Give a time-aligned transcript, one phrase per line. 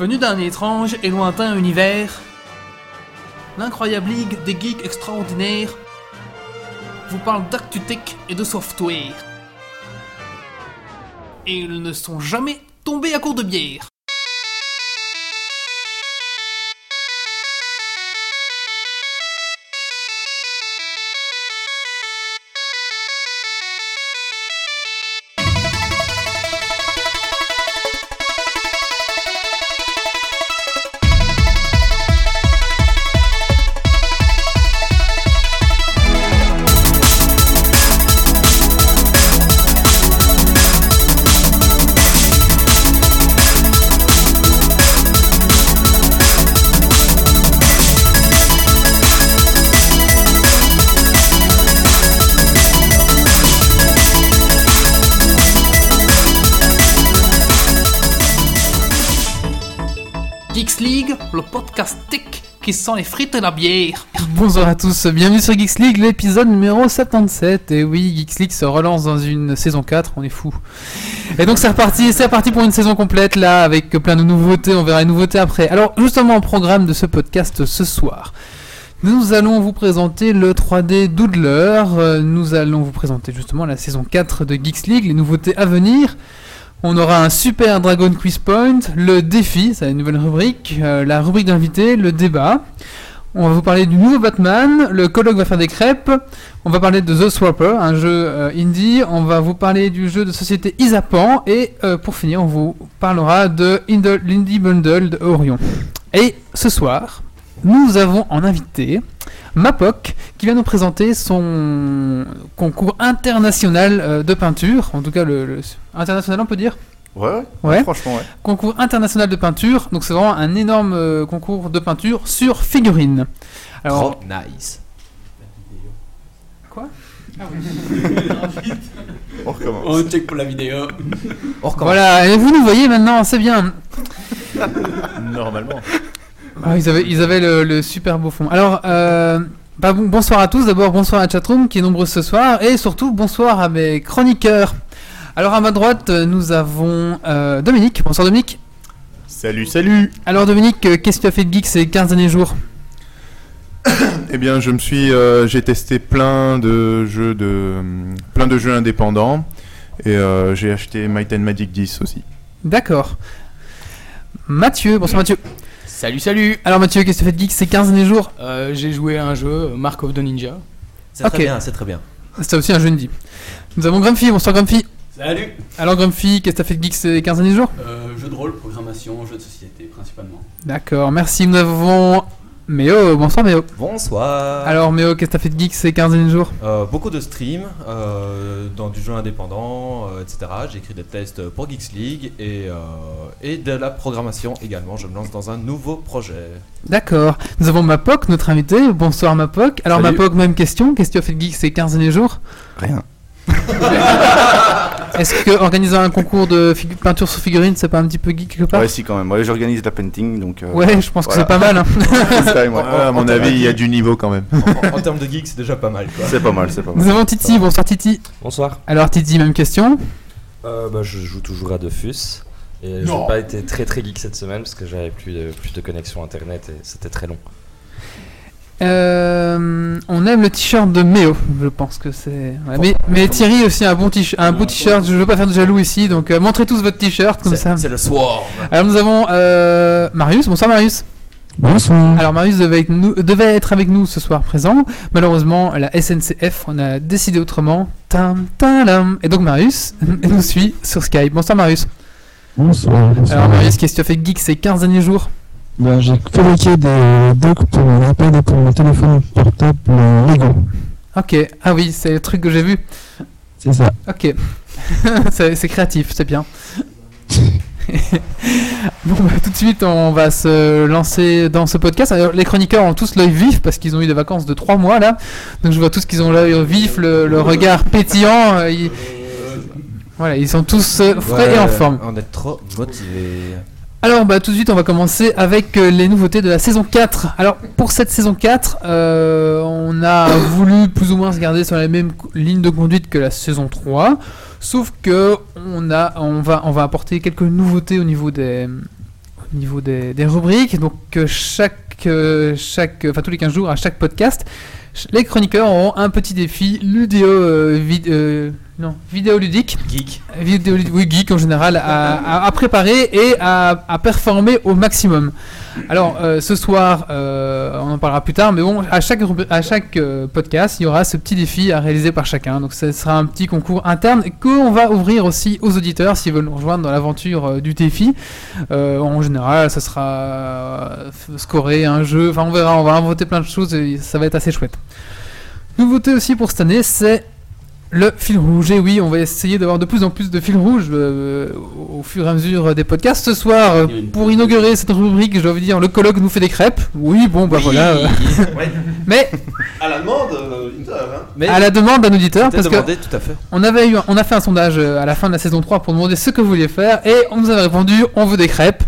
[0.00, 2.22] Venu d'un étrange et lointain univers,
[3.58, 5.76] l'incroyable ligue des geeks extraordinaires
[7.10, 9.12] vous parle d'actu-tech et de software.
[11.46, 13.89] Et ils ne sont jamais tombés à court de bière.
[62.94, 64.06] Les frites et la bière.
[64.34, 67.70] Bonjour à tous, bienvenue sur Geeks League, l'épisode numéro 77.
[67.70, 70.52] Et oui, Geeks League se relance dans une saison 4, on est fou.
[71.38, 74.74] Et donc c'est reparti, c'est reparti pour une saison complète là, avec plein de nouveautés,
[74.74, 75.68] on verra les nouveautés après.
[75.68, 78.32] Alors justement au programme de ce podcast ce soir.
[79.02, 84.04] Nous allons vous présenter le 3D Doodler, euh, nous allons vous présenter justement la saison
[84.08, 86.16] 4 de Geeks League, les nouveautés à venir.
[86.82, 91.20] On aura un super Dragon Quiz Point, le défi, c'est une nouvelle rubrique, euh, la
[91.20, 92.62] rubrique d'invité, le débat.
[93.34, 96.10] On va vous parler du nouveau Batman, le colloque va faire des crêpes,
[96.64, 100.08] on va parler de The Swapper, un jeu euh, indie, on va vous parler du
[100.08, 105.10] jeu de société Isapan, et euh, pour finir, on vous parlera de Indie l'Indie Bundle
[105.10, 105.58] de Orion.
[106.14, 107.22] Et ce soir,
[107.62, 109.02] nous avons en invité
[109.54, 112.24] Mapoc qui vient nous présenter son
[112.56, 115.60] concours international euh, de peinture, en tout cas le, le-
[115.94, 116.76] international on peut dire
[117.16, 117.82] Ouais, ouais, Ouais.
[117.82, 118.22] franchement, ouais.
[118.44, 123.26] concours international de peinture, donc c'est vraiment un énorme euh, concours de peinture sur figurines.
[123.82, 124.80] Alors, Trop nice.
[126.70, 126.88] Quoi?
[129.46, 129.82] On recommence.
[129.86, 130.86] On check pour la vidéo.
[131.62, 131.84] On recommence.
[131.94, 133.72] voilà, et vous nous voyez maintenant, c'est bien.
[135.32, 135.80] Normalement.
[136.62, 138.48] Ah, ils avaient, ils avaient le, le super beau fond.
[138.48, 139.38] Alors, euh,
[139.78, 140.66] bah, bon- bonsoir à tous.
[140.66, 142.62] D'abord, bonsoir à chatroom qui est nombreux ce soir.
[142.62, 144.74] Et surtout, bonsoir à mes chroniqueurs.
[145.36, 148.02] Alors, à ma droite, euh, nous avons euh, Dominique.
[148.04, 148.58] Bonsoir Dominique.
[149.26, 150.12] Salut, salut.
[150.26, 152.54] Alors, Dominique, euh, qu'est-ce que tu as fait de geek ces 15 derniers jours?
[154.32, 155.10] Eh bien, je me suis,
[155.46, 157.80] j'ai testé plein de jeux de,
[158.34, 159.44] plein de jeux indépendants
[160.04, 160.16] et
[160.54, 162.22] j'ai acheté Might and Magic 10 aussi.
[162.62, 163.16] D'accord.
[164.46, 165.36] Mathieu, bonsoir Mathieu.
[166.00, 166.56] Salut, salut.
[166.64, 168.32] Alors, Mathieu, qu'est-ce que tu as fait de geek ces 15 derniers jours?
[168.40, 170.56] Euh, J'ai joué à un jeu, Mark of the Ninja.
[171.12, 171.32] C'est Ok.
[171.34, 172.00] très bien, c'est très bien.
[172.40, 173.10] C'était aussi un jeu indie.
[173.76, 174.86] Nous avons Grumpy, bonsoir Grumpy.
[175.14, 175.48] Salut.
[175.76, 177.70] Alors, Grumpy, qu'est-ce que tu as fait de geek ces 15 derniers jours?
[177.86, 180.40] Euh, jeu de rôle, programmation, jeu de société principalement.
[180.64, 181.46] D'accord, merci.
[181.46, 182.22] Nous avons
[182.70, 183.64] Méo, bonsoir Méo.
[183.76, 184.64] Bonsoir.
[184.64, 186.52] Alors Méo, qu'est-ce que t'as fait de geek ces 15 derniers jours?
[186.62, 190.46] Euh, beaucoup de streams euh, dans du jeu indépendant, euh, etc.
[190.70, 192.74] J'ai écrit des tests pour Geeks League et, euh,
[193.42, 194.96] et de la programmation également.
[194.96, 196.46] Je me lance dans un nouveau projet.
[196.88, 197.38] D'accord.
[197.58, 198.92] Nous avons Mapoc, notre invité.
[198.92, 199.80] Bonsoir Mapoc.
[199.84, 200.16] Alors Salut.
[200.16, 200.94] Mapoc, même question.
[200.94, 202.38] Qu'est-ce que tu as fait de geek ces 15 derniers jours?
[202.76, 203.02] Rien.
[205.18, 208.30] Est-ce que organiser un concours de figu- peinture sur figurine, c'est pas un petit peu
[208.30, 209.30] geek quelque part Ouais, si, quand même.
[209.30, 210.62] Ouais, j'organise la painting, donc.
[210.62, 211.76] euh, Ouais, je pense que c'est pas mal.
[211.78, 211.84] hein.
[212.30, 212.84] c'est ça, et moi.
[212.86, 214.44] Ah, à mon en avis, il y a du niveau quand même.
[214.92, 216.06] En, en termes de geek, c'est déjà pas mal.
[216.16, 216.24] Quoi.
[216.28, 217.04] C'est pas mal, c'est pas mal.
[217.04, 217.58] Nous avons Titi.
[217.58, 218.20] Bonsoir Titi.
[218.42, 218.80] Bonsoir.
[218.86, 219.98] Alors Titi, même question.
[220.64, 222.42] Euh, bah, je joue toujours à Dofus.
[222.82, 225.72] Et n'ai pas été très très geek cette semaine parce que j'avais plus de, plus
[225.74, 227.36] de connexion internet et c'était très long.
[228.82, 232.30] Euh, on aime le t-shirt de Méo, je pense que c'est.
[232.66, 235.04] ouais, Mais, mais Thierry aussi a un bon t-shirt, un beau t-shirt.
[235.06, 237.76] Je veux pas faire de jaloux ici, donc euh, montrez tous votre t-shirt comme ça.
[237.76, 238.42] c'est le swarm.
[238.70, 240.48] Alors nous avons euh, Marius.
[240.48, 241.04] Bonsoir Marius.
[241.58, 242.18] Bonsoir.
[242.18, 244.84] Alors Marius devait être, nous- devait être avec nous ce soir présent.
[245.12, 247.88] Malheureusement, la SNCF, on a décidé autrement.
[248.08, 249.18] Tam, talam.
[249.22, 251.34] Et donc Marius nous suit sur Skype.
[251.34, 251.86] Bonsoir Marius.
[252.56, 253.10] Bonsoir.
[253.14, 253.38] bonsoir.
[253.38, 255.28] Alors Marius, qu'est-ce que tu as fait geek ces 15 derniers jours?
[255.78, 260.54] Ben, j'ai fabriqué des docks pour mon iPad et pour mon téléphone portable Lego.
[261.16, 261.36] Ok.
[261.62, 262.76] Ah oui, c'est le truc que j'ai vu.
[263.58, 263.90] C'est ça.
[264.08, 264.34] Ok.
[265.30, 266.44] c'est c'est créatif, c'est bien.
[269.04, 272.12] bon, bah, tout de suite, on va se lancer dans ce podcast.
[272.12, 274.76] Alors, les chroniqueurs ont tous l'œil vif parce qu'ils ont eu des vacances de 3
[274.76, 275.16] mois là.
[275.62, 278.58] Donc, je vois tous qu'ils ont l'œil vif, le, le regard pétillant.
[278.58, 278.90] euh, ils-
[280.18, 281.98] Voilà, ils sont tous euh, frais et en forme.
[282.04, 283.56] On est trop motivés.
[284.02, 286.84] Alors bah tout de suite on va commencer avec euh, les nouveautés de la saison
[286.84, 287.34] 4.
[287.36, 291.76] Alors pour cette saison 4, euh, on a voulu plus ou moins se garder sur
[291.76, 294.18] la même ligne de conduite que la saison 3,
[294.58, 295.82] sauf que on
[296.40, 298.66] va apporter quelques nouveautés au niveau des
[299.52, 300.78] au niveau des, des rubriques.
[300.78, 301.89] Donc euh, chaque,
[302.56, 304.44] chaque, enfin tous les 15 jours à chaque podcast,
[305.12, 310.20] les chroniqueurs auront un petit défi ludéo, euh, vid- euh, non, vidéoludique, Geek.
[310.40, 315.32] vidéo, oui, geek en général, à, à- à préparer et à, à performer au maximum.
[315.88, 319.20] Alors, euh, ce soir, euh, on en parlera plus tard, mais bon, à chaque,
[319.50, 322.60] à chaque euh, podcast, il y aura ce petit défi à réaliser par chacun.
[322.60, 326.44] Donc, ce sera un petit concours interne qu'on va ouvrir aussi aux auditeurs s'ils veulent
[326.44, 328.14] nous rejoindre dans l'aventure du défi.
[328.70, 330.90] En général, ça sera
[331.36, 334.26] scorer un jeu, enfin, on verra, on va inventer plein de choses et ça va
[334.26, 334.76] être assez chouette.
[335.78, 337.24] Nouveauté aussi pour cette année, c'est
[337.92, 340.54] le fil rouge, et oui, on va essayer d'avoir de plus en plus de fils
[340.54, 341.48] rouges euh,
[341.92, 343.24] au fur et à mesure des podcasts.
[343.24, 346.38] Ce soir, euh, pour inaugurer cette rubrique, je dois vous dire, le colloque nous fait
[346.38, 346.80] des crêpes.
[346.94, 347.88] Oui, bon, bah voilà.
[347.96, 348.06] euh.
[349.08, 349.28] Mais
[349.80, 351.22] À la demande, euh, Inter, hein.
[351.36, 353.34] Mais à la demande d'un auditeur, parce que demandé, tout à fait.
[353.50, 355.38] on avait eu, un- on a fait un sondage euh, à la fin de la
[355.38, 358.24] saison 3 pour demander ce que vous vouliez faire, et on nous avait répondu, on
[358.24, 358.84] veut des crêpes.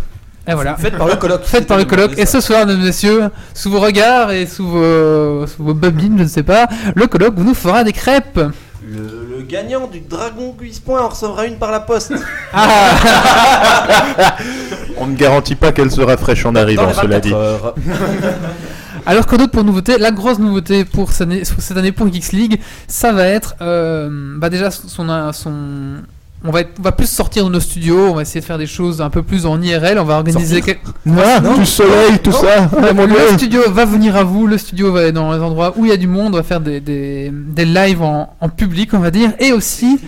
[0.47, 0.75] Et voilà.
[0.77, 1.41] Faites par le colloque.
[1.45, 2.17] Faites par le colloque.
[2.17, 3.23] Et ce soir, mesdames et messieurs,
[3.53, 7.35] sous vos regards et sous vos, sous vos babines, je ne sais pas, le colloque
[7.37, 8.39] nous fera des crêpes.
[8.85, 12.11] Le, le gagnant du Dragon Quiz Point en recevra une par la poste.
[14.97, 17.33] On ne garantit pas qu'elle sera fraîche en Dans arrivant, les cela 24 dit.
[17.33, 17.75] heures.
[19.05, 22.31] Alors que d'autres pour nouveauté, la grosse nouveauté pour cette année, cette année pour Geeks
[22.31, 25.95] League, ça va être euh, bah déjà son, son
[26.45, 28.57] on va, être- on va plus sortir de nos studios, on va essayer de faire
[28.57, 32.19] des choses un peu plus en IRL, on va organiser Sortir quel- Ah, du soleil,
[32.23, 32.69] tout ça.
[32.77, 33.15] Ah, mon Dieu.
[33.31, 35.89] le studio va venir à vous, le studio va être dans les endroits où il
[35.89, 38.99] y a du monde, on va faire des, des, des lives en, en public, on
[38.99, 39.99] va dire, et aussi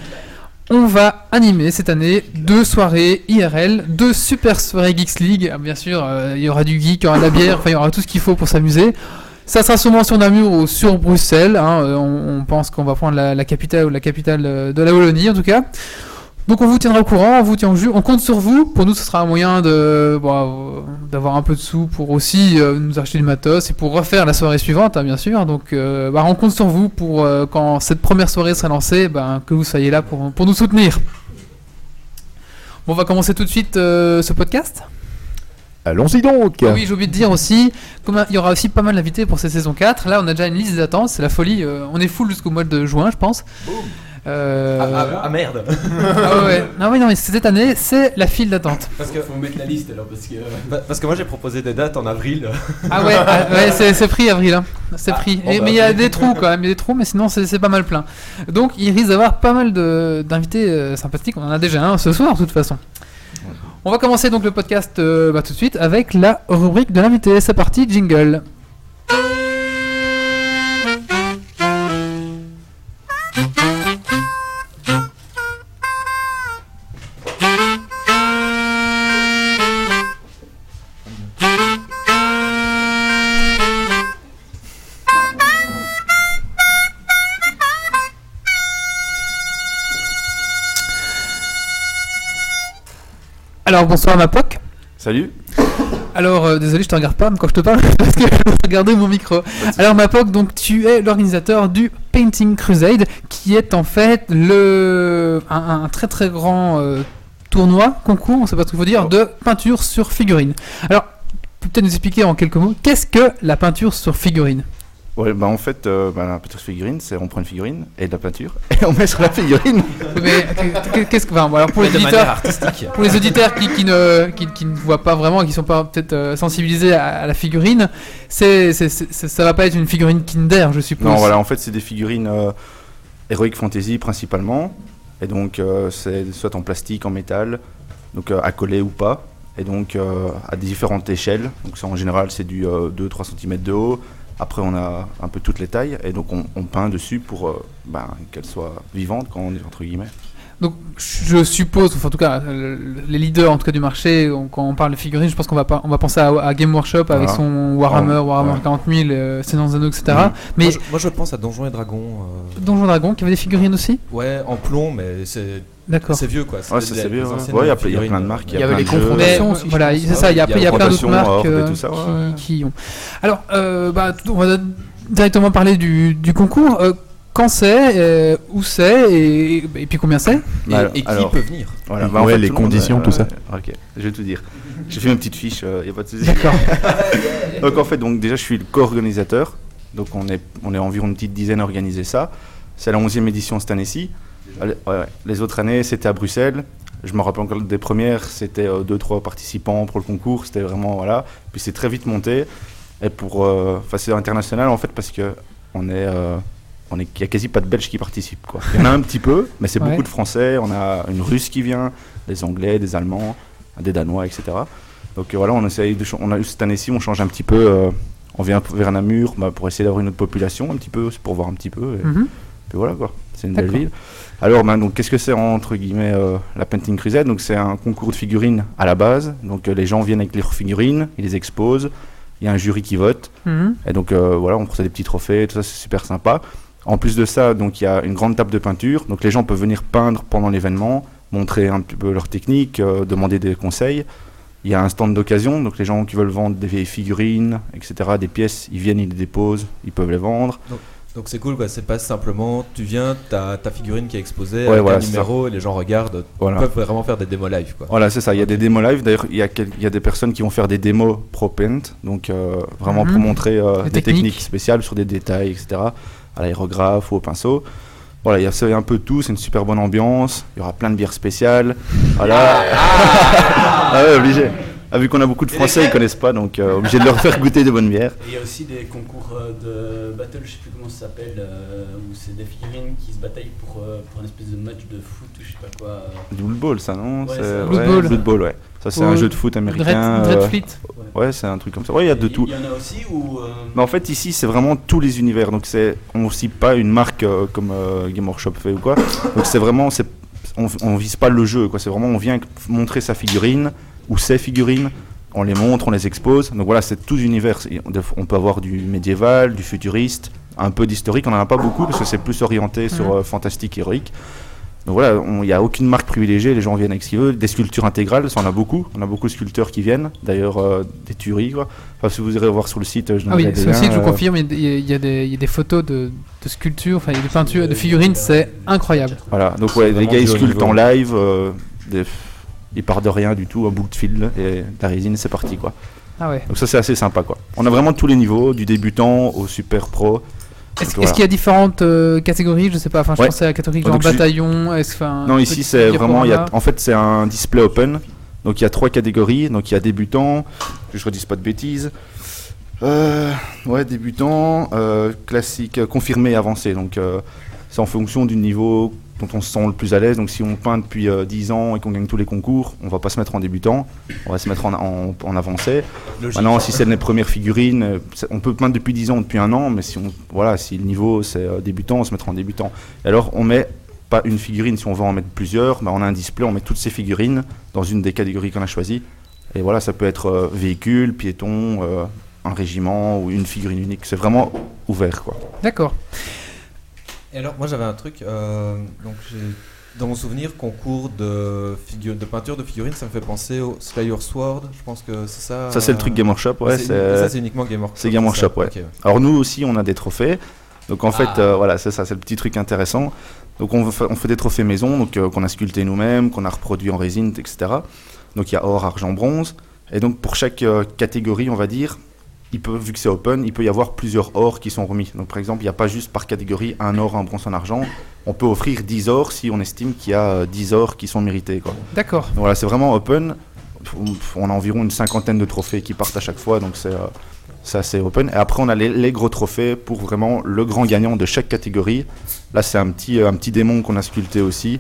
[0.72, 5.52] on va animer cette année deux soirées IRL, deux super soirées Geeks League.
[5.54, 7.58] Ah, Bien sûr, euh, il y aura du geek, il y aura de la bière,
[7.60, 8.94] enfin il y aura tout ce qu'il faut pour s'amuser.
[9.46, 11.56] Ça sera sûrement sur Namur ou sur Bruxelles.
[11.56, 14.74] hein, euh, on, on pense qu'on va prendre la, la capitale ou la capitale euh,
[14.74, 15.62] de la Wallonie en tout cas.
[16.48, 18.66] Donc on vous tiendra au courant, on vous tient au jus, on compte sur vous.
[18.66, 20.82] Pour nous, ce sera un moyen de bon, euh,
[21.12, 24.28] d'avoir un peu de sous pour aussi euh, nous acheter du matos et pour refaire
[24.28, 25.48] la soirée suivante, hein, bien sûr.
[25.48, 29.08] Donc euh, bah, on compte sur vous pour euh, quand cette première soirée sera lancée,
[29.08, 31.00] ben, que vous soyez là pour, pour nous soutenir.
[32.86, 34.84] Bon, on va commencer tout de suite ce podcast.
[35.84, 36.58] Allons-y donc.
[36.62, 37.72] Ah oui, j'ai oublié de dire aussi,
[38.04, 40.34] comme il y aura aussi pas mal d'invités pour cette saison 4, là on a
[40.34, 43.18] déjà une liste d'attente, c'est la folie, on est full jusqu'au mois de juin je
[43.18, 43.44] pense.
[44.28, 45.64] Euh, Ah, ah, ah, merde.
[45.70, 46.64] ah ouais.
[46.80, 48.90] Non, oui, non, mais cette année, c'est la file d'attente.
[48.98, 50.36] Parce que, Faut mettre la liste alors parce que.
[50.70, 52.50] bah, parce que moi j'ai proposé des dates en avril.
[52.90, 54.64] Ah ouais, ah, ouais c'est c'est pris avril, hein.
[54.96, 55.36] c'est Ah, pris.
[55.38, 56.76] bon, Et- bah, mais il y a des trous quand même, il y a des
[56.76, 58.04] trous, mais sinon c'est c'est pas mal plein.
[58.52, 61.98] Donc il risque d'avoir pas mal de- d'invités euh, sympathiques, on en a déjà un
[62.00, 62.78] ce soir de toute façon.
[63.88, 67.00] On va commencer donc le podcast euh, bah, tout de suite avec la rubrique de
[67.00, 67.40] l'invité.
[67.42, 68.42] C'est parti, jingle.
[93.76, 94.58] Alors bonsoir ma POC.
[94.98, 95.34] Salut.
[96.16, 98.56] Alors, euh, désolé, je te regarde pas quand je te parle parce que je dois
[98.64, 99.42] regarder mon micro.
[99.78, 105.84] Alors, Mapoc, donc tu es l'organisateur du Painting Crusade, qui est en fait le un,
[105.84, 107.02] un très très grand euh,
[107.50, 110.54] tournoi, concours, on sait pas ce qu'il faut dire, de peinture sur figurine.
[110.90, 111.04] Alors,
[111.60, 114.64] peut-être nous expliquer en quelques mots, qu'est-ce que la peinture sur figurine
[115.18, 118.08] Ouais, bah en fait, euh, bah, la peinture figurine, c'est on prend une figurine et
[118.08, 119.82] de la peinture et on met sur la figurine.
[120.22, 120.46] Mais
[120.94, 122.88] qu'est- qu'est-ce que, enfin, bon, alors pour les de auditeurs, artistique.
[122.94, 125.86] pour les auditeurs qui, qui ne, qui, qui ne voient pas vraiment, qui sont pas
[125.86, 127.90] peut-être euh, sensibilisés à, à la figurine,
[128.28, 131.08] c'est, c'est, ça va pas être une figurine Kinder, je suppose.
[131.08, 132.52] Non, voilà, en fait, c'est des figurines euh,
[133.30, 134.76] Heroic Fantasy principalement.
[135.22, 137.60] Et donc, euh, c'est soit en plastique, en métal,
[138.16, 139.24] donc euh, accolé ou pas.
[139.58, 141.50] Et donc, euh, à différentes échelles.
[141.64, 144.02] Donc, ça, en général, c'est du 2-3 cm de haut.
[144.40, 145.98] Après, on a un peu toutes les tailles.
[146.04, 149.84] Et donc, on, peint dessus pour euh, ben, qu'elle soit vivante, quand on est entre
[149.84, 150.10] guillemets.
[150.62, 152.78] Donc je suppose, enfin, en tout cas, euh,
[153.10, 155.48] les leaders en tout cas du marché, on- quand on parle de figurines, je pense
[155.48, 158.20] qu'on va, pas- on va penser à, à Game Workshop avec son Warhammer.
[158.20, 158.60] Warhammer Ouais.
[158.64, 160.04] 40 000, euh, Seigneur des Anneaux, etc.
[160.56, 161.98] Mais Moi je, moi, je pense à Donjons et Dragons.
[162.56, 164.00] euh, Donjon Dragon, qui avait des figurines aussi?
[164.14, 166.16] Ouais, en plomb, mais c'est D'accord.
[166.16, 166.60] c'est vieux quoi.
[166.72, 167.34] Ouais, c'est vieux, ouais.
[167.64, 170.16] il y a plein- de euh, marques, Il y avait les confrontations aussi, voilà, c'est
[170.16, 171.68] ça, il y a, Il y a il y a plein d'autres marques et euh,
[171.68, 171.98] tout ça, ouais.
[172.38, 172.72] qui, qui ont.
[173.22, 174.58] Alors, euh, bah, on va
[175.10, 176.82] directement parler du, du concours.
[177.36, 181.08] Euh, quand c'est, euh, où c'est, et, et puis combien c'est Et, Bah, et qui
[181.08, 183.12] alors- peut venir Voilà, Ouais, bah, en fait, les tout le monde, conditions, euh, tout
[183.12, 183.28] ça.
[183.54, 184.42] Ok, je vais tout dire.
[184.90, 186.24] J'ai fait une petite fiche, il n'y a pas de souci.
[186.26, 186.54] D'accord.
[187.62, 189.58] donc en fait, donc, déjà je suis le co-organisateur.
[189.94, 192.32] Donc on est, on est environ une petite dizaine à organiser ça.
[192.78, 194.12] C'est la 11e édition cette année-ci.
[194.62, 195.06] Allez, ouais, ouais.
[195.26, 196.64] Les autres années, c'était à Bruxelles.
[197.04, 201.26] Je me rappelle encore des premières, c'était 2-3 participants pour le concours, c'était vraiment voilà.
[201.52, 202.46] Puis c'est très vite monté.
[203.02, 205.34] Et pour, euh, enfin c'est international en fait parce que
[205.74, 206.06] on est,
[206.96, 208.62] euh, on est, il y a quasi pas de Belges qui participent quoi.
[208.74, 209.90] Il y en a un petit peu, mais c'est Ouais.
[209.90, 210.58] beaucoup de Français.
[210.58, 211.92] On a une Russe qui vient,
[212.28, 213.36] des Anglais, des Allemands,
[213.80, 214.44] des Danois, etc.
[215.16, 217.44] Donc euh, voilà, on essaye de, on a eu cette année-ci, on change un petit
[217.44, 217.56] peu.
[217.68, 217.90] euh,
[218.38, 221.22] on vient vers Namur bah, pour essayer d'avoir une autre population un petit peu, c'est
[221.22, 221.98] pour voir un petit peu.
[222.02, 222.28] Et, Mhm.
[222.70, 223.90] puis voilà quoi, c'est une belle ville.
[224.42, 227.28] Alors ben, donc qu'est-ce que c'est entre guillemets euh, la Painting Crusade?
[227.28, 229.34] Donc c'est un concours de figurines à la base.
[229.44, 231.90] Donc euh, les gens viennent avec leurs figurines, ils les exposent.
[232.42, 233.32] Il y a un jury qui vote.
[233.46, 233.76] Mhm.
[233.88, 236.42] Et donc euh, voilà, on reçoit des petits trophées, tout ça c'est super sympa.
[236.86, 239.06] En plus de ça, donc il y a une grande table de peinture.
[239.10, 243.06] Donc les gens peuvent venir peindre pendant l'événement, montrer un petit peu leur technique, euh,
[243.06, 244.06] demander des conseils.
[244.64, 247.60] Il y a un stand d'occasion, donc les gens qui veulent vendre des vieilles figurines,
[247.76, 250.60] etc., des pièces, ils viennent, ils les déposent, ils peuvent les vendre.
[251.16, 251.70] Donc c'est cool, quoi.
[251.70, 255.48] c'est pas simplement tu viens, t'as ta figurine qui est exposée, Ouais, voilà, un numéro,
[255.48, 256.58] et les gens regardent, Voilà.
[256.58, 257.74] ils peuvent vraiment faire des démos live.
[257.78, 257.88] Quoi.
[257.90, 258.34] Voilà, c'est ça.
[258.34, 259.02] Il y a des démos live.
[259.02, 261.18] D'ailleurs, il y, a quel- il y a des personnes qui vont faire des démos
[261.32, 263.12] pro paint, donc euh, vraiment Mhm.
[263.14, 264.16] pour montrer euh, des techniques.
[264.16, 264.42] techniques.
[264.42, 265.80] spéciales sur des détails, etc.
[266.36, 267.64] À l'aérographe ou au pinceau.
[268.24, 269.22] Voilà, il y a un peu de tout.
[269.22, 270.46] C'est une super bonne ambiance.
[270.56, 271.76] Il y aura plein de bières spéciales.
[272.18, 272.64] Voilà.
[272.74, 274.50] ah ouais, obligé.
[274.96, 277.20] Ah, vu qu'on a beaucoup de Français, ils connaissent pas, donc euh, obligé de leur
[277.20, 278.12] faire goûter de bonnes bières.
[278.22, 281.02] Et il y a aussi des concours euh, de battle, je sais plus comment ça
[281.02, 284.56] s'appelle, euh, où c'est des figurines qui se bataillent pour, euh, pour une espèce de
[284.56, 286.04] match de foot ou je sais pas quoi.
[286.32, 288.08] Du Blood Bowl, ça non Ouais, C'est- Blood ouais.
[288.08, 288.56] Blood Bowl, ouais.
[288.82, 289.84] Ça, c'est un jeu de foot américain.
[289.84, 290.66] Dread, euh, Dreadfleet.
[291.16, 291.92] ouais, c'est un truc comme ça.
[291.92, 292.46] Ouais, il y a de tout.
[292.48, 293.40] Il y en a aussi où.
[293.40, 295.52] euh, Mais en fait, ici, c'est vraiment tous les univers.
[295.52, 298.96] Donc, c'est, on cible pas une marque euh, comme euh, Game Workshop fait ou quoi.
[299.36, 300.06] Donc, c'est vraiment, c'est,
[300.56, 301.68] on, on vise pas le jeu.
[301.68, 301.80] Quoi.
[301.80, 303.72] C'est vraiment, on vient montrer sa figurine
[304.10, 304.90] ou ses figurines.
[305.34, 306.52] On les montre, on les expose.
[306.52, 307.60] Donc voilà, c'est tous univers.
[308.18, 311.28] On peut avoir du médiéval, du futuriste, un peu d'historique.
[311.28, 314.14] On en a pas beaucoup parce que c'est plus orienté sur euh, fantastique, héroïque.
[314.86, 317.38] Donc voilà, il n'y a aucune marque privilégiée, les gens viennent avec ce qu'ils veulent.
[317.40, 318.86] Des sculptures intégrales, ça on a beaucoup.
[318.96, 321.54] On a beaucoup de sculpteurs qui viennent, d'ailleurs euh, des tueries.
[321.54, 321.68] Quoi.
[321.98, 323.92] Enfin, si vous irez voir sur le site, je Ah oui, des sur le site,
[323.92, 326.12] je vous euh, confirme, il y, a- y des- il y a des photos de,
[326.44, 329.18] de sculptures, enfin il y a des peintures, de figurines, c'est incroyable.
[329.32, 330.68] Voilà, donc ouais, les vraiment gars ils sculptent niveau.
[330.68, 331.50] en live, euh,
[331.90, 332.04] des-
[332.76, 335.58] ils partent de rien du tout, un bout de fil et la résine, c'est parti
[335.58, 335.74] quoi.
[336.20, 336.44] Ah ouais.
[336.48, 337.38] Donc ça c'est assez sympa quoi.
[337.58, 340.22] On a vraiment tous les niveaux, du débutant au super pro.
[340.82, 342.70] Est-ce qu'il y a différentes euh, catégories?
[342.72, 343.28] Je sais pas, enfin je Ouais.
[343.28, 344.72] pensais à la catégorie genre bataillon,
[345.28, 348.00] Non, ici c'est vraiment, il y a, diaporama en fait c'est un display open.
[348.46, 349.50] Donc il y a trois catégories.
[349.50, 350.46] Donc il y a débutant,
[350.92, 351.92] que je redise pas de bêtises.
[352.84, 353.32] Euh,
[353.66, 356.74] ouais, débutant, euh, classique, confirmé, avancé.
[356.74, 357.22] Donc euh,
[357.70, 360.18] c'est en fonction du niveau dont on se sent le plus à l'aise.
[360.18, 362.88] Donc si on peint depuis euh, 10 ans et qu'on gagne tous les concours, on
[362.88, 363.88] va pas se mettre en débutant,
[364.26, 365.84] on va se mettre en, en, en avancé.
[366.22, 366.36] Logique.
[366.36, 369.70] Maintenant, si c'est les premières figurines, on peut peindre depuis 10 ans, depuis un an,
[369.70, 372.72] mais si on, voilà, si le niveau c'est euh, débutant, on se mettra en débutant.
[373.06, 373.68] Et alors, on met
[374.10, 376.52] pas une figurine, si on veut en mettre plusieurs, bah, on a un display, on
[376.52, 377.44] met toutes ces figurines
[377.74, 379.02] dans une des catégories qu'on a choisies.
[379.56, 382.04] Et voilà, ça peut être euh, véhicule, piéton, euh,
[382.44, 384.02] un régiment ou une figurine unique.
[384.04, 384.52] C'est vraiment
[384.88, 385.38] ouvert, quoi.
[385.64, 385.94] D'accord.
[387.36, 389.16] Et alors, moi j'avais un truc, euh, donc
[390.00, 393.76] dans mon souvenir, concours de, figure, de peinture de figurines, ça me fait penser au
[393.82, 395.70] Slayer Sword, je pense que c'est ça.
[395.70, 396.78] Ça, c'est le truc Game Workshop, ouais.
[396.78, 398.00] ça, c'est uniquement Game Workshop.
[398.00, 398.70] C'est Game Workshop, ouais.
[399.04, 400.40] Alors nous aussi, on a des trophées.
[400.88, 401.40] Donc en fait, Ah.
[401.40, 403.12] euh, voilà, c'est ça, c'est le petit truc intéressant.
[403.60, 406.46] Donc on fait, on fait des trophées maison, donc euh, qu'on a sculpté nous-mêmes, qu'on
[406.46, 407.58] a reproduit en résine, etc.
[408.38, 409.56] Donc il y a or, argent, bronze.
[409.92, 411.98] Et donc pour chaque euh, catégorie, on va dire,
[412.56, 415.12] il peut, vu que c'est open, il peut y avoir plusieurs ors qui sont remis.
[415.16, 417.54] Donc par exemple, il n'y a pas juste par catégorie un or, un bronze, un
[417.54, 417.82] argent.
[418.26, 421.08] On peut offrir 10 ors si on estime qu'il y a euh, 10 ors qui
[421.08, 421.62] sont mérités.
[421.94, 422.30] D'accord.
[422.36, 423.36] Voilà, c'est vraiment open.
[424.36, 427.08] On a environ une cinquantaine de trophées qui partent à chaque fois, donc c'est euh,
[427.66, 428.30] c'est assez open.
[428.30, 431.50] Et après, on a les, les gros trophées pour vraiment le grand gagnant de chaque
[431.50, 432.06] catégorie.
[432.54, 434.80] Là, c'est un petit, euh, un petit démon qu'on a sculpté aussi,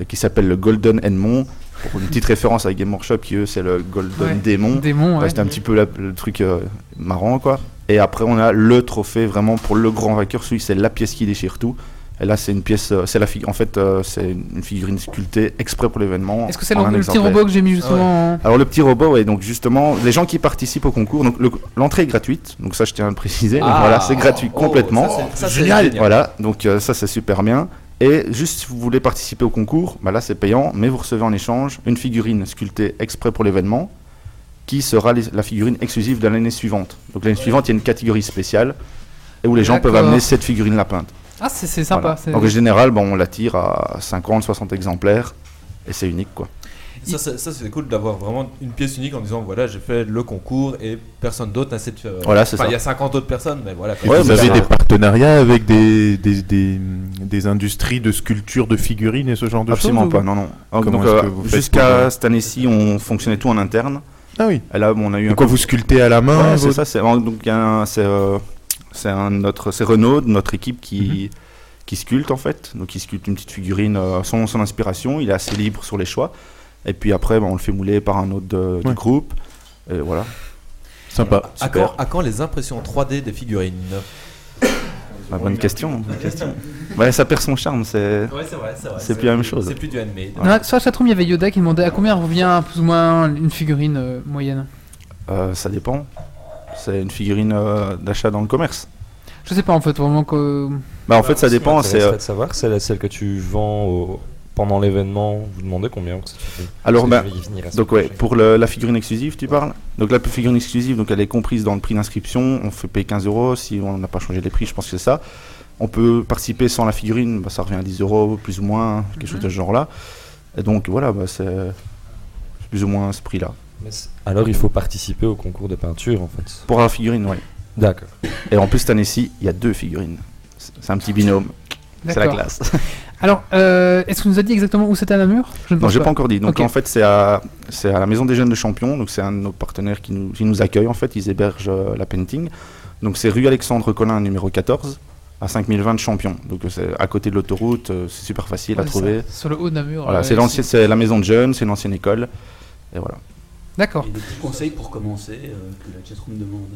[0.00, 1.46] euh, qui s'appelle le Golden Edmond.
[1.90, 4.76] Pour une petite référence à Game Workshop, qui eux, c'est le Golden Ouais, Démon.
[4.76, 5.28] Démon, Ouais, ouais.
[5.28, 6.58] C'était un petit peu la- le truc euh,
[6.96, 7.60] marrant, quoi.
[7.88, 10.42] Et après, on a le trophée vraiment pour le grand vainqueur.
[10.42, 11.76] Celui, c'est la pièce qui déchire tout.
[12.20, 13.48] Et là, c'est une pièce, euh, c'est la figure.
[13.48, 16.48] En fait, euh, c'est une figurine sculptée exprès pour l'événement.
[16.48, 19.12] Est-ce que c'est le, petit robot que j'ai mis justement en- Alors le petit robot,
[19.12, 22.74] ouais, donc justement, les gens qui participent au concours, donc le- l'entrée est gratuite, donc
[22.74, 23.78] ça je tiens à le préciser, donc Ah.
[23.82, 25.08] voilà, c'est gratuit Oh, complètement.
[25.08, 25.84] ça, c'est- ça, génial.
[25.84, 25.98] génial.
[26.00, 27.68] Voilà, donc euh, ça c'est super bien.
[28.00, 31.22] Et juste si vous voulez participer au concours, bah là c'est payant, mais vous recevez
[31.22, 33.90] en échange une figurine sculptée exprès pour l'événement,
[34.66, 36.96] qui sera les- la figurine exclusive de l'année suivante.
[37.12, 38.74] Donc l'année suivante, il y a une catégorie spéciale,
[39.42, 41.08] et où les gens peuvent amener cette figurine la peinte.
[41.40, 42.16] Ah, c'est sympa.
[42.24, 42.32] Voilà.
[42.38, 45.34] Donc en général, bon, on la tire à 50, 60 exemplaires,
[45.88, 46.48] et c'est unique quoi.
[47.04, 50.04] Ça, c'est- ça, c'est cool d'avoir vraiment une pièce unique en disant voilà, j'ai fait
[50.04, 52.04] le concours et personne d'autre n'a cette.
[52.06, 52.66] euh, Voilà, c'est ça.
[52.66, 53.94] Il y a 50 autres personnes, mais voilà.
[54.02, 56.78] Vous avez des partenariats avec des, des, des,
[57.20, 60.34] des industries de sculpture de figurines et ce genre de Absolument choses pas, ou- non,
[60.34, 60.80] non.
[60.82, 64.00] Donc, euh, jusqu'à pour, euh, cette année-ci, on fonctionnait tout en interne.
[64.38, 64.60] Ah oui.
[64.74, 66.72] Et là, on a eu Et un quoi, vous sculptez à la main Ouais, c'est
[66.72, 66.84] ça.
[66.84, 68.38] C'est donc il y a un- c'est euh,
[68.92, 71.00] c'est un notre c'est Renaud, notre équipe qui
[71.32, 71.38] Mhm.
[71.86, 72.72] qui sculpte en fait.
[72.74, 75.20] Donc il sculpte une petite figurine euh, sans son inspiration.
[75.20, 76.32] Il est assez libre sur les choix.
[76.86, 78.94] Et puis après, ben, on le fait mouler par un autre de- du Ouais.
[78.94, 79.34] groupe.
[79.90, 80.24] Et voilà.
[81.10, 81.50] Sympa.
[81.60, 83.74] À quand, à quand les impressions 3D des figurines?
[85.30, 85.98] Bah, bonne question.
[86.06, 86.54] bonne question.
[86.96, 87.84] Ouais, ça perd son charme.
[87.84, 88.96] C'est Ouais, c'est vrai, c'est vrai.
[88.98, 89.66] c'est plus la même chose.
[89.68, 90.30] C'est plus du handmade.
[90.42, 92.84] Non, sur la chatroom, il y avait Yoda qui demandait à combien revient plus ou
[92.84, 94.66] moins une figurine euh, moyenne?
[95.30, 96.06] Euh, ça dépend.
[96.76, 98.88] C'est une figurine euh, d'achat dans le commerce.
[99.44, 100.68] Je sais pas en fait, vraiment que.
[101.08, 101.82] Bah en fait, ça dépend.
[101.82, 104.20] C'est euh, de savoir, c'est la- celle que tu vends au-
[104.58, 105.38] pendant l'événement.
[105.54, 106.20] Vous demandez combien
[106.84, 107.24] Alors, bah,
[107.76, 111.20] donc ouais, pour le- la figurine exclusive, tu parles Donc la figurine exclusive, donc elle
[111.20, 112.60] est comprise dans le prix d'inscription.
[112.64, 114.90] On fait payer 15 euros si on n'a pas changé les prix, je pense que
[114.98, 115.20] c'est ça.
[115.80, 119.04] On peut participer sans la figurine, bah, ça revient à 10 euros, plus ou moins,
[119.14, 119.88] quelque chose de ce genre-là.
[120.56, 121.72] Et donc voilà, bah, c'est
[122.70, 123.52] plus ou moins ce prix-là.
[124.26, 126.64] Alors il faut participer au concours de peinture en fait.
[126.66, 127.36] Pour la figurine, oui.
[127.76, 128.08] D'accord.
[128.50, 130.16] Et en plus, cette année-ci, il y a deux figurines.
[130.80, 131.46] C'est un petit binôme.
[132.06, 132.60] C'est la classe.
[133.20, 135.80] Alors, euh, est-ce que tu nous as dit exactement où c'était à Namur Je ne
[135.80, 136.38] Non, j'ai pas encore dit.
[136.38, 138.96] Donc en fait, c'est à, c'est à la Maison des Jeunes de Champions.
[138.96, 140.86] Donc c'est un de nos partenaires qui nous, qui nous accueille.
[140.86, 142.48] En fait, ils hébergent euh, la painting.
[143.02, 145.00] Donc c'est rue Alexandre Collin, numéro 14,
[145.40, 146.36] à 5020 de Champions.
[146.48, 147.90] Donc euh, c'est à côté de l'autoroute.
[147.90, 149.22] euh, c'est super facile à trouver.
[149.28, 150.04] ça, Sur le haut de Namur.
[150.04, 152.28] Voilà, c'est l'ancienne, c'est la Maison de Jeunes, c'est l'ancienne école.
[152.94, 153.16] Et voilà.
[153.76, 154.04] D'accord.
[154.08, 156.68] Et des petits conseils pour commencer euh, que la chatroom demande.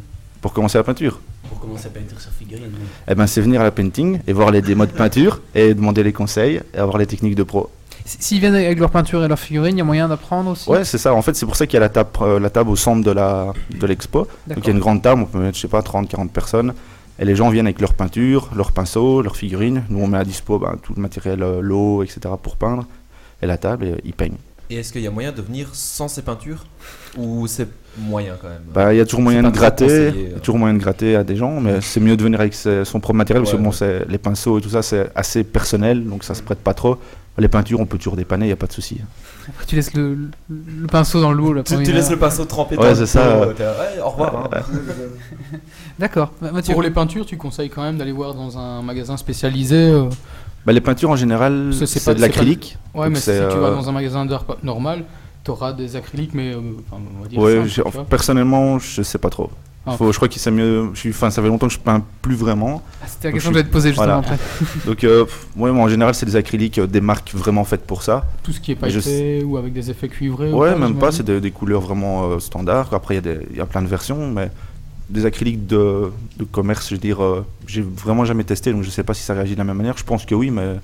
[0.43, 1.19] Pour commencer la peinture,
[1.49, 2.71] Pour commencer à peindre sur figurine.
[2.75, 2.87] oui.
[3.09, 6.03] eh ben c'est venir à la painting et voir les démos de peinture et demander
[6.03, 7.71] les conseils et avoir les techniques de pro.
[8.05, 10.85] S'ils viennent avec leur peinture et leur figurine, il y a moyen d'apprendre aussi Ouais,
[10.85, 11.15] c'est ça.
[11.15, 13.05] En fait, c'est pour ça qu'il y a la table, euh, la table au centre
[13.05, 14.27] de la de l'expo.
[14.49, 16.33] Donc il y a une grande table, on peut mettre, je sais pas, 30, 40
[16.33, 16.75] personnes.
[17.21, 19.85] Et les gens viennent avec leur peinture, leurs pinceaux, leurs figurines.
[19.89, 22.21] Nous, on met à dispo ben, tout le matériel, euh, l'eau, etc.
[22.43, 22.85] pour peindre.
[23.41, 24.39] Et la table, et euh, ils peignent.
[24.71, 26.65] Et est-ce qu'il y a moyen de venir sans ces peintures?
[27.19, 29.93] Ou c'est moyen quand même Bah, il y a toujours moyen de gratter, y a
[30.37, 30.39] euh.
[30.41, 33.13] toujours moyen de gratter à des gens, mais c'est mieux de venir avec son propre
[33.13, 33.77] matériel, parce Ouais, que bon, ouais.
[33.77, 36.97] c'est- les pinceaux et tout ça, c'est assez personnel, donc ça se prête pas trop.
[37.39, 38.99] Les peintures, on peut toujours dépanner, il n'y a pas de souci.
[39.49, 40.29] Après, tu laisses le, le-
[40.83, 41.53] le pinceau dans l'eau.
[41.55, 44.01] là, Tu, tu laisses le pinceau trempé Ouais, dans c'est le ça, pot, ouais.
[44.05, 44.51] au revoir.
[44.53, 44.61] hein.
[45.99, 46.33] D'accord.
[46.41, 46.73] Bah, Mathieu.
[46.75, 49.77] Pour les peintures, tu conseilles quand même d'aller voir dans un magasin spécialisé.
[49.77, 50.05] euh,
[50.67, 52.79] Bah, les peintures, en général, c'est de c'est pas- l'acrylique.
[52.95, 55.05] Ouais, mais si tu vas euh, dans un magasin d'art normal,
[55.45, 59.31] tu auras des acryliques, mais euh, enfin, on va dire Ouais, personnellement, je sais pas
[59.31, 59.51] trop.
[59.85, 59.97] Ah.
[59.97, 60.93] Faut, je crois qu'il c'est mieux.
[61.09, 62.83] Enfin, ça fait longtemps que je peins plus vraiment.
[63.03, 64.21] Ah, C'était la question que je vais te poser justement voilà.
[64.21, 64.39] après.
[64.87, 65.25] Donc, euh,
[65.57, 68.25] ouais, moi, en général, c'est des acryliques, euh, des marques vraiment faites pour ça.
[68.45, 70.53] Tout ce qui est je pailleté ou avec des effets cuivrés.
[70.53, 71.11] ou Ouais, même pas.
[71.11, 72.95] C'est des, des couleurs vraiment standards.
[72.95, 73.27] Après, il
[73.57, 74.51] y, a y plein de versions, mais
[75.11, 77.19] des acryliques de, de commerce, je veux dire,
[77.67, 79.99] j'ai vraiment jamais testé, donc je sais pas si ça réagit de la même manière.
[79.99, 80.77] Je pense que oui, mais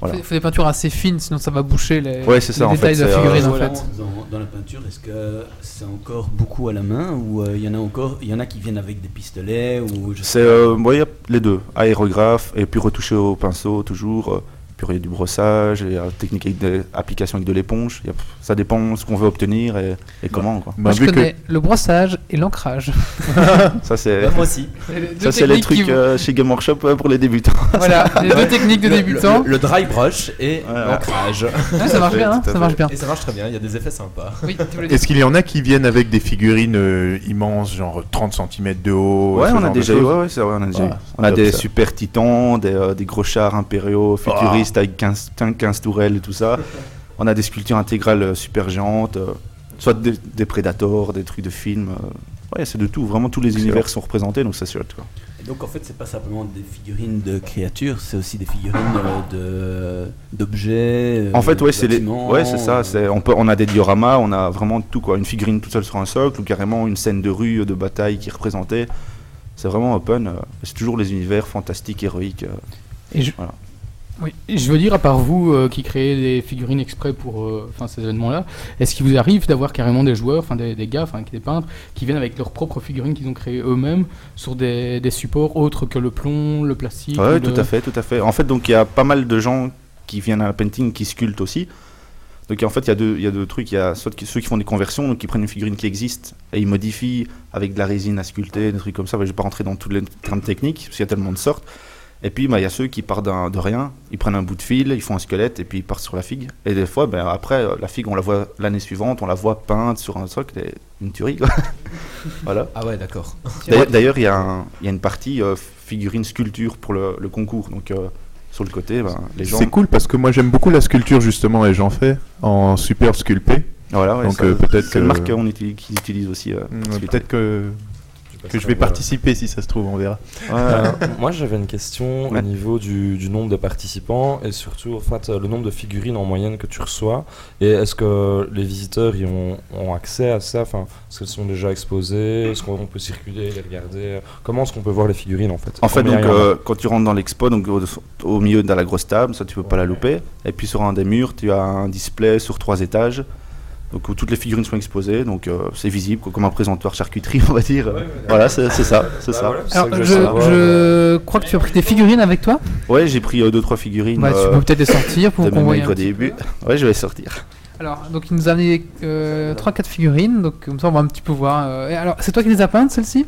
[0.00, 0.16] voilà.
[0.16, 2.70] Il faut des peintures assez fines, sinon ça va boucher les, Ouais, c'est ça, les
[2.70, 3.46] en détails fait, de la euh, figurine.
[3.46, 3.84] en fait.
[3.98, 7.62] Dans, dans la peinture, est-ce que c'est encore beaucoup à la main ou euh, il
[7.62, 10.40] y en a encore, il y en a qui viennent avec des pistolets ou C'est
[10.40, 14.42] euh, ouais, y a les deux, aérographe et puis retoucher au pinceau toujours.
[14.82, 17.46] Euh, puis il y a du brossage, il y a technique avec des applications avec
[17.46, 18.02] de l'éponge.
[18.40, 20.60] Ça dépend ce qu'on veut obtenir et, et comment.
[20.60, 20.74] Quoi.
[20.76, 22.92] Moi, je connais le brossage et l'ancrage.
[23.82, 24.24] ça c'est.
[24.26, 24.68] Ouais, moi aussi.
[25.20, 27.52] Ça c'est les trucs euh, chez Game Workshop euh, pour les débutants.
[27.76, 29.42] Voilà, les deux techniques de Le- débutants.
[29.44, 30.92] Le, le dry brush et Voilà.
[30.92, 31.42] l'ancrage.
[31.72, 32.88] Ouais, ça marche bien, hein, ça marche bien.
[32.90, 34.32] Et ça marche très bien, il y a des effets sympas.
[34.42, 34.56] Oui.
[34.90, 38.74] Est-ce qu'il y en a qui viennent avec des figurines euh, immenses, genre 30 cm
[38.82, 40.66] de haut Ouais, on a de déjà eu, choses ouais, ouais, c'est vrai, on a
[40.66, 40.88] déjà eu.
[40.92, 45.32] Ah, On a des super titans, des, euh, des gros chars impériaux futuristes avec 15,
[45.58, 46.58] 15 tourelles et tout ça.
[47.18, 49.32] on a des sculptures intégrales euh, super géantes, euh,
[49.78, 51.90] soit des, des prédators, des trucs de films.
[51.90, 54.94] euh, ouais, c'est de tout, vraiment tous les univers sont représentés, donc c'est chouette.
[54.94, 55.04] Quoi.
[55.42, 58.80] Et donc en fait, c'est pas simplement des figurines de créatures, c'est aussi des figurines
[59.34, 61.30] euh, de d'objets.
[61.34, 62.82] En fait, ouais, c'est les, ouais, c'est ça.
[62.84, 65.18] C'est, on peut, on a des dioramas, on a vraiment tout quoi.
[65.18, 68.18] Une figurine toute seule sur un socle ou carrément une scène de rue, de bataille
[68.18, 68.86] qui est représentée.
[69.56, 70.32] C'est vraiment open.
[70.62, 72.44] c'est toujours les univers fantastiques, héroïques.
[73.14, 73.52] Et je, voilà.
[74.22, 77.70] Oui, je veux dire, à part vous euh, qui créez des figurines exprès pour euh,
[77.86, 78.46] ces événements-là,
[78.80, 81.68] est-ce qu'il vous arrive d'avoir carrément des joueurs, enfin des, des gars, enfin des peintres,
[81.94, 85.84] qui viennent avec leurs propres figurines qu'ils ont créées eux-mêmes sur des, des supports autres
[85.86, 88.20] que le plomb, le plastique Ouais, ou tout le- à fait, tout à fait.
[88.20, 89.70] En fait, donc il y a pas mal de gens
[90.06, 91.68] qui viennent à la painting qui sculptent aussi.
[92.48, 93.72] Donc en fait, il y a deux, y a deux trucs.
[93.72, 95.74] Il y a soit qui- ceux qui font des conversions, donc qui prennent une figurine
[95.76, 99.18] qui existe et ils modifient avec de la résine à sculpter, des trucs comme ça.
[99.20, 101.38] Je vais pas rentrer dans tous les termes techniques parce qu'il y a tellement de
[101.38, 101.64] sortes.
[102.26, 104.56] Et puis, bah, il y a ceux qui partent de rien, ils prennent un bout
[104.56, 106.48] de fil, ils font un squelette et puis ils partent sur la figue.
[106.64, 109.34] Et des fois, ben, après, euh, la figue, on la voit l'année suivante, on la
[109.34, 111.36] voit peinte sur un socle, et une tuerie.
[111.36, 111.48] quoi.
[112.44, 112.66] voilà.
[112.74, 113.36] Ah ouais, d'accord.
[113.90, 117.16] D'ailleurs- il y, a un- il y a une partie euh, figurine sculpture pour le,
[117.20, 117.68] le concours.
[117.70, 118.08] Donc, euh,
[118.50, 119.58] sur le côté, ben, les gens.
[119.58, 123.14] C'est cool parce que moi j'aime beaucoup la sculpture justement et j'en fais en super
[123.14, 123.64] sculpté.
[123.92, 126.52] Voilà, ouais, Donc euh, peut-être c'est que une marque qu'on utilise, qu'ils utilisent aussi.
[126.52, 127.64] euh, Mm, peut-être que
[128.48, 130.18] que je vais participer si ça se trouve, on verra.
[130.50, 132.38] Ouais, Euh, moi j'avais une question Ouais.
[132.38, 136.16] au niveau du, du nombre de participants et surtout en fait, le nombre de figurines
[136.16, 137.24] en moyenne que tu reçois.
[137.60, 140.62] Et est-ce que les visiteurs y ont, ont accès à ça?
[140.62, 144.20] Enfin, Est-ce qu'elles sont déjà exposées Est-ce qu'on peut circuler, les regarder?
[144.42, 145.78] Comment est-ce qu'on peut voir les figurines en fait?
[145.82, 147.80] En fait, donc, euh, quand tu rentres dans l'expo, donc au,
[148.24, 150.18] au milieu de la grosse table, ça tu peux pas la louper.
[150.44, 153.24] Et puis sur un des murs, tu as un display sur trois étages,
[153.92, 155.24] donc où toutes les figurines sont exposées.
[155.24, 157.92] Donc euh, c'est visible quoi, comme un présentoir charcuterie, on va dire.
[158.28, 159.46] voilà, c'est c'est ça, c'est Bah ça.
[159.46, 160.12] voilà, c'est ça Alors, que je,
[160.50, 162.60] je crois que tu as pris des figurines avec toi?
[162.88, 164.22] Ouais, j'ai pris euh, deux trois figurines.
[164.22, 166.32] Ouais, tu euh, peux peut-être les sortir pour qu'on un au début.
[166.66, 167.44] Ouais, je vais les sortir.
[167.78, 171.20] Alors, donc il nous a amené 3-4 figurines, donc comme ça on va un petit
[171.20, 171.64] peu voir.
[171.68, 173.26] euh, et alors, c'est toi qui les as peintes, celles-ci?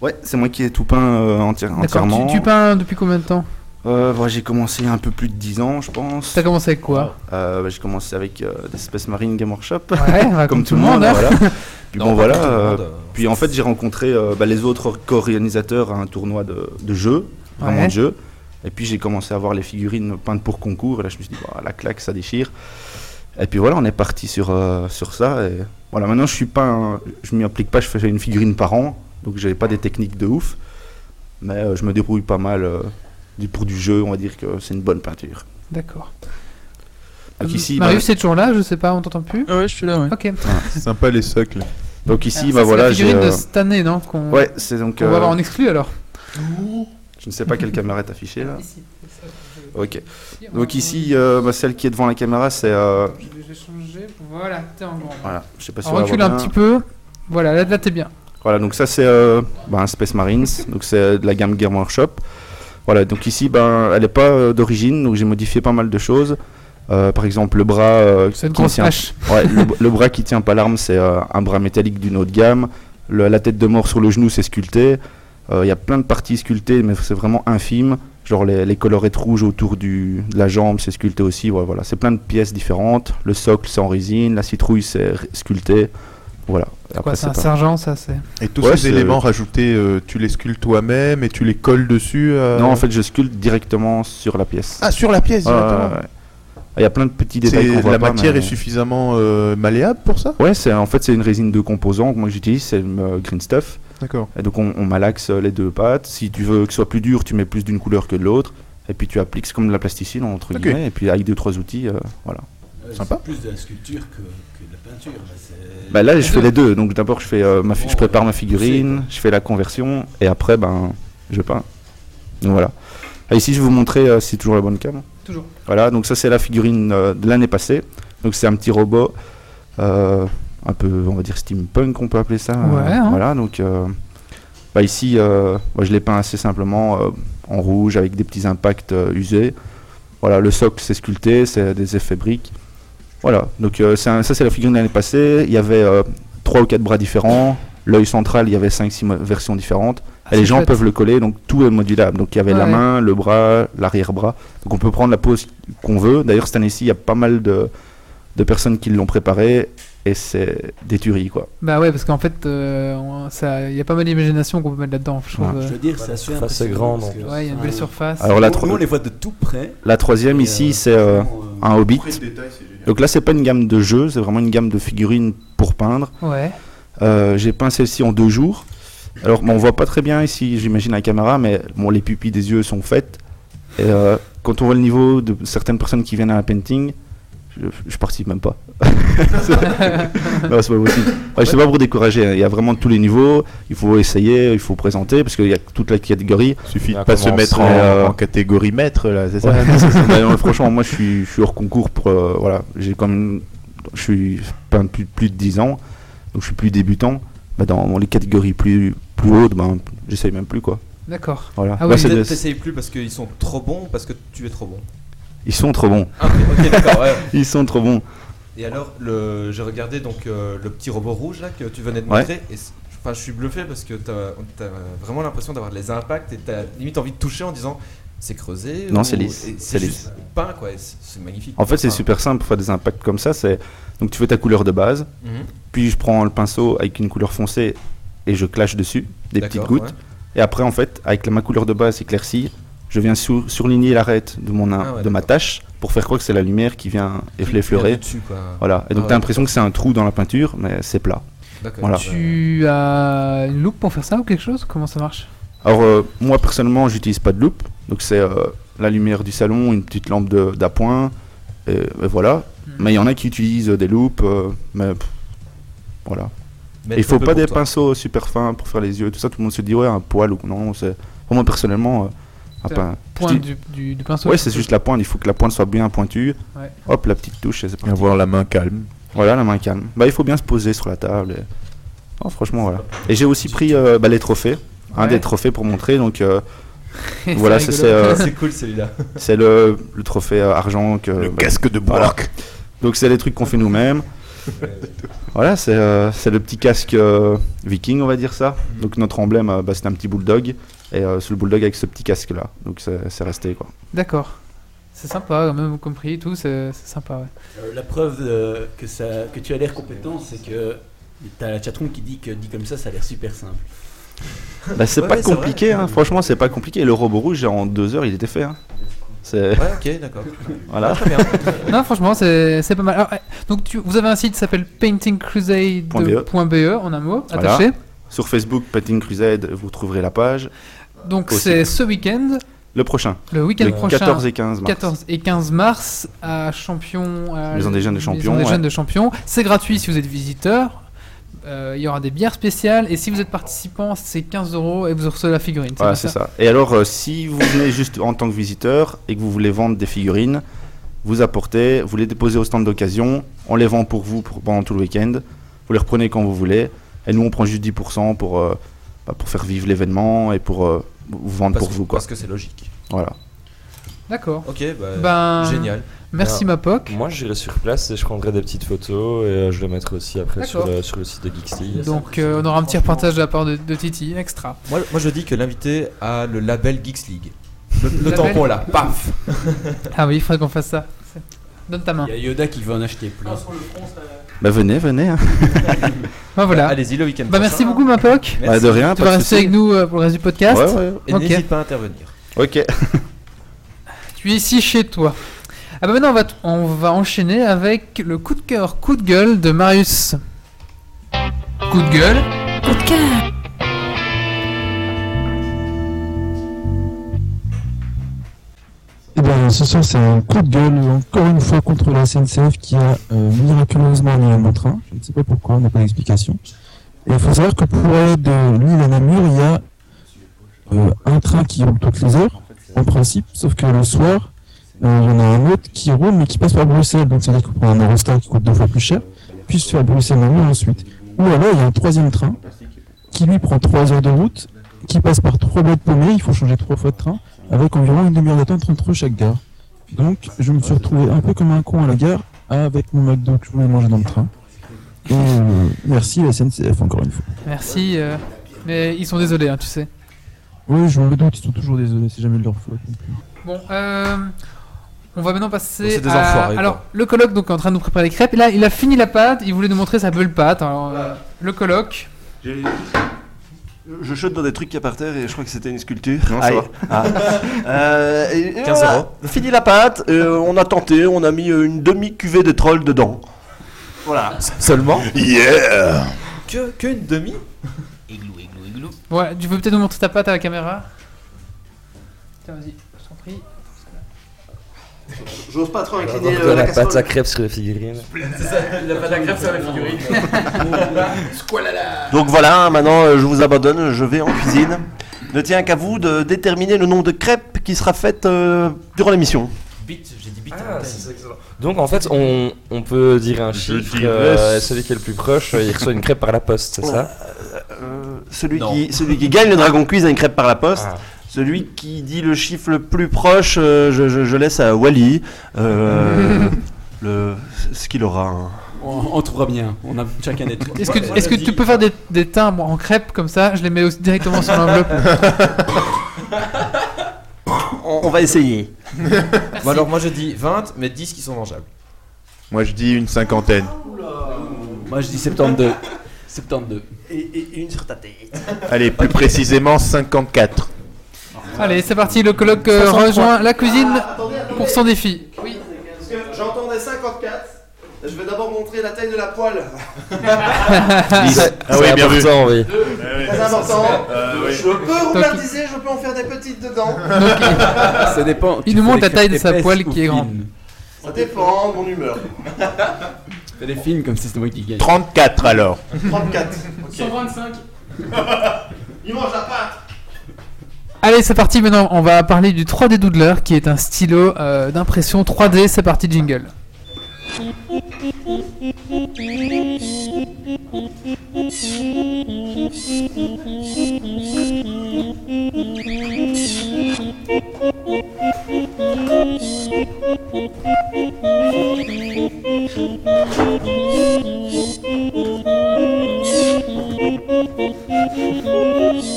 [0.00, 1.82] Ouais, c'est moi qui ai tout peint euh, entière- D'accord.
[2.02, 2.26] entièrement.
[2.26, 3.44] Tu, tu peins depuis combien de temps?
[3.86, 6.32] Euh, ouais, j'ai commencé il y a un peu plus de 10 ans, je pense.
[6.34, 9.80] T'as commencé avec quoi Euh, bah, j'ai commencé avec euh, des Space Marine Game Workshop.
[9.90, 11.12] Ouais, bah, comme tout le monde, hein.
[11.12, 11.30] voilà.
[11.92, 12.36] Puis Non, bon, voilà.
[12.42, 16.06] euh, monde, euh, puis en fait, j'ai rencontré euh, bah, les autres co-organisateurs à un
[16.06, 17.26] tournoi de, de jeux,
[17.60, 17.86] vraiment Ouais.
[17.86, 18.14] de jeux.
[18.64, 21.00] Et puis j'ai commencé à voir les figurines peintes pour concours.
[21.00, 22.50] Et là, je me suis dit, bah, la claque, ça déchire.
[23.38, 25.46] Et puis voilà, on est parti sur, euh, sur ça.
[25.46, 25.58] Et
[25.92, 27.80] voilà, maintenant, je suis pas, un- je m'y applique pas.
[27.80, 30.56] Je fais une figurine par an, donc j'avais pas des techniques de ouf.
[31.42, 32.64] Mais euh, je me débrouille pas mal.
[33.38, 35.44] Euh, du- pour du jeu, on va dire que c'est une bonne peinture.
[35.70, 36.12] D'accord.
[37.40, 39.68] Donc ici, Marius, bah, c'est toujours là, je sais pas, on t'entend plus Ah ouais,
[39.68, 40.08] je suis là, ouais.
[40.12, 40.32] Ok.
[40.70, 41.58] C'est sympa les socles.
[42.06, 43.04] donc ici, Ah, ça, bah c'est voilà, la j'ai.
[43.04, 44.98] figurine de euh, cette année, non qu'on- Ouais, c'est donc.
[44.98, 45.90] qu'on va euh, avoir en exclu alors.
[46.36, 48.56] Je ne sais pas quelle caméra est affichée là.
[49.74, 50.00] Ok.
[50.52, 52.70] Donc ici, euh, bah, celle qui est devant la caméra, c'est.
[52.70, 54.06] euh, Je vais changer.
[54.30, 55.14] Voilà, t'es en grand.
[55.22, 56.36] voilà, je sais pas si Alors, on la recule un bien.
[56.38, 56.80] petit peu.
[57.28, 58.08] Voilà, là, là t'es bien.
[58.44, 61.74] Voilà, donc ça c'est euh, bah, un Space Marines, donc c'est de la gamme Game
[61.74, 62.10] Workshop.
[62.86, 65.98] Voilà, donc ici, ben, elle n'est pas euh, d'origine, donc j'ai modifié pas mal de
[65.98, 66.36] choses.
[66.90, 67.82] Euh, par exemple, le bras.
[67.82, 68.84] euh, qui tient-.
[69.30, 72.30] Ouais, le, le bras qui tient pas l'arme, c'est euh, un bras métallique d'une haute
[72.30, 72.68] gamme.
[73.08, 74.96] Le- la tête de mort sur le genou, c'est sculpté.
[75.52, 77.98] Il y a plein de parties sculptées, mais c'est vraiment infime.
[78.24, 81.50] Genre les, les colorettes rouges autour du, de la jambe, c'est sculpté aussi.
[81.50, 83.12] Ouais, voilà, c'est plein de pièces différentes.
[83.24, 84.34] Le socle, c'est en résine.
[84.34, 85.88] La citrouille, c'est sculpté.
[86.46, 86.66] Voilà.
[86.92, 88.16] C'est un pas- sergent, ça c'est.
[88.40, 91.88] Et tous Ouais, ces éléments rajoutés, euh, tu les sculptes toi-même et tu les colles
[91.88, 94.78] dessus euh, Non, en fait, je sculpte directement sur la pièce.
[94.82, 96.02] Ah, sur la pièce directement ouais.
[96.76, 98.42] Il y a plein de petits détails qu'on C'est- voit La pas, matière mais- est
[98.42, 100.34] suffisamment euh, malléable pour ça?
[100.40, 103.18] Ouais, c'est en fait c'est une résine de composants que moi j'utilise, c'est le euh,
[103.22, 103.78] Green Stuff.
[104.00, 104.28] D'accord.
[104.38, 106.06] Et donc on, on malaxe les deux pattes.
[106.06, 108.24] Si tu veux que ce soit plus dur, tu mets plus d'une couleur que de
[108.24, 108.52] l'autre.
[108.88, 110.88] Et puis tu appliques, comme de la plasticine entre guillemets.
[110.88, 111.92] Et puis avec deux trois outils, euh,
[112.24, 112.40] voilà.
[112.86, 113.20] Euh, Sympa.
[113.24, 114.22] C'est plus de la sculpture que
[114.68, 115.12] de la peinture.
[115.90, 116.74] Bah là je fais les deux.
[116.74, 119.40] Donc d'abord je fais euh, ma, fi- je prépare ouais, ma figurine, je fais la
[119.40, 120.92] conversion et après ben
[121.30, 121.62] je peins.
[122.42, 122.70] Donc voilà.
[123.30, 125.02] Ah, ici je vais vous montrer euh, si c'est toujours la bonne cam.
[125.24, 125.44] Toujours.
[125.66, 127.82] Voilà, donc ça c'est la figurine euh, de l'année passée.
[128.22, 129.14] Donc c'est un petit robot,
[129.78, 130.26] euh,
[130.66, 132.52] un peu, on va dire steampunk, on peut appeler ça.
[132.52, 133.06] Ouais, euh, hein.
[133.10, 133.86] Voilà, donc euh,
[134.74, 137.10] bah, ici, euh, je l'ai peint assez simplement euh,
[137.48, 139.54] en rouge avec des petits impacts euh, usés.
[140.20, 142.52] Voilà, le socle c'est sculpté, c'est des effets briques.
[143.24, 145.44] Voilà, donc euh, c'est un- ça c'est la figurine de l'année passée.
[145.48, 146.02] Il y avait euh,
[146.44, 147.56] trois ou quatre bras différents.
[147.86, 150.02] L'œil central, il y avait 5-6 versions différentes.
[150.26, 150.68] Ah, et les gens chouette.
[150.68, 152.16] peuvent le coller, donc tout est modulable.
[152.18, 154.36] Donc il y avait la main, le bras, l'arrière-bras.
[154.62, 155.46] Donc on peut prendre la pose
[155.82, 156.22] qu'on veut.
[156.24, 157.68] D'ailleurs, cette année-ci, il y a pas mal de,
[158.36, 159.68] de personnes qui l'ont préparé
[160.06, 161.48] et c'est des tueries quoi.
[161.62, 163.28] Bah ouais, parce qu'en fait, euh,
[163.70, 165.22] il y a pas mal d'imagination qu'on peut mettre là-dedans.
[165.26, 165.46] Je trouve.
[165.54, 165.62] Ouais.
[165.62, 167.30] Je veux dire, c'est assez surface impressionnant grande, que-.
[167.30, 168.22] Ouais, il y a une belle surface.
[168.22, 169.72] Alors la, Nous, on les voit de tout près.
[169.84, 171.22] la troisième ici, euh, c'est euh,
[171.62, 172.00] un Hobbit.
[172.86, 175.74] Donc là, c'est pas une gamme de jeux, c'est vraiment une gamme de figurines pour
[175.74, 176.10] peindre.
[176.22, 176.50] Ouais.
[177.02, 178.64] Euh, J'ai peint celle-ci en deux jours.
[179.24, 182.50] Alors, on voit pas très bien ici, j'imagine, la caméra, mais bon, les pupilles des
[182.50, 183.18] yeux sont faites.
[183.78, 186.92] Et euh, quand on voit le niveau de certaines personnes qui viennent à un painting,
[187.60, 188.56] je, je participe même pas.
[188.84, 188.88] non,
[189.42, 191.12] c'est pas possible.
[191.36, 192.32] Ouais, c'est pas pour décourager, hein.
[192.32, 195.46] il y a vraiment tous les niveaux, il faut essayer, il faut présenter, parce qu'il
[195.48, 196.56] y a toute la catégorie.
[196.66, 199.78] Suffit de pas se mettre en, euh, en catégorie maître là, c'est ça Ouais, non,
[199.78, 200.02] c'est ça.
[200.02, 202.08] Bah, non, franchement, moi je suis, je suis hors concours pour.
[202.08, 203.40] euh, voilà, j'ai quand même.
[203.92, 204.40] Je suis
[204.70, 205.78] peint plus, plus de 10 ans,
[206.32, 207.20] donc je suis plus débutant.
[207.58, 210.80] Bah, dans les catégories plus, plus hautes, ben, j'essaye même plus quoi.
[211.06, 211.52] D'accord.
[211.54, 211.76] Voilà.
[211.80, 214.48] Ah Là, oui, T'essayes plus parce qu'ils sont trop bons ou parce que tu es
[214.48, 214.78] trop bon?
[215.46, 216.08] Ils sont trop bons.
[216.20, 217.14] Ah, ok, ok, d'accord, ouais.
[217.34, 218.02] Ils sont trop bons.
[218.56, 222.00] Et alors, le, j'ai regardé donc euh, le petit robot rouge là que tu venais
[222.02, 222.20] de Ouais.
[222.20, 222.40] montrer.
[222.50, 222.54] Et
[223.00, 224.12] enfin, je suis bluffé parce que t'as
[224.64, 224.68] as
[225.04, 227.78] vraiment l'impression d'avoir les impacts et t'as limite envie de toucher en disant
[228.20, 230.08] C'est creusé Non, ou- c'est lisse, c'est C'est lisse.
[230.34, 230.68] peint, quoi.
[230.76, 231.54] C'est c'est magnifique.
[231.58, 233.32] En fait, c'est super simple pour faire des impacts comme ça.
[233.34, 233.58] C'est
[234.00, 235.30] donc tu fais ta couleur de base, mhm.
[235.72, 237.74] puis je prends le pinceau avec une couleur foncée
[238.26, 239.82] et je clash dessus des petites gouttes.
[239.82, 239.88] ouais.
[240.36, 242.50] Et après, en fait, avec ma couleur de base éclaircie,
[242.94, 246.18] je viens sur- surligner l'arête de mon Ah ouais, de ma tâche pour faire croire
[246.20, 247.88] que c'est la lumière qui vient Qui- qui effleurer.
[247.90, 248.36] vient dessus, quoi.
[248.60, 248.86] Voilà.
[248.88, 251.00] Et donc Ah t'as ouais, l'impression que c'est un trou dans la peinture, mais c'est
[251.00, 251.20] plat.
[251.80, 251.96] Voilà.
[251.96, 254.64] Tu as une loupe pour faire ça ou quelque chose?
[254.68, 255.26] Comment ça marche?
[255.64, 258.28] Alors euh, moi personnellement, j'utilise pas de loupe, donc c'est euh,
[258.78, 261.10] la lumière du salon, une petite lampe de- d'appoint,
[261.66, 262.42] et, et voilà.
[262.66, 262.70] Hmm.
[262.78, 265.08] Mais il y en a qui utilisent des loupes, euh, mais pff,
[266.06, 266.28] voilà.
[266.96, 267.56] Il faut pas des toi.
[267.58, 269.28] pinceaux super fins pour faire les yeux, tout ça.
[269.30, 270.74] Tout le monde se dit ouais un poil ou non.
[270.74, 270.94] C'est
[271.26, 272.10] pour moi personnellement.
[272.64, 274.78] Euh, un C'est pin- Point je dis- du, du, du pinceau Ouais, c'est juste la
[274.80, 275.00] pointe.
[275.00, 276.34] Il faut que la pointe soit bien pointue.
[276.56, 276.70] Ouais.
[276.88, 278.84] Hop, la petite touche et avoir la main calme.
[279.14, 279.84] Voilà, la main calme.
[279.96, 281.32] Bah, il faut bien se poser sur la table.
[281.38, 281.42] et-
[282.24, 282.82] Oh, franchement, voilà.
[283.08, 284.56] Et j'ai aussi pris euh, bah, les trophées.
[284.96, 285.08] Un Ouais.
[285.08, 285.96] des trophées pour montrer.
[285.98, 286.40] Donc euh,
[287.24, 288.90] C'est voilà, c'est euh, C'est cool celui-là.
[289.16, 290.98] c'est le, le trophée euh, argent.
[290.98, 292.06] Que, Le bah, casque de voilà.
[292.06, 292.30] Bork.
[292.82, 294.02] Donc c'est les trucs qu'on fait nous-mêmes.
[295.34, 298.56] Voilà, c'est euh, le petit casque euh, viking, on va dire ça.
[298.80, 300.54] Donc notre emblème, euh, bah, c'est un petit bulldog.
[300.94, 302.48] Et euh, le bulldog avec ce petit casque-là.
[302.64, 303.66] Donc c'est resté quoi.
[303.92, 304.38] D'accord.
[304.92, 307.16] C'est sympa, même compris et tout, c'est sympa.
[307.16, 307.24] Ouais.
[307.58, 310.76] Euh, la preuve euh, que, ça, que tu as l'air compétent, c'est que
[311.38, 313.54] t'as la chatroom qui dit que dit comme ça, ça a l'air super simple.
[314.78, 315.82] Bah, c'est Ouais, pas compliqué, vrai.
[315.82, 315.88] hein.
[315.88, 316.84] franchement, c'est pas compliqué.
[316.84, 318.44] Le robot rouge, en deux heures, il était fait.
[318.44, 318.56] hein.
[319.22, 319.58] C'est.
[319.58, 320.22] Ouais, ok, d'accord.
[320.68, 320.92] Voilà.
[320.94, 321.18] Très bien.
[321.72, 322.94] Non, franchement, c'est c'est pas mal.
[322.94, 323.16] Alors, euh,
[323.48, 327.54] donc, tu, vous avez un site qui s'appelle paintingcrusade.be en un mot, Voilà.
[327.54, 327.70] attaché.
[328.10, 330.48] Sur Facebook, Painting Crusade, vous trouverez la page.
[331.08, 332.38] Donc, c'est ce week-end,
[332.74, 333.98] Le prochain, le week-end prochain.
[333.98, 334.66] 14 et 15 mars.
[334.66, 337.34] 14 et 15 mars à Champion.
[337.34, 338.48] à Maison des Jeunes de Champion, des ouais.
[338.50, 339.10] Jeunes de Champion.
[339.26, 340.82] C'est gratuit si vous êtes visiteur.
[341.46, 344.86] Euh, Il y aura des bières spéciales et si vous êtes participant, c'est 15 euros
[344.86, 345.72] et vous recevez la figurine.
[345.72, 346.30] c'est Voilà, c'est ça.
[346.38, 349.50] Et alors, euh, si vous venez juste en tant que visiteur et que vous voulez
[349.50, 350.40] vendre des figurines,
[351.04, 354.62] vous apportez, vous les déposez au stand d'occasion, on les vend pour vous pour, pendant
[354.62, 355.12] tout le week-end,
[355.66, 356.70] vous les reprenez quand vous voulez,
[357.06, 358.54] et nous on prend juste 10% pour, euh,
[359.06, 361.84] bah, pour faire vivre l'événement et pour vous vendre Parce pour que- vous.
[361.86, 361.98] Quoi.
[361.98, 362.70] Parce que c'est logique.
[362.90, 363.12] Voilà.
[364.10, 364.44] D'accord.
[364.46, 364.86] Ok, bah,
[365.44, 365.82] Ben, génial.
[366.12, 366.48] Merci Ah.
[366.48, 366.90] Mapoc.
[366.90, 369.96] Moi, j'irai sur place et je prendrai des petites photos et euh, je les mettrai
[369.96, 371.84] aussi après sur le, sur le site de Geeks League.
[371.84, 374.56] Donc euh, on aura un petit reportage de la part de, de Titi, extra.
[374.70, 377.32] Moi, moi, je dis que l'invité a le label Geeks League.
[377.82, 379.08] Le, le tampon là, paf
[379.96, 380.86] Ah oui, il faudrait qu'on fasse ça.
[381.68, 382.04] Donne ta main.
[382.08, 383.26] Il y a Yoda qui veut en acheter plus.
[384.44, 385.08] Bah venez, venez.
[385.08, 385.16] hein.
[386.36, 386.68] Bah voilà.
[386.68, 388.36] Allez-y le week-end Bah merci beaucoup Mapoc.
[388.44, 390.60] Bah, de rien, Tu vas rester avec nous euh, pour le reste du podcast.
[390.60, 390.92] Ouais, ouais.
[391.06, 392.06] Et n'hésite pas à intervenir.
[392.36, 392.58] Ok.
[394.16, 395.14] Tu es ici chez toi.
[395.80, 398.96] Ah bah maintenant on va, t- on va enchaîner avec le coup de cœur, coup
[398.96, 400.14] de gueule de Marius.
[401.70, 402.16] Coup de gueule.
[402.64, 403.32] Coup de cœur.
[409.16, 412.58] Eh bien, ce soir, c'est un coup de gueule, encore une fois, contre la SNCF
[412.58, 414.80] qui a euh, miraculeusement annulé mon train.
[414.90, 416.36] Je ne sais pas pourquoi, on n'a pas d'explication.
[417.06, 419.60] Et il faut savoir que pour aller de Lille à Namur, il y a
[420.72, 422.42] euh, un train qui roule toutes les heures,
[422.74, 424.32] en principe, sauf que le soir,
[424.84, 427.06] euh, il y en a un autre qui roule, mais qui passe par Bruxelles.
[427.06, 429.00] Donc, c'est-à-dire qu'on prend un Eurostar qui coûte deux fois plus cher,
[429.46, 430.84] puis se faire Bruxelles-Namur ensuite.
[431.18, 432.34] Ou alors, il y a un troisième train
[433.12, 434.48] qui, lui, prend trois heures de route,
[434.88, 438.06] qui passe par trois boîtes paumées, il faut changer trois fois de train avec environ
[438.06, 439.36] une demi-heure d'attente entre chaque gare.
[439.92, 443.02] Donc, je me suis retrouvé un peu comme un con à la gare avec mon
[443.02, 444.26] McDo que je voulais manger dans le train.
[445.10, 447.24] Et euh, merci la SNCF encore une fois.
[447.46, 447.94] Merci.
[447.96, 448.16] euh,
[448.66, 449.86] mais ils sont désolés, hein, tu sais.
[450.66, 452.78] Oui, je me doute, ils sont toujours désolés, c'est jamais de leur faute.
[453.44, 454.16] Bon, euh,
[455.14, 456.20] on va maintenant passer Bon, c'est des à...
[456.30, 456.84] enfoirés, Alors, quoi.
[456.94, 458.32] le coloc donc est en train de nous préparer les crêpes.
[458.32, 459.42] Et là, il a fini la pâte.
[459.46, 460.62] Il voulait nous montrer sa belle pâte.
[460.62, 462.08] Alors, euh, le coloc.
[464.02, 465.68] Je chute dans des trucs qu'il y a par terre et je crois que c'était
[465.68, 466.18] une sculpture.
[466.30, 466.54] Non, ça Aïe.
[466.56, 466.64] va.
[466.90, 467.04] Ah.
[467.66, 469.08] Euh, et- et 15 voilà, euros.
[469.26, 472.82] Fini la pâte, euh, on a tenté, on a mis euh, une demi-cuvée de troll
[472.84, 473.20] dedans.
[474.06, 474.34] Voilà.
[474.58, 476.04] Seulement Yeah
[476.48, 477.34] que, que une demi
[479.10, 480.82] Ouais, tu veux peut-être nous montrer ta pâte à la caméra?
[482.44, 483.40] Tiens, vas-y, je t'en prie.
[485.52, 487.96] J'ose pas trop incliner euh, la la pâte à crêpes sur les figurines.
[488.36, 489.98] C'est ça, la pâte à crêpes sur la figurine.
[491.32, 492.10] Squalala.
[492.12, 494.78] Donc voilà, maintenant euh, je vous abandonne, je vais en cuisine.
[495.32, 499.10] Ne tient qu'à vous de déterminer le nombre de crêpes qui sera faite euh, durant
[499.10, 499.50] l'émission.
[499.86, 500.54] Bite, j'ai dit bite.
[500.58, 501.34] Ah, c'est excellent.
[501.60, 503.96] Donc en fait, on, on peut dire un chiffre.
[504.02, 506.86] euh, celui qui est le plus proche, il reçoit une crêpe par la poste, c'est
[506.86, 507.10] ça
[507.82, 508.72] Euh, celui, Non.
[508.72, 510.86] qui, celui qui gagne le Dragon Quiz a une crêpe par la poste.
[510.88, 510.96] Ah.
[511.34, 515.20] Celui qui dit le chiffre le plus proche, euh, je, je- je laisse à Wally.
[515.58, 516.48] euh,
[517.02, 517.34] le,
[517.72, 518.28] ce qu'il aura.
[518.28, 518.50] hein.
[518.84, 519.74] On, on trouvera bien.
[519.82, 520.78] On a chacun des trucs.
[520.78, 520.92] Est-ce
[521.28, 523.56] que, tu peux faire des, des timbres en crêpes comme ça?
[523.56, 524.86] Je les mets aussi directement sur l'enveloppe.
[527.84, 528.72] on, on va essayer.
[529.64, 531.64] Bon, alors moi je dis 20, mais 10 qui sont mangeables.
[532.52, 533.64] Moi je dis une cinquantaine.
[534.88, 535.72] Moi je dis 72.
[536.28, 536.82] 72.
[537.10, 538.12] Et, et une sur ta tête.
[538.70, 540.68] Allez, plus précisément 54.
[541.58, 543.06] Allez, c'est parti, le colloque euh, 63.
[543.06, 544.02] rejoint la cuisine
[544.56, 545.22] pour son défi.
[545.36, 545.48] Parce
[546.08, 547.32] que j'entendais 54.
[548.06, 549.62] Je vais d'abord montrer la taille de la poêle.
[551.70, 552.18] Ah oui, bien vu.
[552.18, 552.64] important, oui.
[553.28, 553.86] Très important.
[554.10, 556.94] Euh, Je peux roulardiser, je peux en faire des petites dedans.
[558.14, 558.60] Ça dépend.
[558.66, 560.28] Il nous montre la taille de sa poêle qui est grande.
[561.02, 562.18] Ça dépend de mon humeur.
[563.58, 564.78] Fais des films comme si c'était moi qui gagne.
[564.78, 565.78] 34 alors.
[566.10, 566.48] 34.
[566.86, 566.94] Ok.
[566.94, 567.52] 125.
[569.06, 569.83] Il mange la pâte.
[571.06, 571.60] Allez, c'est parti.
[571.60, 575.68] Maintenant, on va parler du 3D Doodler, qui est un stylo euh, d'impression 3D.
[575.68, 576.46] C'est parti, jingle.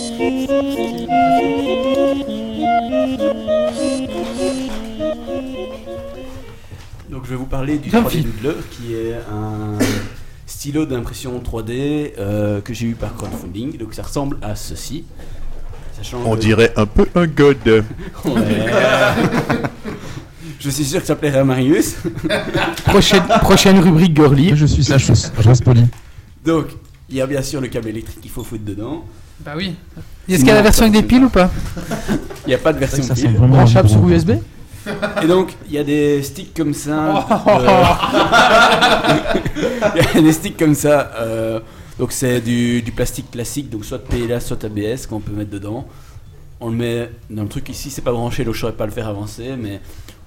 [7.10, 8.28] Donc je vais vous parler du Jean-Philippe.
[8.28, 9.78] 3D Doodler qui est un
[10.46, 13.78] stylo d'impression 3D euh, que j'ai eu par crowdfunding.
[13.78, 15.06] Donc ça ressemble à ceci.
[15.96, 17.58] Sachant On que- dirait un peu un god.
[18.26, 18.66] Ouais.
[20.60, 21.96] je suis sûr que ça plairait à Marius.
[22.86, 24.56] Prochaine, prochaine rubrique girly.
[24.56, 25.84] Je suis sa chausse, je reste poli.
[26.46, 26.68] Donc
[27.10, 29.06] il y a bien sûr le câble électrique qu'il faut foutre dedans.
[29.42, 29.76] Bah oui.
[30.28, 31.50] Est-ce qu'il y a la version avec des piles ou pas
[32.46, 33.34] Il n'y a pas de version pile.
[33.38, 34.08] Branchable sur.
[34.08, 34.32] USB
[35.24, 37.26] Et donc, il y a des sticks comme ça.
[37.30, 37.50] Oh.
[37.60, 37.84] euh,
[40.14, 41.12] Il y a des sticks comme ça.
[41.18, 41.60] euh,
[42.00, 45.88] donc, c'est du, du plastique classique, donc soit PLA, soit ABS qu'on peut mettre dedans.
[46.60, 48.92] On le met dans le truc ici, c'est pas branché, donc je saurais pas le
[48.92, 49.80] faire avancer, mais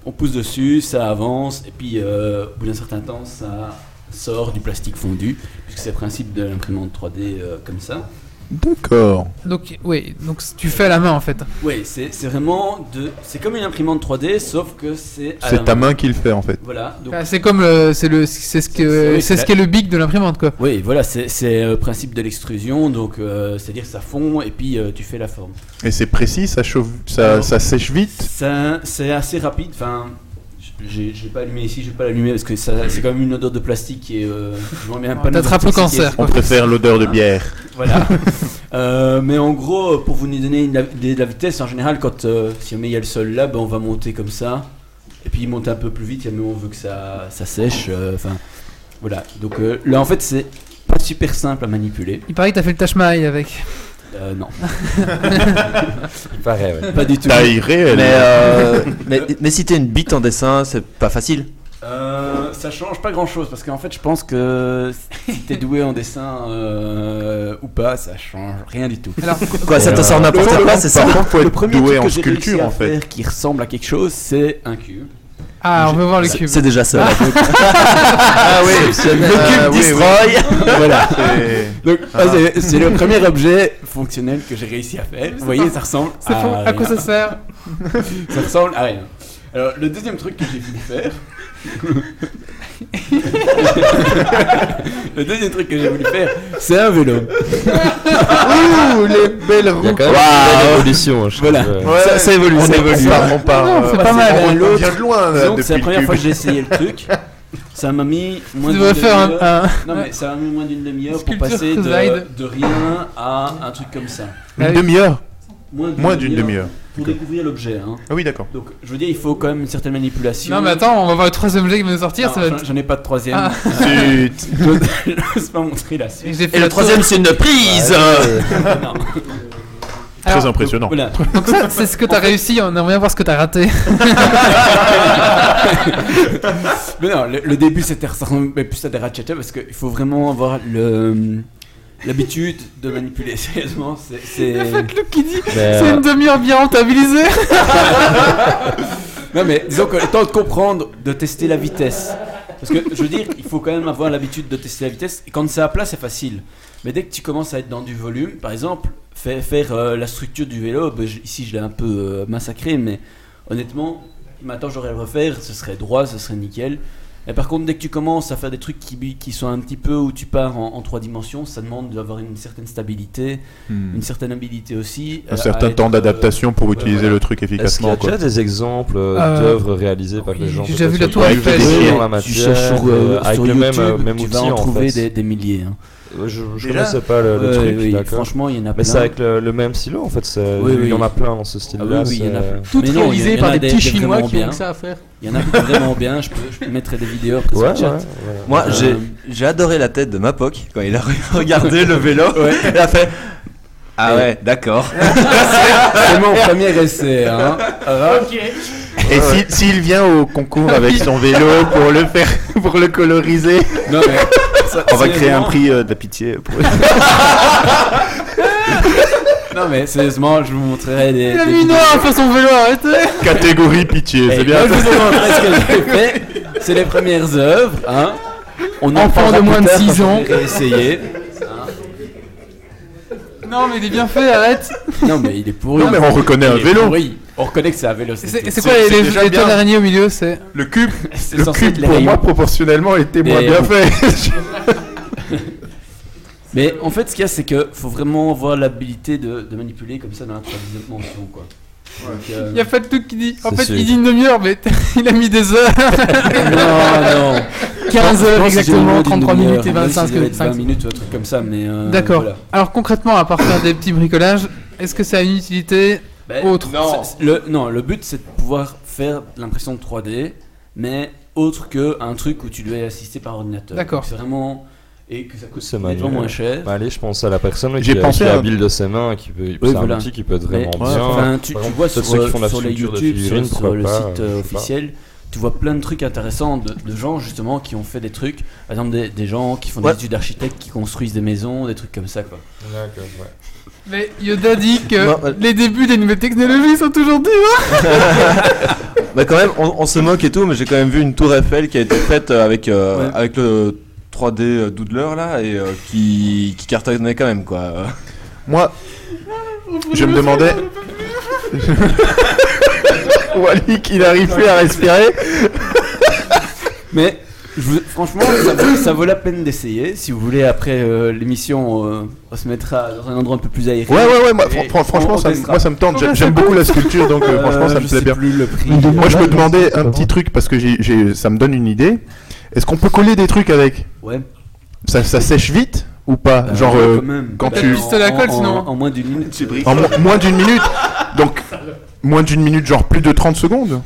[0.06, 3.76] on pousse dessus, ça avance, et puis euh, au bout d'un certain temps, ça
[4.12, 8.08] sort du plastique fondu, puisque c'est le principe de l'imprimante 3D euh, comme ça.
[8.50, 9.28] D'accord.
[9.44, 10.14] Donc, oui.
[10.20, 11.36] Donc, tu fais à la main en fait.
[11.62, 13.10] Oui, c'est c'est vraiment de.
[13.22, 15.36] C'est comme une imprimante 3D, sauf que c'est.
[15.42, 16.58] à la C'est ta main qui le fait en fait.
[16.64, 19.66] Voilà, donc Ah, c'est comme le, c'est le, c'est ce que, c'est ce qu'est le
[19.66, 20.52] bic de l'imprimante quoi.
[20.58, 24.50] Oui, voilà, c'est c'est le principe de l'extrusion, donc euh, c'est-à-dire que ça fond et
[24.50, 25.52] puis euh, tu fais la forme.
[25.84, 28.10] Et c'est précis, ça chauffe, ça, Alors, ça sèche vite.
[28.22, 30.06] Ça- C'est assez rapide, enfin,
[30.88, 33.22] j'ai j'ai pas allumé ici, je vais pas l'allumer parce que ça- c'est quand même
[33.22, 34.26] une odeur de plastique qui est.
[34.26, 34.52] Euh,
[34.86, 36.14] je bien pas T'attrapes le cancer.
[36.18, 37.44] On préfère l'odeur de bière.
[37.76, 38.06] Voilà.
[38.72, 42.52] Euh, mais en gros, pour vous donner une- de la vitesse, en général, quand euh,
[42.60, 44.64] si jamais il y a le sol là, ben, on va monter comme ça.
[45.26, 47.86] Et puis monter un peu plus vite, si jamais on veut que ça, ça sèche.
[47.88, 48.36] euh, Enfin,
[49.00, 49.24] voilà.
[49.40, 50.46] Donc euh, là, en fait, c'est
[50.86, 52.20] pas super simple à manipuler.
[52.28, 53.48] Il paraît que t'as fait le mail avec.
[54.16, 54.48] Euh, non,
[56.34, 56.92] Il paraît, ouais.
[56.92, 57.28] pas du tout.
[57.28, 57.96] Taille réelle.
[57.96, 61.46] Mais, euh, mais, mais si t'es une bite en dessin, c'est pas facile.
[61.82, 64.92] Euh, ça change pas grand chose parce qu'en fait, je pense que
[65.26, 69.12] si t'es doué en dessin euh, ou pas, ça change rien du tout.
[69.22, 71.80] Alors, Quoi, ça te sort n'importe quoi, c'est ça Par contre, faut Le être premier
[71.80, 72.88] doué en sculpture en fait.
[72.90, 75.06] faire qui ressemble à quelque chose, c'est un cube.
[75.62, 76.48] Ah, on veut voir le C'est- cube.
[76.48, 77.06] C'est déjà ça.
[77.62, 80.76] Ah oui, Le cube destroy.
[80.78, 81.08] voilà.
[81.14, 82.20] C'est- Donc, Ah.
[82.60, 85.30] c'est- le premier objet fonctionnel que j'ai réussi à faire.
[85.38, 86.62] Vous voyez, ça ressemble C'est à.
[86.66, 87.36] À quoi ça sert
[88.30, 89.00] Ça ressemble à rien.
[89.54, 91.10] Alors, le deuxième truc que j'ai voulu faire.
[95.16, 97.14] Le deuxième truc que j'ai voulu faire, c'est un vélo.
[97.16, 99.82] Ouh, les belles Il y a roues.
[99.96, 101.60] quand même une belle évolution, je Voilà.
[101.60, 102.96] Ouais, Ça- ça évolue, on ça évolue.
[103.06, 104.34] On part, on part, Non, euh, c'est pas mal.
[104.48, 106.30] On L'autre- vient de loin là, Disons que depuis c'est la première fois que j'ai
[106.30, 107.06] essayé le truc.
[107.74, 109.42] Ça m'a mis moins Tu d'une devrais faire un, demi-heure.
[109.42, 112.68] un- Non, mais ça m'a mis moins d'une demi-heure pour passer de, rien
[113.16, 114.24] à un truc comme ça.
[114.58, 115.20] Une demi-heure
[115.72, 116.66] Moins Moins d'une demi-heure.
[116.96, 117.80] Pour découvrir l'objet.
[117.86, 117.94] Hein.
[118.10, 118.48] Ah oui, d'accord.
[118.52, 120.54] Donc, je veux dire, il faut quand même une certaine manipulation.
[120.56, 122.28] Non, mais attends, on va voir le troisième objet qui va nous sortir.
[122.28, 123.36] Non, ça va j'en- être- J'en ai pas de troisième.
[123.38, 123.52] Ah.
[123.84, 124.46] Zut.
[124.58, 124.80] J'ose
[125.34, 126.40] j'ose pas montrer la Et suite.
[126.54, 127.94] Et la le troisième, c'est une prise.
[128.82, 128.94] Non.
[130.22, 130.88] Très Alors, impressionnant.
[130.88, 131.10] Voilà.
[131.34, 132.58] Donc ça, c'est ce que t'as réussi.
[132.62, 133.68] On aimerait bien voir ce que t'as raté.
[137.00, 140.30] Mais non, le, le début c'était ressemblait plus à des ratchets parce qu'il faut vraiment
[140.30, 141.42] avoir le
[142.06, 143.36] l'habitude de manipuler.
[143.36, 144.64] Sérieusement, c'est- c'est.
[144.64, 145.40] Faites-le qui dit.
[145.46, 147.24] Mais, C'est euh, une demi-heure bien rentabilisée.
[149.34, 152.10] Non mais disons que le temps de comprendre, de tester la vitesse.
[152.60, 155.22] Parce que je veux dire, il faut quand même avoir l'habitude de tester la vitesse.
[155.26, 156.42] Et quand c'est à plat, c'est facile.
[156.84, 159.96] Mais dès que tu commences à être dans du volume, par exemple, fa- faire euh,
[159.96, 162.98] la structure du vélo, ben, ici je l'ai un peu euh, massacré, mais
[163.48, 164.02] honnêtement,
[164.42, 166.78] maintenant j'aurais à le refaire, ce serait droit, ce serait nickel.
[167.28, 169.58] Et par contre, dès que tu commences à faire des trucs qui, qui sont un
[169.60, 173.38] petit peu où tu pars en, en trois dimensions, ça demande d'avoir une certaine stabilité,
[173.68, 173.94] Hmm.
[173.94, 175.22] une certaine habilité aussi.
[175.30, 177.92] Un certain temps euh, d'adaptation pour utiliser le truc Est-ce qu'il y efficacement.
[177.92, 181.08] a déjà des exemples euh, Euh, d'œuvres réalisées par des gens j'ai déjà vu la
[181.08, 181.60] Tour avec Eiffel.
[182.22, 184.54] tu cherches sur, euh, avec sur même, YouTube, euh, même tu outil vas en en
[184.54, 185.02] trouver fait.
[185.02, 185.64] des, des milliers.
[185.68, 185.76] hein.
[186.26, 188.84] Je, je Déjà connaissais pas le, truc, oui, franchement, il y en a Mais plein.
[188.84, 190.24] c'est avec le, le même stylo en fait,
[190.60, 191.84] Oui, il y en a plein dans ce Ah style-là.
[192.04, 192.60] oui, oui, il y en a c'est- plein.
[192.72, 194.96] Tout Mais réalisé par des des- petits chinois qui ont que ça à faire.
[195.22, 197.86] Il y en a vraiment bien, je peux, je mettre des vidéos après Ouais, sur
[197.86, 198.04] ouais, le chat.
[198.04, 198.34] ouais.
[198.48, 198.94] Moi, Euh,
[199.28, 201.00] j'ai adoré la tête de Mapoc quand il a
[201.32, 202.24] regardé le vélo.
[202.74, 203.08] Il a fait.
[203.96, 204.90] Ah ouais, d'accord.
[205.94, 207.26] C'est mon premier essai.
[207.26, 207.56] Hein.
[209.10, 212.28] Et si- s'il vient au concours avec son vélo pour le faire,
[212.62, 213.58] pour le coloriser,
[213.92, 214.14] Non, mais
[214.70, 216.32] ça- On va créer un prix euh, de la pitié.
[216.34, 216.54] pour-
[219.54, 221.32] Non, mais sérieusement, je vous montrerai des.
[221.34, 221.76] Il a des mis une vidéos.
[221.76, 224.58] heure à faire son vélo, arrêtez catégorie pitié, Eh, c'est bien.
[224.60, 226.22] moi, je vous ai montré ce que j'ai fait.
[226.60, 227.78] C'est les premières œuvres.
[227.88, 228.12] Hein.
[228.80, 230.22] On en Enfant de moins de tard six quand je ans.
[230.28, 231.00] vais essayer.
[233.50, 234.70] Non, mais il est bien fait, arrête
[235.02, 235.82] Non, mais il est pourri.
[235.84, 236.82] Non, mais on reconnaît Il un vélo.
[236.84, 237.18] pourri.
[237.36, 238.14] On reconnaît que c'est un vélo.
[238.16, 238.60] C'est tout.
[238.62, 239.30] quoi les, les, les bien.
[239.30, 242.04] toiles d'araignée au milieu C'est Le cube, C'est le censé cube pour rayons.
[242.04, 243.90] moi proportionnellement était moins bien fait.
[246.54, 249.56] Mais en fait, ce qu'il y a, c'est que faut vraiment avoir l'habilité de, de
[249.56, 251.44] manipuler comme ça dans la troisième dimension, quoi.
[252.02, 253.36] Donc, euh, Il y a pas de truc qui dit.
[253.44, 253.76] En fait, sûr.
[253.76, 254.58] il dit une demi-heure, mais
[254.96, 255.70] il a mis des heures.
[256.50, 257.40] non, non.
[257.92, 260.14] 15 Je heures exactement, au moins d'une 33 demi-heure, minutes et même si 25 ça
[260.14, 260.54] doit être 20 5.
[260.56, 261.66] minutes ou un truc comme ça, mais.
[261.68, 262.22] euh, D'accord.
[262.22, 262.36] voilà.
[262.52, 266.00] Alors concrètement, à part faire des petits bricolages, est-ce que ça a une utilité
[266.30, 266.68] Ben, autre
[267.04, 270.32] c'est- Le, non, le but c'est de pouvoir faire l'impression de 3D,
[270.76, 273.76] mais autre que un truc où tu dois assister par ordinateur.
[273.76, 274.04] D'accord.
[274.04, 274.66] C'est vraiment.
[275.12, 276.62] Et que ça coûte C'est moins cher.
[276.64, 278.68] Bah, allez, je pense à la personne qui, J'ai a- pensé qui à- habile de
[278.68, 281.04] ses mains, qui peut, Oui, c'est un outil qui peut être Mais, vraiment Ouais, bien.
[281.04, 283.98] enfin, tu, vois sur, ceux qui font de la sur les YouTube, sur, le pas,
[284.10, 284.92] site euh, officiel,
[285.32, 288.44] tu vois plein de trucs intéressants de, de gens justement qui ont fait des trucs.
[288.68, 289.90] Par exemple, des, des gens qui font Ouais.
[289.94, 292.38] des études d'architectes, qui construisent des maisons, des trucs comme ça, quoi.
[292.72, 293.26] D'accord, ouais.
[293.90, 297.82] Mais Yoda dit que Non, euh, les débuts des nouvelles technologies sont toujours durs.
[299.16, 301.14] Bah quand même, on, on se moque et tout, mais j'ai quand même vu une
[301.14, 303.10] tour Eiffel qui a été faite euh, avec, euh, Ouais.
[303.12, 303.76] avec le
[304.16, 307.72] 3D Doodler là et euh, qui, qui cartonnait quand même quoi.
[308.46, 308.72] Moi,
[309.94, 310.54] je me demandais.
[313.36, 315.08] Wally, qu'il n'arrive plus à respirer.
[316.92, 317.18] Mais
[317.56, 319.94] je vous- franchement, ça vaut, ça vaut la peine d'essayer.
[319.96, 323.48] Si vous voulez, après euh, l'émission, euh, on se mettra dans un endroit un peu
[323.48, 323.92] plus aéré.
[323.92, 325.98] Ouais, ouais, ouais, moi, fran- franchement, ça, moi ça me tente.
[325.98, 328.14] J'aime- Ouais, beaucoup la sculpture, donc euh, Euh, franchement, ça me plaît bien.
[328.14, 328.70] plus le prix.
[328.70, 331.28] Une Moi, je me Ouais, demandais un pas petit truc parce que j'ai- j'ai- ça
[331.30, 331.98] me donne une idée.
[332.54, 333.86] Est-ce qu'on peut coller des trucs avec?
[334.02, 334.20] Ouais.
[334.88, 336.42] ça, ça sèche vite ou pas?
[336.42, 337.28] Bah, Genre ouais, quand même.
[337.36, 338.58] quand Bah, tu- en- à colle, en- sinon.
[338.66, 339.44] En moins d'une minute.
[339.66, 340.62] en mo- moins d'une minute.
[341.18, 341.42] Donc
[342.02, 343.82] moins d'une minute, genre plus de 30 secondes?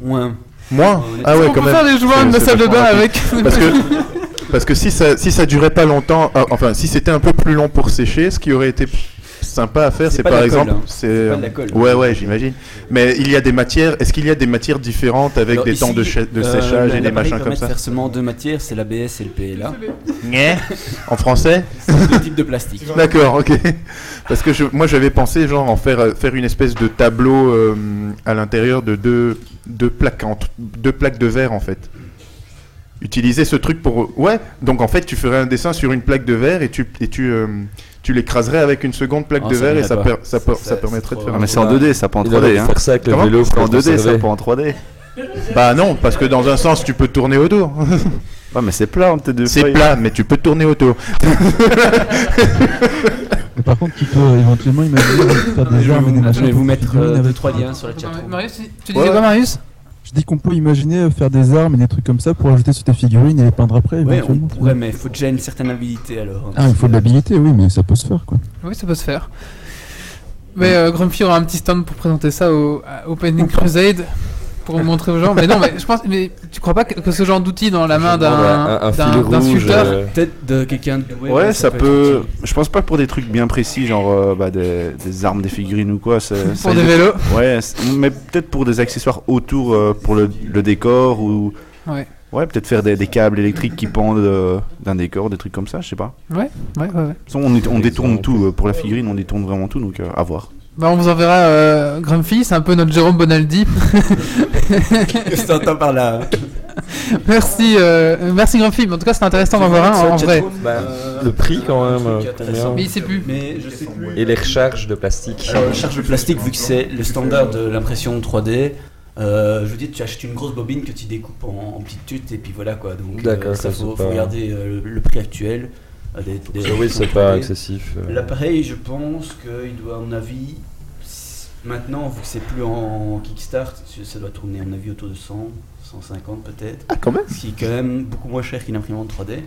[0.00, 0.34] Moins.
[0.70, 1.02] Moins.
[1.24, 1.74] Ah ouais, on quand peut même.
[1.74, 3.20] faire des joints de salle de bain avec.
[3.42, 3.72] Parce que
[4.52, 7.32] parce que si ça si ça durait pas longtemps, euh, enfin si c'était un peu
[7.32, 8.86] plus long pour sécher, ce qui aurait été
[9.42, 10.80] sympa à faire, C'est par exemple, hein.
[10.86, 11.68] c'est pas de la colle.
[11.74, 12.52] ouais ouais j'imagine.
[12.90, 13.96] Mais il y a des matières.
[14.00, 16.94] Est-ce qu'il y a des matières différentes avec Alors des ici, temps de, euh, séchage
[16.94, 19.74] et des machins comme de ça faire seulement deux matières, c'est l'ABS et le PLA.
[21.08, 22.84] En français C'est deux types de plastique.
[22.96, 23.52] D'accord, ok.
[24.28, 27.50] Parce que je- moi j'avais pensé genre en faire euh, faire une espèce de tableau
[27.52, 27.74] euh,
[28.26, 31.78] à l'intérieur de deux, deux plaques en- deux plaques de verre en fait.
[33.00, 34.40] Utiliser ce truc pour ouais.
[34.60, 37.06] Donc en fait tu ferais un dessin sur une plaque de verre et tu et
[37.08, 37.46] tu euh,
[38.02, 40.58] tu l'écraserais avec une seconde plaque Ah, de verre et ça, per- ça, per- Ça,
[40.62, 41.30] ça c'est permettrait de faire.
[41.32, 42.52] Ah, un- mais c'est en 2D, ça pas en Il aurait 3D.
[42.54, 42.66] dû Hein.
[42.66, 44.74] faire ça avec le vélo C'est pour en le 2D, ça pas en 3D.
[45.54, 47.72] Bah non, parce que dans un sens tu peux tourner autour.
[48.54, 50.96] Ouais, mais c'est plat entre tes deux C'est plat, mais tu peux tourner autour.
[53.64, 55.24] Par contre, tu peux éventuellement imaginer
[55.54, 58.08] faire des vous, je machins vais vous pour mettre figurines euh, liens sur la chat.
[58.26, 59.58] Marius, tu disais quoi, Marius?
[60.08, 62.48] Je dis qu'on peut imaginer euh, faire des armes et des trucs comme ça pour
[62.48, 63.98] ajouter sur tes figurines et les peindre après.
[63.98, 64.46] Ouais, on éventuellement.
[64.46, 66.50] pourrait, mais il faut déjà une certaine habilité alors.
[66.56, 68.38] Ah, il faut de l'habilité, oui, mais ça peut se faire quoi.
[68.64, 69.28] Oui, ça peut se faire.
[70.56, 74.06] Mais euh, Grumpy aura un petit stand pour présenter ça au à Opening Crusade
[74.68, 75.34] pour montrer aux gens.
[75.34, 76.00] Mais non, mais je pense.
[76.06, 79.12] Mais tu crois pas que, que ce genre d'outil dans la main Ouais, un, d'un
[79.12, 82.22] un d'un- sculpteur euh, Peut-être de quelqu'un de doué, Ouais, ça peut.
[82.44, 85.48] Je pense pas pour des trucs bien précis, genre euh, bah, des, des armes, des
[85.48, 86.18] figurines ou quoi.
[86.62, 87.12] pour des vélos.
[87.34, 87.58] Ouais,
[87.94, 91.52] mais peut-être pour des accessoires autour euh, pour le, le décor ou.
[91.86, 92.06] Ouais.
[92.30, 95.66] Ouais, peut-être faire des, des câbles électriques qui pendent euh, d'un décor, des trucs comme
[95.66, 96.14] ça, je sais pas.
[96.30, 96.86] Ouais, ouais, ouais.
[96.86, 97.02] ouais.
[97.02, 99.66] De toute façon, on, est- on détourne tout euh, pour la figurine, on détourne vraiment
[99.66, 100.50] tout, donc euh, à voir.
[100.78, 103.64] Bah, on vous enverra euh, Grumpy, c'est un peu notre Jérôme Bonaldi.
[104.68, 106.20] Qu'est-ce que t'entends par là
[107.26, 108.86] merci, euh, merci Grumpy.
[108.86, 110.44] Mais en tout cas, c'est intéressant d'en voir un en, vrai.
[110.62, 110.80] bah,
[111.24, 112.06] le prix quand même.
[112.06, 113.22] euh, Mais il sait plus.
[113.26, 114.16] Mais je sais plus.
[114.16, 115.48] Et les recharges de plastique.
[115.50, 118.72] Alors, la charge de plastique, vu que c'est le standard de l'impression 3D,
[119.18, 122.06] Euh, je veux dire, tu achètes une grosse bobine que tu découpes en, en petites
[122.06, 122.94] tutes et puis voilà quoi.
[122.94, 125.70] Donc D'accord, euh, ça ça, faut, faut regarder euh, le, le prix actuel.
[126.16, 127.96] euh, des- des- Ça, oui, c'est pas excessif.
[128.08, 130.54] L'appareil, je pense qu'il doit, à mon avis,
[131.64, 135.14] maintenant, vu que c'est plus en Kickstart, ça doit tourner, à mon avis, autour de
[135.14, 135.48] 100,
[135.90, 136.84] 150 peut-être.
[136.88, 139.40] Ah, quand même Ce qui est quand même beaucoup moins cher qu'une imprimante 3D.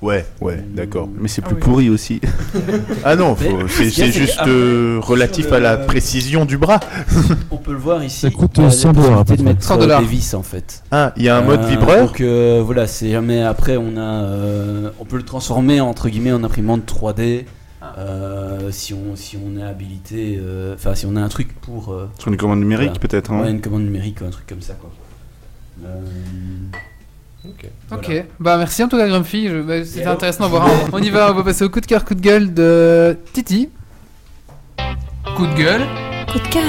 [0.00, 1.08] Ouais, ouais, d'accord.
[1.16, 1.60] Mais c'est Ah plus oui.
[1.62, 2.20] pourri aussi.
[3.04, 3.36] Ah non,
[3.68, 6.80] c'est ce juste euh, relatif le- à la précision du bras.
[7.52, 8.18] On peut le voir ici.
[8.22, 10.00] Ça coûte, il y a euh, la 100 dollars, de mettre 100 euh, dollars.
[10.00, 10.82] des vis en fait.
[10.90, 13.42] Ah, il y a un mode Euh, vibreur Donc euh, voilà, c'est jamais.
[13.42, 17.44] Après, on a, euh, on peut le transformer entre guillemets en imprimante 3D
[17.98, 20.38] euh, si on si on est habilité.
[20.40, 21.92] euh, Enfin, si on a un truc pour.
[21.92, 23.00] euh, Sur une commande numérique Voilà.
[23.00, 23.32] peut-être.
[23.32, 23.40] hein.
[23.42, 24.90] ouais, une commande numérique ou un truc comme ça quoi.
[25.84, 26.00] Euh,
[27.90, 28.24] Ok.
[28.38, 30.68] Bah merci en tout cas Grumpy, je- bah, c'était intéressant d'en voir.
[30.92, 33.68] On y va, on va passer au coup de cœur, coup de gueule de Titi.
[35.36, 35.82] Coup de gueule.
[36.30, 36.62] Coup de cœur.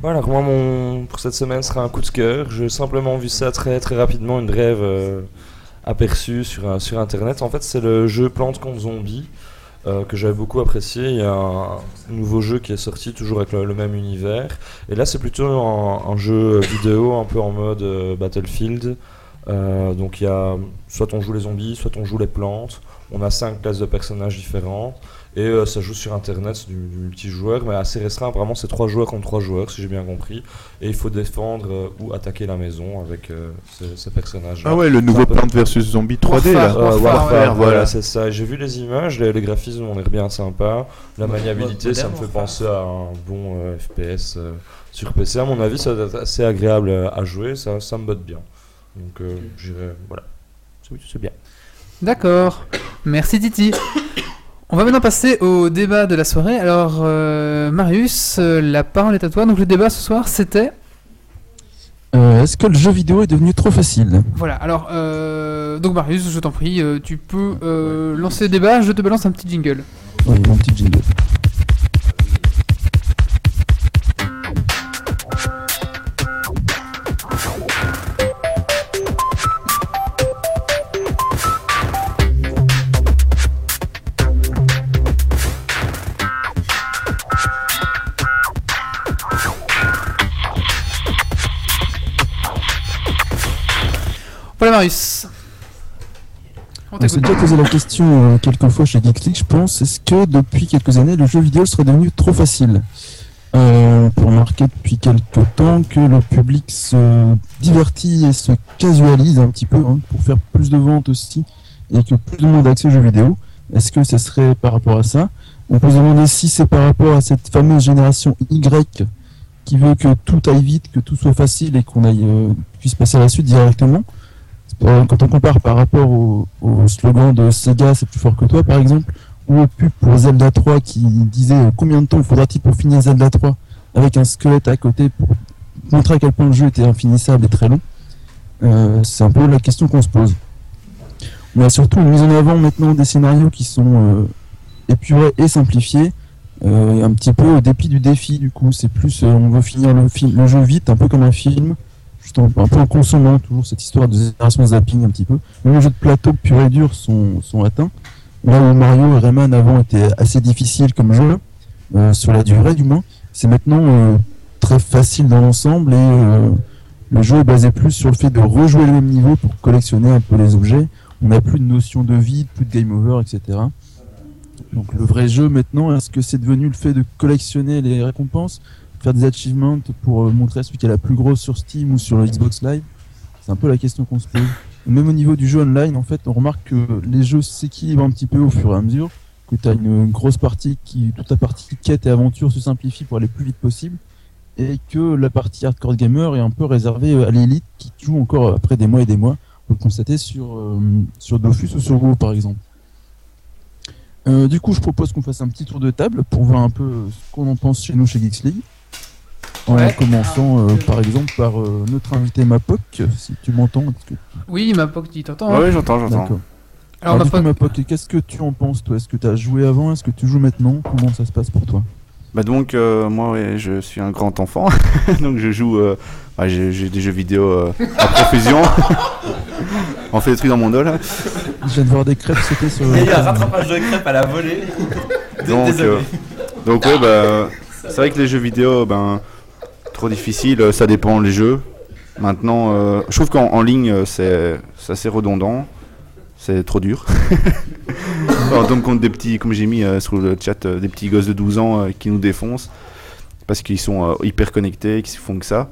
[0.00, 1.06] Voilà, moi, mon...
[1.06, 2.50] pour cette semaine sera un coup de cœur.
[2.50, 4.78] J'ai simplement vu ça très très rapidement, une brève
[5.88, 7.42] aperçue sur, sur internet.
[7.42, 9.26] En fait, c'est le jeu Plante contre Zombie
[9.86, 11.08] euh, que j'avais beaucoup apprécié.
[11.08, 11.80] Il y a un
[12.10, 14.58] nouveau jeu qui est sorti, toujours avec le, même univers.
[14.90, 18.96] Et là, c'est plutôt un, un jeu vidéo, un peu en mode euh, Battlefield.
[19.48, 20.56] Euh, donc, il y a
[20.88, 22.82] soit on joue les zombies, soit on joue les plantes.
[23.12, 24.94] On a cinq classes de personnages différents.
[25.38, 28.30] Et euh, ça joue sur internet, c'est du, du multijoueur, mais assez restreint.
[28.32, 30.42] Vraiment, c'est 3 joueurs contre 3 joueurs, si j'ai bien compris.
[30.80, 34.62] Et il faut défendre euh, ou attaquer la maison avec euh, ces, ces personnages.
[34.64, 36.74] Ah ouais, le nouveau Plants vs Zombie 3D là.
[36.74, 37.64] Warfare, Euh, Warfare, Warfare, ouais.
[37.64, 38.30] voilà, c'est ça.
[38.32, 40.88] J'ai vu les images, les, les graphismes ont l'air bien sympa.
[41.18, 44.52] La maniabilité, ça me fait penser à un bon euh, FPS euh,
[44.90, 45.38] sur PC.
[45.38, 48.24] À mon avis, ça doit être assez agréable euh, à jouer, ça, ça me botte
[48.24, 48.40] bien.
[48.96, 49.90] Donc, euh, j'irai.
[50.08, 50.24] Voilà.
[51.12, 51.30] C'est bien.
[52.02, 52.64] D'accord,
[53.04, 53.72] merci Titi.
[54.70, 56.58] On va maintenant passer au débat de la soirée.
[56.58, 59.46] Alors, euh, Marius, euh, la parole est à toi.
[59.46, 60.72] Donc, le débat ce soir, c'était.
[62.14, 66.30] Euh, Est-ce que le jeu vidéo est devenu trop facile Voilà, alors, euh, donc Marius,
[66.30, 67.56] je t'en prie, tu peux
[68.18, 68.82] lancer le débat.
[68.82, 69.84] Je te balance un petit jingle.
[70.26, 71.00] Oui, mon petit jingle.
[94.58, 95.28] Voilà, Marius.
[96.90, 98.04] On On s'est déjà posé la question
[98.34, 99.82] euh, quelques fois chez League, je pense.
[99.82, 102.82] Est-ce que depuis quelques années, le jeu vidéo serait devenu trop facile?
[103.54, 109.38] Euh, On peut remarquer depuis quelques temps que le public se divertit et se casualise
[109.38, 111.44] un petit peu hein, pour faire plus de ventes aussi
[111.94, 113.36] et que plus de monde a accès aux jeux vidéo.
[113.72, 115.28] Est-ce que ce serait par rapport à ça?
[115.70, 119.04] On peut se demander si c'est par rapport à cette fameuse génération Y
[119.64, 122.94] qui veut que tout aille vite, que tout soit facile et qu'on aille euh, puisse
[122.94, 124.02] passer à la suite directement.
[124.84, 126.46] Euh, Quand on compare par rapport au,
[126.86, 129.12] slogan de Sega, c'est plus fort que toi, par exemple,
[129.48, 133.00] ou au pub pour Zelda 3 qui disait euh, combien de temps faudra-t-il pour finir
[133.00, 133.56] Zelda 3
[133.94, 135.28] avec un squelette à côté pour
[135.90, 137.80] montrer à quel point le jeu était infinissable et très long.
[138.62, 140.34] Euh, c'est un peu la question qu'on se pose.
[141.56, 144.28] On a surtout une mise en avant maintenant des scénarios qui sont
[144.88, 146.12] épurés et simplifiés,
[146.62, 148.70] un petit peu au dépit du défi du coup.
[148.70, 151.74] C'est plus on veut finir le, le jeu vite, un peu comme un film,
[152.28, 155.38] juste en- un peu en consommant toujours cette histoire de génération zapping un petit peu.
[155.64, 157.90] Même les jeux de plateau pur et dur sont, sont atteints.
[158.44, 161.38] Là où Mario et Rayman avant étaient assez difficiles comme jeu,
[161.96, 163.02] euh, sur la durée du moins,
[163.32, 164.16] c'est maintenant euh,
[164.60, 166.50] très facile dans l'ensemble et euh,
[167.10, 170.10] le jeu est basé plus sur le fait de rejouer le même niveau pour collectionner
[170.10, 170.86] un peu les objets.
[171.22, 173.58] On n'a plus de notion de vide, plus de game over, etc.
[174.74, 178.60] Donc le vrai jeu maintenant, est-ce que c'est devenu le fait de collectionner les récompenses,
[179.00, 181.92] faire des achievements pour euh, montrer à celui qui a la plus grosse sur Steam
[181.92, 182.82] ou sur le Xbox Live
[183.40, 184.42] C'est un peu la question qu'on se pose.
[184.86, 188.10] Même au niveau du jeu online, en fait, on remarque que les jeux s'équilibrent un
[188.10, 189.10] petit peu au fur et à mesure,
[189.48, 193.04] que tu as une, grosse partie qui, toute la partie quête et aventure se simplifie
[193.04, 193.96] pour aller le plus vite possible,
[194.56, 198.18] et que la partie hardcore gamer est un peu réservée euh, à l'élite qui joue
[198.18, 199.36] encore après des mois et des mois.
[199.68, 200.80] On peut le constater sur, euh,
[201.18, 202.58] sur Dofus ou sur WoW par exemple.
[204.50, 207.06] Du coup, je propose qu'on fasse un petit tour de table pour voir un peu
[207.10, 208.60] ce qu'on en pense chez nous chez Geeks League.
[209.68, 209.94] En Ouais.
[209.98, 212.80] commençant euh, par exemple par euh, notre invité Mapoc,
[213.16, 213.82] si tu m'entends.
[213.82, 216.16] est-ce que- Oui, ma pote, tu t'entends Ouais, hein j'entends, j'entends.
[216.16, 216.38] Alors,
[217.02, 218.96] Alors, ma du coup, pote- Mapoc, qu'est-ce que tu en penses toi?
[218.96, 219.92] Est-ce que tu as joué avant?
[219.92, 220.76] Est-ce que tu joues maintenant?
[220.82, 221.82] Comment ça se passe pour toi?
[222.34, 224.68] Bah donc euh, moi ouais, je suis un grand enfant,
[225.20, 225.96] donc je joue, euh,
[226.38, 228.60] ouais, j'ai des jeux vidéo euh, à profusion.
[230.12, 230.98] On fait des trucs dans mon dos là.
[231.64, 233.76] Je viens de voir des crêpes sauter sur Il y a eu un rattrapage de
[233.78, 234.62] crêpes à la volée.
[235.48, 236.00] Donc, euh,
[236.66, 237.48] Donc ouais, bah,
[237.82, 239.20] c'est vrai que les jeux vidéo, ben,
[239.98, 241.60] trop difficile, euh, ça dépend les jeux.
[242.20, 244.58] Maintenant, euh, je trouve qu'en en ligne, euh, c'est
[244.90, 245.66] assez redondant.
[246.38, 247.04] C'est trop dur.
[248.52, 251.08] on tombe contre des petits, comme j'ai mis euh, sur le chat, euh, des petits
[251.08, 252.70] gosses de 12 ans qui nous défoncent
[253.48, 255.68] parce qu'ils sont hyper connectés, qu'ils font que ça.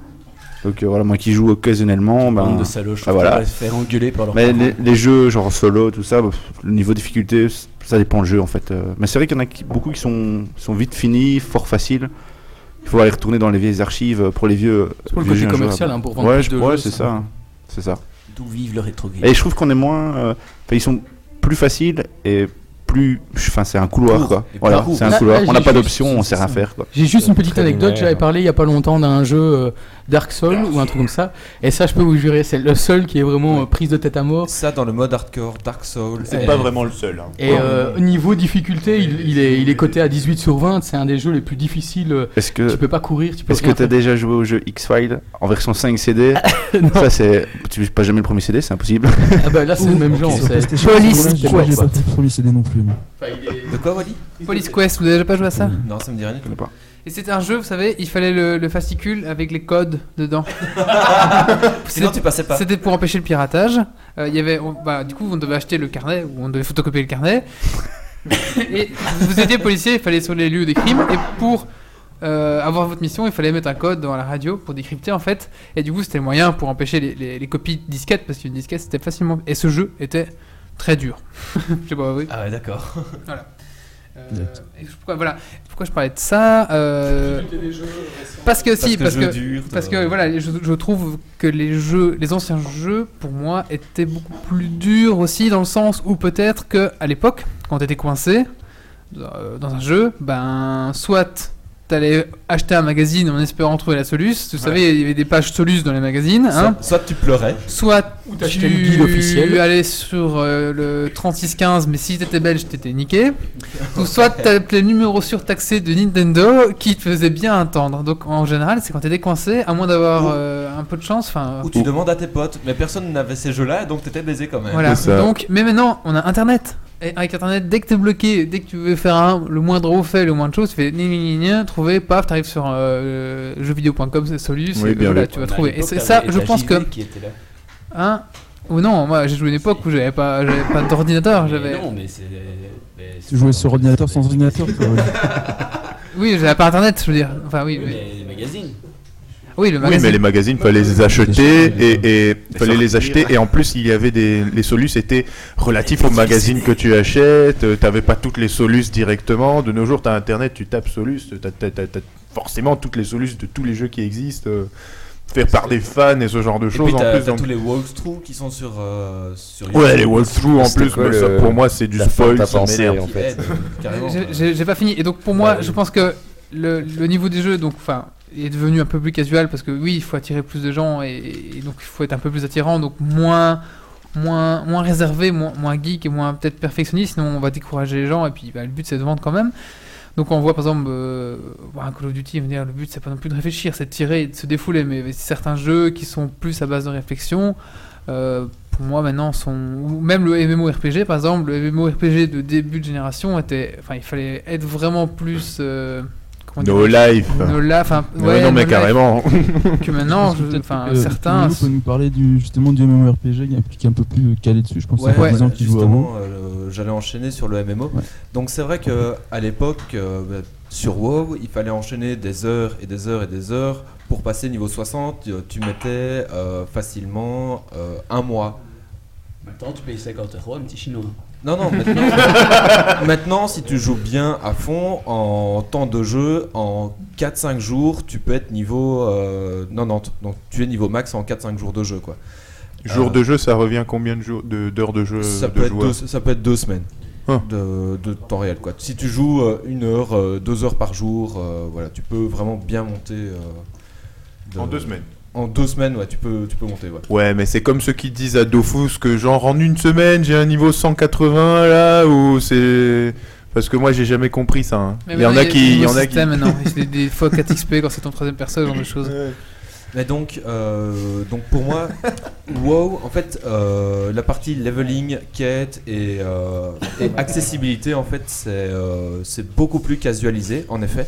[0.65, 3.45] Donc voilà, moi qui joue occasionnellement, ben, de salauds, je ah, voilà.
[3.45, 6.31] se faire engueuler par leur Mais les, les jeux genre solo, tout ça, bah,
[6.65, 7.47] le niveau de difficulté,
[7.85, 8.73] ça dépend du jeu en fait.
[8.99, 11.69] Mais c'est vrai qu'il y en a qui- beaucoup qui sont, sont vite finis, fort
[11.69, 12.09] faciles.
[12.87, 14.89] Il faut aller retourner dans les vieilles archives pour les vieux.
[15.05, 16.97] C'est pour le côté commercial, hein, pour vendre ouais, plus de ouais, jeux, c'est ça.
[16.99, 17.23] ça.
[17.69, 17.99] C'est ça.
[18.37, 19.25] D'où vive le rétro game.
[19.25, 20.15] Et je trouve qu'on est moins.
[20.17, 20.35] euh,
[20.71, 21.01] ils sont
[21.41, 22.47] plus faciles et
[22.87, 23.21] plus.
[23.37, 24.45] Enfin, c'est un couloir quoi.
[24.61, 25.41] Voilà, c'est un Là- couloir.
[25.41, 26.87] là, on n'a pas d'option, on sait rien faire quoi.
[26.93, 29.71] J'ai juste une petite anecdote, j'avais parlé il y a pas longtemps d'un jeu euh,
[30.09, 31.33] Dark Souls ou un truc comme ça,
[31.63, 33.97] et ça je peux vous jurer, c'est le seul qui est vraiment euh, prise de
[33.97, 34.49] tête à mort.
[34.49, 36.23] Ça, dans le mode hardcore, Dark Souls.
[36.25, 37.19] C'est et- pas vraiment le seul.
[37.21, 37.31] hein.
[37.39, 40.97] Et euh, niveau difficulté, il, il est, il est coté à 18 sur 20, c'est
[40.97, 42.13] un des jeux les plus difficiles.
[42.13, 42.71] euh, Est-ce que.
[42.71, 45.21] Tu peux pas courir, tu peux Est-ce que tu as déjà joué au jeu X-Files
[45.41, 46.35] en version 5 CD
[46.81, 46.91] Non.
[46.95, 47.47] Ça, c'est.
[47.71, 49.09] Tu pas jamais le premier CD, c'est impossible.
[49.45, 50.77] Ah bah là c'est le même genre, Police Quest.
[51.37, 52.83] j'ai pas le premier CD non plus.
[53.73, 54.15] De quoi, Wally?
[54.45, 55.71] Police Quest, vous avez déjà pas joué à ça?
[55.89, 56.49] Non, ça me dit rien du tout.
[57.07, 60.45] Et c'était un jeu, vous savez, il fallait le, le fascicule avec les codes dedans.
[61.87, 62.57] Sinon, tu passais pas.
[62.57, 63.79] C'était pour empêcher le piratage.
[64.19, 66.49] Euh, Il y avait, on- bah, du coup, on devait acheter le carnet ou on
[66.49, 67.45] devait photocopier le carnet.
[68.73, 68.91] et
[69.21, 71.07] vous étiez policier, il fallait sur les lieux des crimes.
[71.13, 71.69] Et pour
[72.25, 75.21] euh, avoir votre mission, il fallait mettre un code dans la radio pour décrypter en
[75.21, 75.49] fait.
[75.77, 78.53] Et du coup, c'était le moyen pour empêcher les, les- les copies disquettes parce qu'une
[78.55, 79.39] disquette c'était facilement.
[79.47, 80.27] Et ce jeu était
[80.77, 81.19] très dur.
[81.57, 82.27] Je sais pas, oui.
[82.31, 82.95] Ah ouais, d'accord.
[83.27, 83.47] Voilà.
[84.17, 84.45] Euh,
[84.81, 85.37] et pourquoi, voilà.
[85.69, 87.43] pourquoi je parlais de ça euh,
[88.45, 91.19] Parce que si, Parce parce que que, jeu dur, parce que voilà, je, je trouve
[91.39, 95.65] que les jeux, les anciens jeux, pour moi, étaient beaucoup plus durs aussi dans le
[95.65, 98.47] sens où peut-être que à l'époque, quand t'étais coincé
[99.19, 101.53] euh, dans un jeu, ben soit
[101.89, 104.53] t'allais acheter un magazine en espérant trouver la soluce.
[104.55, 106.47] Vous savez, il y avait des pages soluces dans les magazines.
[106.47, 106.75] hein.
[106.81, 107.55] Soit, soit tu pleurais.
[107.69, 109.61] Soit Ou t'achetais tu le guide officiel.
[109.61, 113.33] allais sur euh, le 3615, mais si t'étais belge, t'étais niqué.
[113.99, 118.03] Ou soit t'appelais le numéro surtaxé de Nintendo qui te faisait bien attendre.
[118.03, 121.03] Donc en général, c'est quand t'étais coincé, à moins d'avoir Ou- euh, un peu de
[121.03, 121.29] chance.
[121.29, 124.49] Enfin, Ou tu demandes à tes potes, mais personne n'avait ces jeux-là, donc t'étais baisé
[124.49, 124.73] quand même.
[124.73, 124.95] voilà.
[125.19, 126.77] Donc, mais maintenant, on a Internet.
[127.03, 129.91] Et avec Internet, dès que t'es bloqué, dès que tu veux faire un, le moindre
[129.91, 133.55] refait, le moindre chose, tu fais ni ni ni ni, trouver, paf, t'arrives sur euh,
[133.61, 135.79] jeuxvideo.com, c'est Solus, Oui, et bien voilà, tu vas trouver.
[135.79, 136.75] Et c'est ça, je pense que.
[137.95, 138.23] Hein?
[138.69, 140.43] Ou non, moi j'ai joué une époque où j'avais pas,
[140.73, 141.75] pas d'ordinateur, j'avais.
[141.75, 142.23] Non, mais c'est.
[143.29, 145.03] Tu jouais sur ordinateur sans ordinateur toi, ouais.
[146.19, 147.31] Oui, j'avais pas internet, je veux dire.
[147.47, 148.71] Enfin, oui, Oui, mais les magazines.
[149.57, 150.03] Oui, le Oui, magazine.
[150.03, 153.27] mais les magazines, fallait les acheter et, et fallait les acheter.
[153.31, 155.25] Et en plus, il y avait des les solus étaient
[155.57, 157.65] relatifs aux magazines que tu achètes.
[157.65, 159.63] euh, T'avais pas toutes les solus directement.
[159.63, 162.01] De nos jours, t'as internet, tu tapes solus, t'as t'as
[162.35, 164.65] forcément toutes les solus de tous les jeux qui existent, euh,
[165.33, 167.05] faits par des fans et ce genre de choses en plus.
[167.05, 170.91] t'as donc- tous les walkthroughs qui sont sur, euh, sur Ouais, les walkthroughs en plus,
[170.91, 172.47] quoi ça, pour moi, c'est du la spoil.
[172.47, 173.01] ça m'énerve.
[173.01, 173.37] en fait.
[173.85, 174.53] euh.
[174.55, 174.95] J'ai- pas fini.
[174.99, 175.75] Et donc pour moi, je oui.
[175.75, 176.15] pense que
[176.53, 178.05] le, le niveau des jeux, donc, enfin,
[178.37, 181.03] est devenu un peu plus casual parce que oui, il faut attirer plus de gens
[181.03, 183.61] et, donc il faut être un peu plus attirant, donc moins,
[184.15, 187.15] moins, moins réservé, moins, geek et moins peut-être perfectionniste.
[187.15, 189.33] Sinon, on va décourager les gens et puis bah, le but c'est de vendre quand
[189.33, 189.53] même.
[190.17, 191.37] Donc on voit par exemple euh,
[191.75, 193.85] voir un Call of Duty, dire, le but c'est pas non plus de réfléchir, c'est
[193.85, 194.83] de tirer de se défouler.
[194.83, 197.55] Mais certains jeux qui sont plus à base de réflexion,
[198.09, 202.85] euh, pour moi maintenant sont même le MMORPG par exemple, le MMORPG de début de
[202.85, 206.03] génération était, enfin il fallait être vraiment plus euh,
[206.65, 207.29] No life.
[207.39, 209.23] no life, enfin Ouais, ouais, non, mais no life, carrément.
[209.83, 211.49] que maintenant, enfin euh, certains.
[211.49, 214.81] Peut nous parler du, justement du MMORPG qui est un peu plus calé dessus.
[214.81, 215.55] Je pense Ouais, ouais, 10 ans WoW.
[215.59, 217.91] justement, euh, j'allais enchaîner sur le MMO.
[217.95, 218.03] Ouais.
[218.33, 222.77] Donc c'est vrai que à l'époque, euh, bah, sur WoW, il fallait enchaîner des heures
[222.83, 225.21] et des heures et des heures pour passer niveau 60.
[225.25, 228.61] Tu, tu mettais euh, facilement euh, un mois.
[229.45, 231.05] Maintenant, tu payes 50 euros, un petit chinois.
[231.47, 232.03] Non, non, maintenant,
[233.07, 238.19] maintenant, si tu joues bien à fond, en temps de jeu, en 4-5 jours, tu
[238.19, 240.11] peux être niveau euh, 90.
[240.23, 242.01] Donc tu es niveau max en 4-5 jours de jeu.
[242.01, 242.17] quoi.
[242.85, 245.53] Jour Euh, de jeu, ça revient combien de jours de- d'heures de jeu ça, de
[245.53, 246.83] peut être deux, ça peut être deux semaines
[247.29, 247.41] Ah.
[247.49, 248.59] de, de temps réel.
[248.59, 248.73] Quoi.
[248.79, 252.25] Si tu joues euh, une heure, euh, deux heures par jour, euh, voilà, tu peux
[252.27, 253.15] vraiment bien monter.
[253.15, 253.37] euh,
[254.53, 255.03] de- En deux semaines.
[255.37, 256.89] En deux semaines, ouais, tu peux, tu peux monter.
[256.89, 257.01] Ouais.
[257.11, 260.35] Ouais, mais c'est comme ceux qui disent à Dofus que genre en une semaine j'ai
[260.35, 263.15] un niveau 180 là ou c'est
[263.53, 264.77] parce que moi j'ai jamais compris ça.
[264.77, 264.99] hein.
[265.07, 266.17] Mais Il y en a qui, il y en a qui.
[266.75, 269.11] C'est des fois 4 XP quand c'est ton troisième perso, ce genre de choses.
[269.95, 271.89] Mais donc, euh, donc pour moi,
[272.65, 276.71] WoW, en fait, euh, la partie leveling, quête et, euh,
[277.01, 281.07] et accessibilité, en fait, c'est euh, c'est beaucoup plus casualisé, en effet.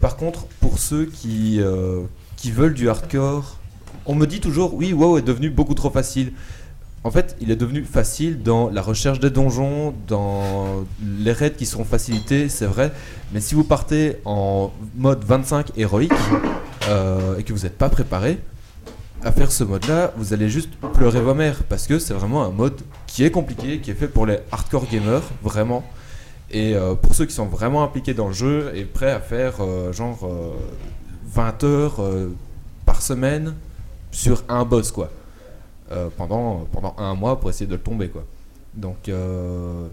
[0.00, 2.00] Par contre, pour ceux qui, euh,
[2.42, 3.56] qui veulent du hardcore,
[4.04, 6.32] on me dit toujours, oui, WoW est devenu beaucoup trop facile.
[7.04, 11.66] En fait, il est devenu facile dans la recherche des donjons, dans les raids qui
[11.66, 12.90] seront facilités, c'est vrai.
[13.32, 16.12] Mais si vous partez en mode 25 héroïque
[16.88, 18.40] euh, et que vous n'êtes pas préparé
[19.22, 22.50] à faire ce mode-là, vous allez juste pleurer vos mères parce que c'est vraiment un
[22.50, 25.84] mode qui est compliqué, qui est fait pour les hardcore gamers, vraiment.
[26.50, 29.58] Et euh, pour ceux qui sont vraiment impliqués dans le jeu et prêts à faire
[29.60, 30.28] euh, genre
[31.34, 32.28] 20 heures euh,
[32.84, 33.54] par semaine
[34.10, 35.10] sur un boss, quoi.
[35.90, 38.24] Euh, pendant, pendant un mois pour essayer de le tomber, quoi.
[38.74, 39.86] Donc, euh,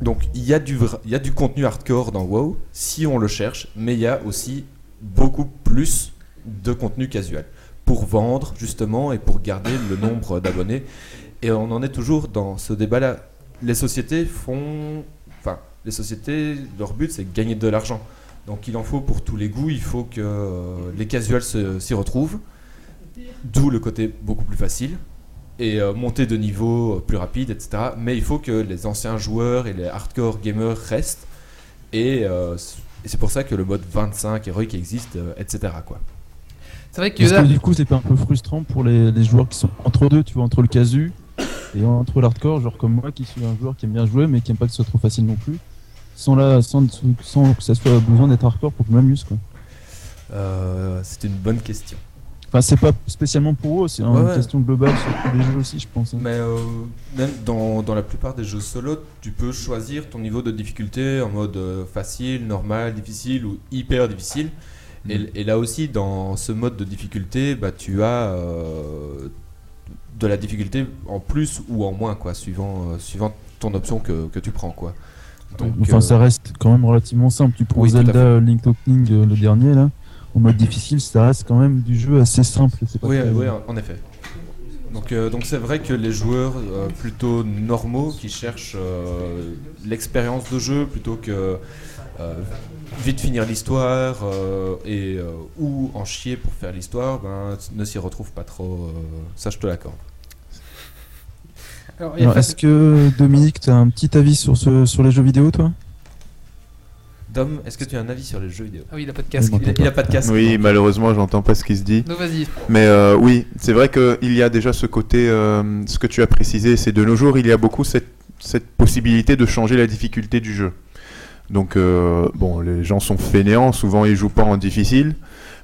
[0.00, 3.28] donc il y, a du y a du contenu hardcore dans WoW si on le
[3.28, 4.64] cherche, mais il y a aussi
[5.00, 6.12] beaucoup plus
[6.44, 7.44] de contenu casual
[7.84, 10.84] pour vendre justement et pour garder le nombre d'abonnés.
[11.42, 13.16] Et on en est toujours dans ce débat-là.
[13.62, 15.04] Les sociétés font,
[15.40, 18.00] enfin, les sociétés, leur but c'est de gagner de l'argent.
[18.50, 19.70] Donc il en faut pour tous les goûts.
[19.70, 21.44] Il faut que euh, les casuals
[21.80, 22.40] s'y retrouvent.
[23.44, 24.98] D'où le côté beaucoup plus facile
[25.60, 27.92] et euh, monter de niveau euh, plus rapide, etc.
[27.96, 31.28] Mais il faut que les anciens joueurs et les hardcore gamers restent.
[31.92, 32.56] Et, euh,
[33.04, 35.72] et c'est pour ça que le mode 25 héroïque existe, euh, etc.
[35.86, 36.00] Quoi.
[36.90, 39.48] C'est vrai que que du coup, c'est pas un peu frustrant pour les, les joueurs
[39.48, 41.12] qui sont entre deux, tu vois, entre le casu
[41.76, 44.40] et entre l'hardcore, genre comme moi qui suis un joueur qui aime bien jouer mais
[44.40, 45.58] qui aime pas que ce soit trop facile non plus,
[46.20, 46.84] sans, la, sans,
[47.22, 49.38] sans que ça soit besoin d'être hardcore pour que je m'amuse quoi.
[50.32, 51.98] Euh, c'est une bonne question.
[52.48, 54.34] Enfin, c'est pas spécialement pour eux, c'est une ouais.
[54.34, 56.14] question globale sur tous les jeux aussi, je pense.
[56.14, 56.18] hein.
[56.20, 56.56] Mais euh,
[57.16, 61.20] même dans, dans la plupart des jeux solo, tu peux choisir ton niveau de difficulté
[61.20, 64.50] en mode euh, facile, normal, difficile ou hyper difficile.
[65.08, 69.28] Et, et là aussi, dans ce mode de difficulté, bah, tu as euh,
[70.18, 74.26] de la difficulté en plus ou en moins, quoi, suivant, euh, suivant ton option que,
[74.26, 74.72] que tu prends.
[74.72, 74.92] Quoi.
[75.58, 77.54] Donc, enfin, euh, ça reste quand même relativement simple.
[77.56, 79.90] Tu prends Oui, Zelda Link to King, euh, le dernier là,
[80.34, 82.76] en mode difficile, ça reste quand même du jeu assez simple.
[82.86, 83.96] c'est pas Oui, oui, en effet.
[84.92, 90.50] Donc, euh, donc c'est vrai que les joueurs euh, plutôt normaux qui cherchent euh, l'expérience
[90.50, 91.58] de jeu plutôt que
[93.02, 94.16] vite finir l'histoire
[94.84, 95.18] et
[95.58, 98.90] ou en chier pour faire l'histoire, ben, ne s'y retrouvent pas trop.
[99.36, 99.94] ça, je te l'accorde.
[101.88, 101.89] Alors, il y a Alors, Fab-
[102.36, 105.72] est-ce que Dominique, tu as un petit avis sur, ce, sur les jeux vidéo, toi?
[107.32, 108.82] Dom, est-ce que tu as un avis sur les jeux vidéo?
[108.90, 109.52] Ah oui, il a pas de casque.
[109.60, 110.32] Il a, il a pas de casque.
[110.32, 112.02] Oui, malheureusement, j'entends pas ce qui se dit.
[112.02, 112.46] Donc vas-y.
[112.68, 116.22] Mais euh, oui, c'est vrai qu'il y a déjà ce côté, euh, ce que tu
[116.22, 118.08] as précisé, c'est de nos jours, il y a beaucoup cette,
[118.40, 120.72] cette possibilité de changer la difficulté du jeu.
[121.50, 125.14] Donc, euh, bon, les gens sont fainéants, souvent ils jouent pas en difficile,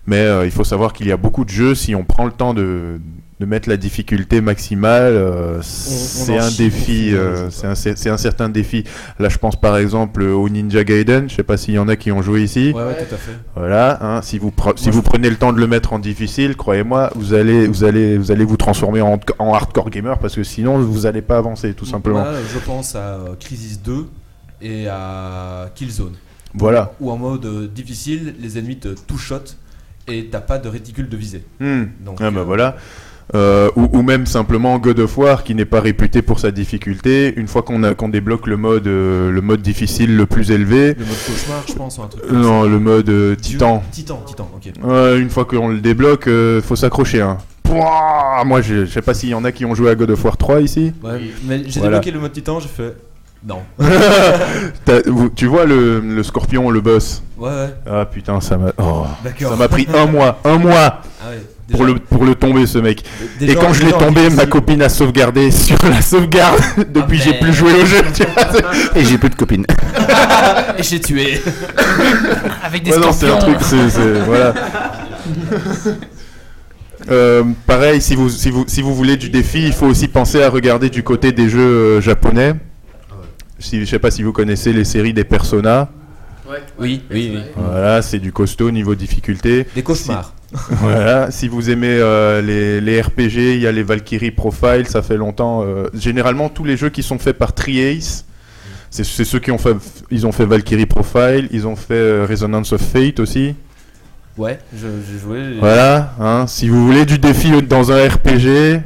[0.06, 2.32] mais euh, il faut savoir qu'il y a beaucoup de jeux, si on prend le
[2.32, 3.00] temps de,
[3.38, 8.84] de mettre la difficulté maximale, euh, c'est un défi, euh, c'est un, certain défi.
[9.18, 11.96] Là, je pense par exemple au Ninja Gaiden, je sais pas s'il y en a
[11.96, 12.72] qui ont joué ici.
[12.74, 13.32] Ouais, ouais, tout à fait.
[13.54, 15.92] Voilà, hein, si vous, pre- si Moi, vous je- prenez le temps de le mettre
[15.92, 20.18] en difficile, croyez-moi, vous allez, vous allez, vous allez vous transformer en, en hardcore gamer
[20.18, 22.20] parce que sinon vous n'allez pas avancer tout simplement.
[22.22, 24.06] Moi, je pense à euh, Crisis 2
[24.62, 26.14] et à Killzone.
[26.54, 26.92] Voilà.
[27.00, 29.42] Ou en mode euh, difficile, les ennemis te two-shot
[30.08, 31.44] et t'as pas de réticule de visée.
[31.60, 32.76] Donc, Ah bah euh, voilà.
[33.34, 37.34] Euh, ou, ou même simplement God of War qui n'est pas réputé pour sa difficulté.
[37.36, 40.94] Une fois qu'on a qu'on débloque le mode euh, le mode difficile le plus élevé.
[40.94, 42.68] Le mode cauchemar, je pense, ou un truc comme non, ça.
[42.68, 43.82] le mode euh, Titan.
[43.90, 44.72] Titan, Titan, ok.
[45.18, 46.28] Une fois qu'on le débloque,
[46.62, 47.20] faut s'accrocher.
[47.20, 47.38] Hein.
[47.64, 50.10] Pouah Moi, je je sais pas s'il y en a qui ont joué à God
[50.12, 50.92] of War 3 ici.
[51.02, 51.96] Ouais, mais j'ai Voilà.
[51.98, 52.94] débloqué le mode Titan, j'ai fait.
[53.46, 53.60] Non.
[55.36, 57.74] Tu vois le, le scorpion, le boss Ouais, ouais.
[57.88, 58.72] Ah putain, ça m'a.
[58.78, 59.04] oh,
[59.40, 62.78] ça m'a pris un mois, un mois Ah ouais, pour le pour le tomber ce
[62.78, 63.02] mec.
[63.38, 66.58] Déjà- Et quand je l'ai tombé, ma copine a sauvegardé sur la sauvegarde.
[66.92, 68.02] Depuis, j'ai plus joué au jeu.
[68.14, 68.42] tu vois.
[68.96, 69.66] Et j'ai plus de copines.
[70.78, 71.40] Et j'ai tué.
[72.64, 73.54] Avec des Ouais, non, c'est un scorpions.
[73.54, 74.54] truc, c'est c'est- voilà.
[77.10, 80.42] Euh, pareil, si vous, si, vous, si vous voulez du défi, il faut aussi penser
[80.42, 82.54] à regarder du côté des jeux euh, japonais.
[83.58, 85.88] Si, je sais pas si vous connaissez les séries des Persona.
[86.48, 87.38] Oui, oui, oui.
[87.56, 89.66] Voilà, c'est du costaud niveau difficulté.
[89.74, 90.32] Des cauchemars.
[90.54, 94.86] Si, voilà, si vous aimez euh, les, les RPG, il y a les Valkyrie Profile,
[94.86, 95.64] ça fait longtemps.
[95.64, 98.24] euh, généralement, tous les jeux qui sont faits par Triace,
[98.90, 99.74] c'est c'est ceux qui ont fait,
[100.12, 103.56] ils ont fait Valkyrie Profile, ils ont fait euh, Resonance of Fate aussi.
[104.38, 105.58] Ouais, je- j'ai joué.
[105.58, 108.80] Voilà, hein, si vous voulez du défi dans un RPG,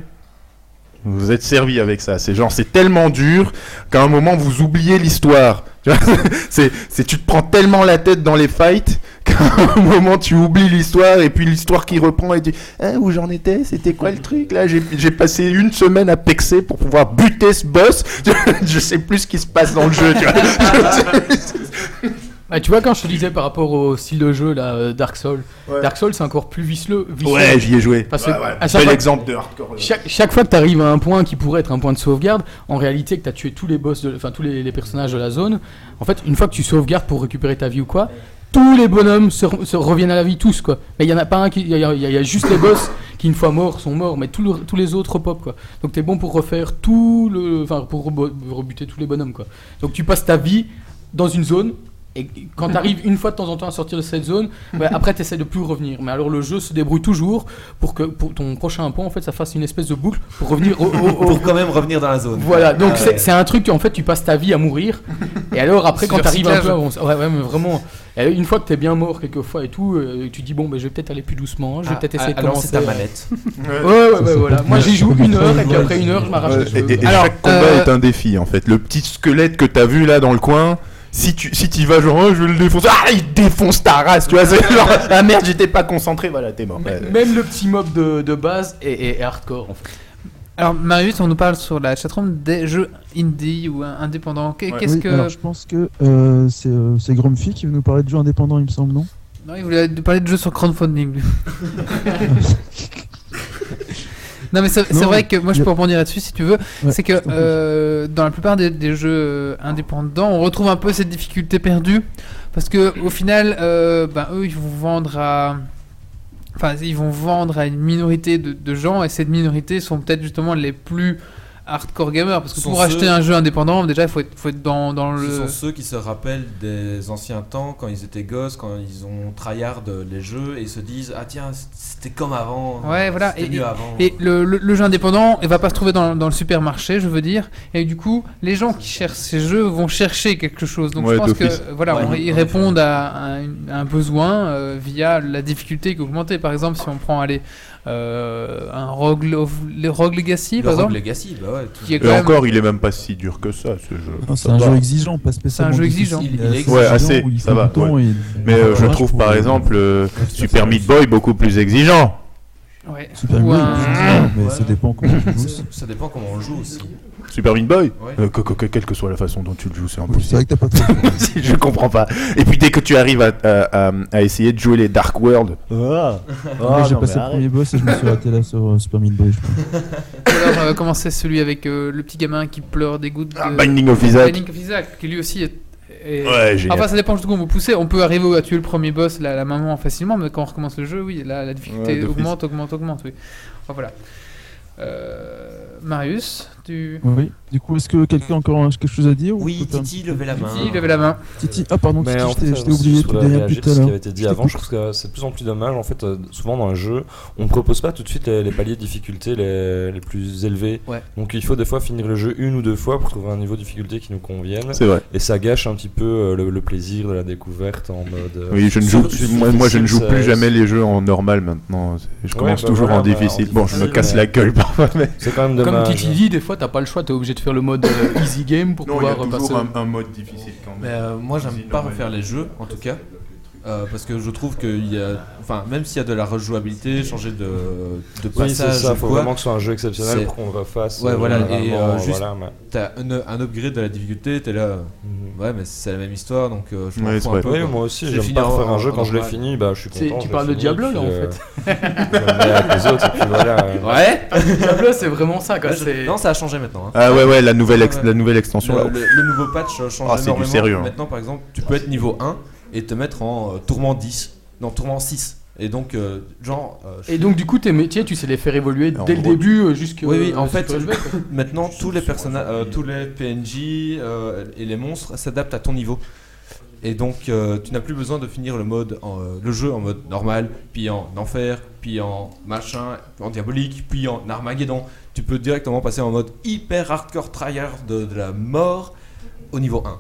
[1.05, 2.19] vous êtes servi avec ça.
[2.19, 3.53] C'est genre, c'est tellement dur
[3.91, 5.65] qu'à un moment vous oubliez l'histoire.
[5.83, 5.91] Tu
[6.51, 6.71] c'est,
[7.07, 9.35] tu te prends tellement la tête dans les fights qu'à
[9.77, 13.31] un moment tu oublies l'histoire et puis l'histoire qui reprend et tu Hein, où j'en
[13.31, 13.63] étais?
[13.65, 14.67] C'était quoi le truc là?
[14.67, 18.05] J'ai j'ai passé une semaine à pexer pour pouvoir buter ce boss.
[18.67, 20.15] je sais plus ce qui se passe dans le jeu.
[20.15, 22.21] Tu vois.
[22.51, 24.93] Ah, tu vois, quand je te disais par rapport au style de jeu, là, euh,
[24.93, 25.81] Dark Souls, Ouais.
[25.83, 27.07] Dark Souls c'est encore plus viceleux.
[27.25, 28.03] Ouais, j'y ai joué.
[28.03, 28.57] Parce que Ouais, ouais.
[28.61, 29.69] à chaque Bel fois- exemple de hardcore.
[29.73, 29.77] euh.
[29.79, 31.99] Chaque, chaque fois que tu arrives à un point qui pourrait être un point de
[31.99, 34.73] sauvegarde, en réalité que tu as tué tous les boss, de- enfin tous les, les
[34.73, 35.61] personnages de la zone,
[36.01, 38.11] en fait, une fois que tu sauvegardes pour récupérer ta vie ou quoi,
[38.53, 40.79] tous les bonhommes se, re- se reviennent à la vie, tous quoi.
[40.99, 41.61] Mais il y en a pas un qui.
[41.61, 43.53] Il y, a- il y a- il y a juste les boss qui, une fois
[43.53, 45.55] morts, sont morts, mais tout le- tous les autres pop quoi.
[45.83, 47.63] Donc t'es bon pour refaire tout le.
[47.63, 49.47] Enfin, pour rebo- rebuter tous les bonhommes quoi.
[49.83, 50.67] Donc tu passes ta vie
[51.15, 51.75] dans une zone.
[52.17, 54.49] Et quand tu arrives une fois de temps en temps à sortir de cette zone,
[54.79, 56.03] ouais, après tu essaies de plus revenir.
[56.03, 57.47] Mais alors le jeu se débrouille toujours
[57.79, 60.49] pour que pour ton prochain point en fait ça fasse une espèce de boucle pour
[60.49, 62.41] revenir au, au- au- Pour quand même revenir dans la zone.
[62.43, 63.19] voilà, donc Ah c'est ouais.
[63.19, 65.03] c'est un truc en fait tu passes ta vie à mourir.
[65.55, 67.81] Et alors après quand du t'arrives un peu à- ouais, ouais mais vraiment.
[68.17, 70.85] Une fois que t'es bien mort quelquefois et tout euh, tu dis bon ben je
[70.85, 73.29] vais peut-être aller plus doucement je vais Ah, peut-être essayer de commencer ta manette.
[73.57, 74.21] ouais ouais.
[74.21, 74.63] ouais, voilà.
[74.67, 77.07] moi j'y joue une heure et puis après une heure je m'arrache et, et- et
[77.07, 78.67] Alors, chaque combat euh, est un défi en fait.
[78.67, 80.77] Le petit squelette que t'as vu là dans le coin,
[81.13, 84.03] si tu si t'y vas genre oh, je vais le défoncer, ah il défonce ta
[84.03, 86.81] race, tu vois, c'est genre ah merde j'étais pas concentré, voilà t'es mort.
[86.85, 87.01] Ouais.
[87.13, 89.91] même le petit mob de, de base est, hardcore en fait
[90.57, 94.57] Alors, Marius, on nous parle sur la chatroom des jeux indie ou indépendants.
[94.61, 94.73] Ouais.
[94.79, 95.09] Qu'est-ce Oui, que.
[95.09, 98.19] alors, je pense que euh, c'est euh, c'est Grumpy qui veut nous parler de jeux
[98.19, 99.07] indépendants, il me semble, non?
[99.49, 101.15] Non, il voulait parler de jeux sur crowdfunding.
[104.53, 106.59] non, mais c'est Non, vrai que moi je peux rebondir là-dessus si tu veux.
[106.83, 110.77] Ouais, c'est que euh, dans la plupart des, des jeux euh, indépendants, on retrouve un
[110.77, 112.03] peu cette difficulté perdue.
[112.53, 115.57] Parce que au final, euh, ben, eux ils vont vendre à.
[116.57, 120.23] Enfin, ils vont vendre à une minorité de, de gens et cette minorité sont peut-être
[120.23, 121.19] justement les plus
[121.71, 122.41] hardcore gamers.
[122.41, 124.93] Parce que Ce pour acheter un jeu indépendant, déjà il faut être, faut être dans,
[124.93, 125.37] dans Ce le.
[125.39, 129.33] sont ceux qui se rappellent des anciens temps quand ils étaient gosses, quand ils ont
[129.35, 132.81] tryhard les jeux et ils se disent Ah tiens, c'était comme avant.
[132.85, 133.33] Ouais, voilà.
[133.37, 133.95] C'était Et, mieux avant.
[133.99, 137.01] et le, le- le jeu indépendant, il va pas se trouver dans, dans le supermarché,
[137.01, 137.51] je veux dire.
[137.75, 140.91] Et du coup, les gens qui cherchent ces jeux vont chercher quelque chose.
[140.91, 143.85] Donc Ouais, je pense que voilà, Ouais, on- en ils répondent à, un- à un
[143.85, 146.39] besoin euh, via la difficulté qui est augmentée.
[146.39, 147.41] Par exemple, si on prend allez,
[147.87, 151.64] un Rogue, le Rogue Legacy, le par Rogue exemple, Legacy, bah ouais.
[151.72, 153.95] tout- qui est Et même- encore il est même pas si dur que ça ce
[153.95, 154.01] jeu.
[154.28, 154.66] Non, C'est Ça un va.
[154.66, 155.72] jeu exigeant, pas spécialement.
[155.76, 156.20] jeu difficile, exigeant.
[156.22, 158.14] il Il est est assez Ouais, exigeant, assez, ça va, et-
[158.45, 160.66] Mais euh, je trouve par euh, exemple euh, Super.
[160.66, 162.16] Meat Boy beaucoup plus exigeant.
[162.89, 163.11] Ouais.
[163.14, 164.64] Super Meat Boy, exigeant, mais ça Ouais.
[164.68, 165.49] dépend comment on joue.
[165.49, 166.78] Ça, ça dépend comment on le joue aussi.
[167.28, 168.14] Super Meat Boy Ouais.
[168.18, 170.35] Euh, que- que- Quelle que soit la façon dont tu le joues, c'est Oui, C'est
[170.35, 170.35] impossible.
[170.37, 170.95] vrai que t'as pas trop.
[171.43, 172.07] je comprends pas.
[172.37, 175.20] Et puis dès que tu arrives à, à- à- à essayer de jouer les Dark
[175.20, 176.20] World, ah,
[176.59, 178.99] Moi, j'ai passé le premier boss et je me suis raté là sur euh, Super
[179.01, 179.83] Meat Boy, je pense.
[180.35, 183.35] Ou alors, euh, comment c'est celui avec euh, le petit gamin qui pleure des gouttes
[183.39, 183.57] Ah, de...
[183.57, 184.33] Binding of Isaac.
[184.33, 185.53] Binding of Isaac, qui lui aussi est.
[186.05, 186.79] est- Ouais, génial.
[186.79, 187.75] Enfin, ça dépend jusqu'où on vous poussez.
[187.75, 190.47] On peut arriver à tuer le premier boss, la, la maman, facilement, mais quand on
[190.47, 193.13] recommence le jeu, oui, là, la difficulté Ouais, augmente, augmente, augmente, oui.
[193.63, 193.93] Enfin, voilà.
[194.79, 197.01] Euh, Marius, tu.
[197.05, 197.31] Oui.
[197.53, 200.05] Du coup, est-ce que quelqu'un a encore quelque chose à dire ou Oui, un Titi,
[200.05, 200.47] levez la main.
[200.55, 201.17] Titi, levez la main.
[201.39, 203.13] Titi, ah pardon, Mais Titi, en je fait, t'ai- je t'ai aussi, oublié je tout
[203.19, 203.89] derrière tout à ce qui l'heure.
[203.89, 204.47] avait été dit avant.
[204.47, 205.75] Je trouve que c'est de plus en plus dommage.
[205.75, 207.05] En fait, euh, souvent dans le jeu,
[207.39, 210.45] on ne propose pas tout de suite les, les paliers de difficulté les, les plus
[210.45, 210.81] élevés.
[210.87, 211.03] Ouais.
[211.17, 213.37] Donc il faut des fois finir le jeu une ou deux fois pour trouver un
[213.37, 214.73] niveau de difficulté qui nous convienne.
[214.73, 215.03] C'est vrai.
[215.13, 218.37] Et ça gâche un petit peu euh, le, le plaisir de la découverte en mode.
[218.37, 221.03] euh, Oui, je ne joue, moi, moi, je ne joue plus jamais les jeux en
[221.03, 221.97] normal maintenant.
[222.25, 223.49] Je Ouais, commence bah toujours voilà, en bah, en difficile.
[223.53, 225.11] Bon, je me casse la gueule parfois, mais.
[225.19, 225.83] C'est quand même comme.
[225.85, 228.20] Titi dit des fois t'as pas le choix t'es obligé de faire le mode euh,
[228.22, 232.11] easy game pour pouvoir passer un, mode difficile quand Mais euh, moi, j'aime pas refaire
[232.11, 232.97] les jeux, en tout cas.
[233.67, 235.19] Euh, parce que je trouve qu'il y a.
[235.39, 238.77] Enfin, même s'il y a de la rejouabilité, changer de, de Oui, c'est passage.
[238.83, 238.95] ça.
[238.95, 241.03] faut quoi, vraiment que ce soit un jeu exceptionnel pour qu'on le refasse.
[241.03, 243.91] Ouais, euh, voilà, et, généralement, euh, juste- voilà, mais- T'as un, un upgrade de la
[243.91, 244.77] difficulté, t'es là.
[245.05, 245.41] Mhm.
[245.41, 247.51] Ouais, mais c'est la même histoire, donc euh, je m'en Ouais, fous c'est un peu.
[247.51, 249.91] Oui, moi aussi, j'aime pas refaire un jeu quand je l'ai fini, bah je suis
[249.91, 250.19] content.
[250.21, 251.27] tu parles de Diablo, là, en euh,
[251.67, 253.57] les autres, et puis voilà.
[253.67, 253.87] euh.
[253.87, 255.71] Ouais Diablo c'est vraiment ça quoi
[256.07, 256.87] Non, ça a changé maintenant.
[256.89, 256.93] hein.
[256.95, 258.91] Ah ouais, ouais, la nouvelle, la nouvelle extension Le, là.
[258.93, 260.51] le- le nouveau patch euh, change Ah, c'est du énormément.
[260.51, 260.83] sérieux, hein.
[260.85, 262.37] Maintenant, par exemple, tu peux être niveau 1
[262.73, 264.37] et te mettre en euh, tourment 10.
[264.61, 265.39] Non, tourment 6.
[265.59, 266.81] Et donc, euh, genre.
[266.87, 269.31] euh, Et donc du coup tes métiers tu sais les faire évoluer dès le gros,
[269.33, 270.73] début jusqu'à Oui, oui, en fait,
[271.33, 275.73] maintenant tous les personnages, euh, tous les PNJ euh, et les monstres s'adaptent à ton
[275.75, 275.99] niveau.
[276.83, 279.71] Et donc euh, tu n'as plus besoin de finir le mode, en, euh, le jeu
[279.71, 284.85] en mode normal, puis en enfer, puis en machin, en diabolique, puis en Armageddon.
[285.12, 288.95] Tu peux directement passer en mode hyper hardcore tryhard de, de la mort
[289.53, 289.99] au niveau 1.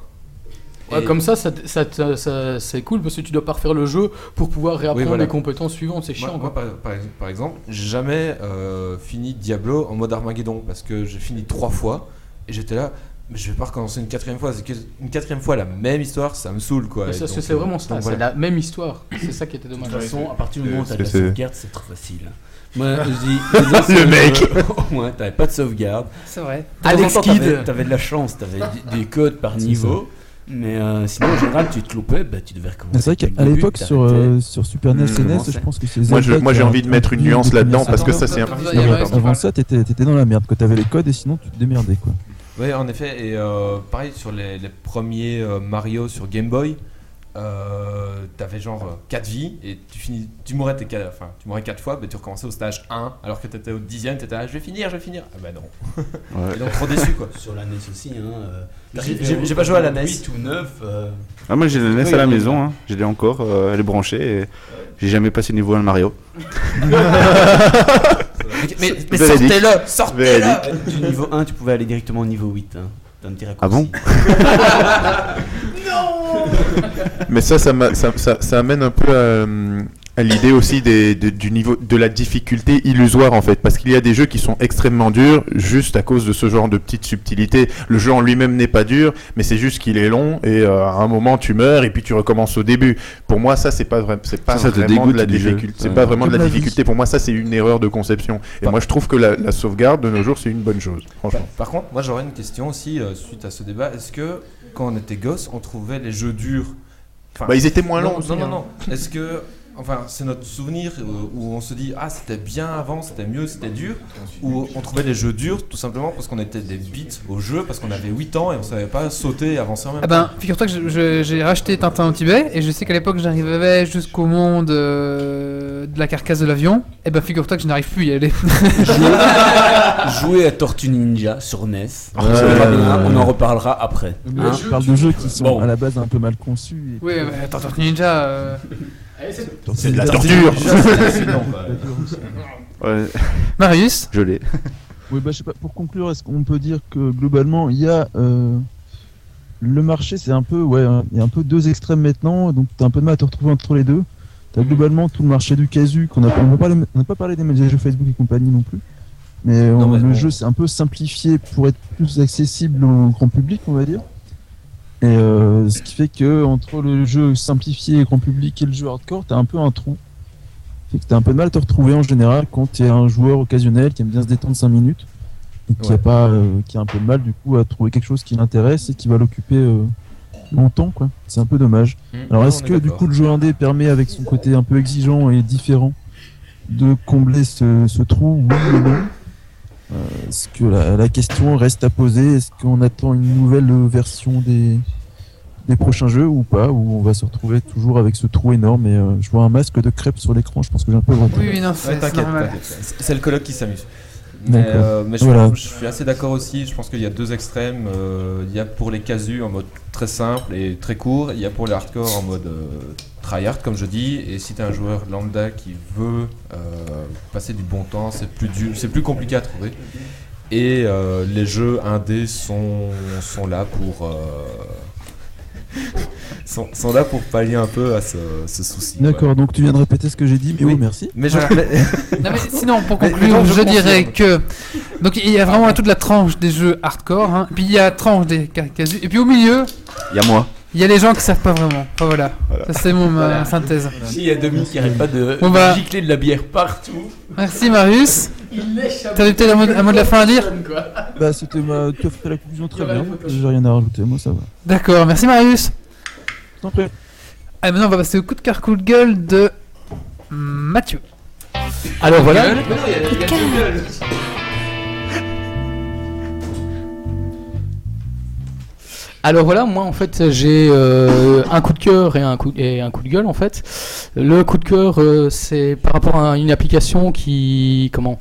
[0.92, 3.74] Ouais, comme ça, ça, ça- ça- ça- c'est cool parce que tu dois pas refaire
[3.74, 5.24] le jeu pour pouvoir réapprendre voilà.
[5.24, 6.04] les compétences suivantes.
[6.04, 6.38] C'est chiant.
[6.38, 6.54] Moi, quoi.
[6.54, 11.04] par, par ex- par exemple, j'ai jamais euh, fini Diablo en mode Armageddon parce que
[11.04, 12.08] j'ai fini trois fois
[12.48, 12.92] et j'étais là.
[13.30, 14.52] mais je vais pas recommencer une quatrième fois.
[14.52, 17.12] C'est que une quatrième fois la même histoire, ça me saoule quoi.
[17.12, 18.30] C'est vraiment ça, c'est voilà.
[18.30, 19.04] la même histoire.
[19.20, 19.90] C'est ça qui était De dommage.
[19.92, 22.30] toute façon, à partir du moment où t'as de la sauvegarde, c'est trop facile.
[22.76, 23.38] Moi, je dis.
[24.00, 24.44] Le mec.
[24.90, 26.06] Au moins, t'avais pas de sauvegarde.
[26.24, 26.66] C'est vrai.
[26.84, 27.64] Alex Kidd.
[27.64, 28.60] T'avais de la chance, t'avais
[28.92, 30.08] des codes par niveau.
[30.50, 32.98] Mais euh, sinon, en général, tu te loupais, bah, tu devais recommencer.
[33.00, 35.52] C'est vrai qu'à l'époque, sur, euh, sur Super NES et NES, Commençait.
[35.52, 38.12] je pense que c'est Moi, j'ai a envie de mettre une nuance là-dedans parce que
[38.12, 38.46] ça, c'est un-
[39.12, 40.44] Avant ça, t'étais t'étais dans la merde.
[40.46, 42.12] Quand t'avais les codes et sinon, tu te démerdais quoi.
[42.58, 43.26] Ouais, en effet.
[43.26, 46.76] Et euh, pareil sur les, les premiers euh, Mario sur Game Boy,
[47.36, 51.62] euh, t'avais genre 4 vies et tu finis, tu mourrais tes quatre- enfin, tu mourrais
[51.62, 54.46] 4 fois, mais tu recommençais au stage 1 alors que t'étais au dixième, t'étais là,
[54.48, 55.22] je vais finir, je vais finir.
[55.34, 55.62] Ah bah non.
[56.34, 56.56] Ouais.
[56.56, 57.28] Et donc trop déçu quoi.
[57.36, 58.22] Sur la NES aussi, hein.
[58.24, 58.64] euh,
[59.02, 60.06] J'ai- j'ai- j'ai pas joué à la NES.
[60.06, 60.68] 8 ou 9.
[60.82, 61.10] euh,
[61.48, 62.72] Ah, moi j'ai la NES Oui, à la maison, hein.
[62.88, 64.44] je l'ai encore, euh, elle est branchée et
[65.00, 66.12] j'ai jamais passé niveau 1 de Mario.
[68.80, 70.90] mais mais sortez-le, sortez-le.
[70.90, 72.76] Du niveau 1, tu pouvais aller directement au niveau 8.
[72.76, 72.88] Hein.
[73.22, 73.88] T'as un petit Ah bon?
[77.28, 79.46] Mais ça, ça, ça, ça- ça amène un peu à,
[80.16, 83.56] à l'idée aussi des, de, du niveau, de la difficulté illusoire en fait.
[83.62, 86.48] Parce qu'il y a des jeux qui sont extrêmement durs juste à cause de ce
[86.50, 87.68] genre de petites subtilités.
[87.88, 90.84] Le jeu en lui-même n'est pas dur, mais c'est juste qu'il est long et euh,
[90.84, 92.98] à un moment tu meurs et puis tu recommences au début.
[93.28, 95.26] Pour moi, ça, c'est pas, vrai, c'est pas Ça, ça te vraiment de dégoûte la
[95.26, 95.74] difficulté.
[95.78, 95.94] C'est Ouais.
[95.94, 96.84] pas vraiment de la difficulté.
[96.84, 98.40] Pour moi, ça, c'est une erreur de conception.
[98.60, 100.80] Et Par- moi, je trouve que la, la sauvegarde de nos jours, c'est une bonne
[100.80, 101.02] chose.
[101.20, 101.48] Franchement.
[101.56, 103.90] Par contre, moi j'aurais une question aussi euh, suite à ce débat.
[103.94, 104.40] Est-ce que
[104.74, 106.66] quand on était gosse, on trouvait les jeux durs
[107.34, 108.18] Enfin, Bah, ils étaient moins longs.
[108.28, 108.48] Non, non, hein.
[108.48, 108.64] non.
[108.92, 109.42] Est-ce que.
[109.80, 111.02] Enfin, c'est notre souvenir euh,
[111.34, 113.94] où on se dit Ah, c'était bien avant, c'était mieux, c'était dur.
[114.42, 117.64] Ou on trouvait les jeux durs tout simplement parce qu'on était des bits au jeu,
[117.66, 120.08] parce qu'on avait 8 ans et on savait pas sauter et avancer en même Ah
[120.08, 120.14] temps.
[120.14, 124.26] ben, figure-toi que j'ai racheté Tintin au Tibet et je sais qu'à l'époque j'arrivais jusqu'au
[124.26, 126.82] monde euh, de la carcasse de l'avion.
[127.06, 128.32] Et ben, figure-toi que je n'arrive plus à y aller.
[130.20, 131.86] Jouer à Tortue Ninja sur NES.
[132.16, 132.22] Ouais.
[132.22, 134.14] Bien, on en reparlera après.
[134.38, 134.52] Hein.
[134.62, 135.60] je parle de jeux qui sont Bon.
[135.60, 136.96] à la base un peu mal conçus.
[137.00, 138.24] et- oui, mais attends, Tortue Ninja.
[138.24, 138.56] euh,
[139.74, 140.54] C'est de la torture.
[143.58, 144.40] Marius je l'ai.
[145.12, 147.88] Oui, bah, je sais pas, pour conclure, est-ce qu'on peut dire que globalement, il y
[147.88, 148.08] a.
[148.16, 148.58] euh,
[149.60, 150.62] le marché, c'est un peu.
[150.62, 153.04] Ouais, hein, il y a un peu deux extrêmes maintenant, donc t'as un peu de
[153.04, 154.02] mal à te retrouver entre les deux.
[154.52, 157.76] T'as globalement tout le marché du casu, qu'on on n'a pas, parlé des médias jeux
[157.76, 158.78] Facebook et compagnie non plus.
[159.44, 160.14] Mais, Non, on- mais le bon.
[160.14, 164.00] jeu, c'est un peu simplifié pour être plus accessible au grand public, on va dire.
[165.02, 168.72] Et euh, ce qui fait que entre le jeu simplifié et grand public et le
[168.72, 169.96] jeu hardcore, t'as un peu un trou.
[170.92, 173.08] Fait que t'as un peu de mal à te retrouver en général quand t'es un
[173.08, 175.06] joueur occasionnel qui aime bien se détendre 5 minutes
[175.70, 175.94] et qui Ouais.
[175.94, 178.24] a pas, euh, qui a un peu de mal du coup à trouver quelque chose
[178.24, 179.84] qui l'intéresse et qui va l'occuper euh,
[180.52, 181.08] longtemps quoi.
[181.28, 181.96] C'est un peu dommage.
[182.12, 182.16] Mmh.
[182.30, 184.78] Alors est-ce est que du coup le jeu indé permet avec son côté un peu
[184.78, 185.92] exigeant et différent
[186.68, 188.96] de combler ce, ce trou Oui et non?
[189.92, 192.36] Euh, Est-ce que la, la question reste à poser?
[192.36, 194.78] Est-ce qu'on attend une nouvelle version des,
[195.68, 196.68] des prochains jeux ou pas?
[196.70, 199.48] Ou on va se retrouver toujours avec ce trou énorme et euh, je vois un
[199.48, 201.38] masque de crêpe sur l'écran, je pense que j'ai un peu le retard.
[201.40, 202.50] Oui, oui, non, Ouais, normal.
[202.62, 203.84] C'est c'est le colloque qui s'amuse.
[204.46, 205.50] Mais, euh, mais je, Voilà.
[205.54, 206.66] je suis assez d'accord aussi.
[206.66, 207.86] Je pense qu'il y a deux extrêmes.
[207.94, 211.32] Euh, il y a pour les casus en mode très simple et très court.
[211.32, 212.66] Il y a pour les hardcore en mode euh,
[213.22, 214.16] tryhard, comme je dis.
[214.16, 216.56] Et si tu es un joueur lambda qui veut euh,
[217.32, 219.72] passer du bon temps, c'est plus dur, c'est plus compliqué à trouver.
[220.52, 220.84] Et
[221.32, 222.88] les jeux indés sont,
[223.20, 224.10] sont là pour
[226.44, 228.16] sont, sont là pour pallier un peu à ce,
[228.46, 228.96] ce souci.
[229.00, 230.72] D'accord, donc tu viens de répéter ce que j'ai dit, mais Oui.
[230.74, 231.10] oh merci.
[231.14, 231.62] Mais je, Voilà.
[232.22, 234.40] Non, mais sinon, pour conclure, mais donc, je, je dirais que.
[235.00, 237.78] Donc, il y a vraiment toute la tranche des jeux hardcore, hein, puis il y
[237.78, 239.64] a la tranche des ca- casus, et puis au milieu,
[240.12, 240.46] Il y a moi.
[240.74, 241.86] Il y a les gens qui savent pas vraiment.
[241.94, 242.32] Enfin, voilà.
[242.48, 242.64] Voilà.
[242.66, 243.44] Ça, c'est mon ma Voilà.
[243.44, 243.88] synthèse.
[244.04, 245.74] Si, il y a Dominique qui arrête pas de Bon, bah.
[245.74, 247.10] gicler de la bière partout.
[247.36, 248.30] Merci, Marius.
[249.14, 250.50] T'avais peut-être un mot, un mot de la fin à dire
[251.20, 251.90] Bah c'était ma...
[251.92, 254.38] Tu as fait la conclusion très bien, j'ai rien à rajouter, moi ça va.
[254.66, 255.70] D'accord, merci, Marius.
[256.56, 256.86] Je t'en prie.
[257.62, 259.50] Allez, maintenant, on va passer au coup de cœur, coup de gueule de
[260.30, 261.00] Mathieu.
[262.02, 262.46] Alors voilà.
[269.22, 272.80] Alors voilà, moi en fait j'ai euh, un coup de cœur et un coup, et
[272.80, 273.62] un coup de gueule en fait.
[274.16, 278.18] Le coup de cœur euh, c'est par rapport à une application qui comment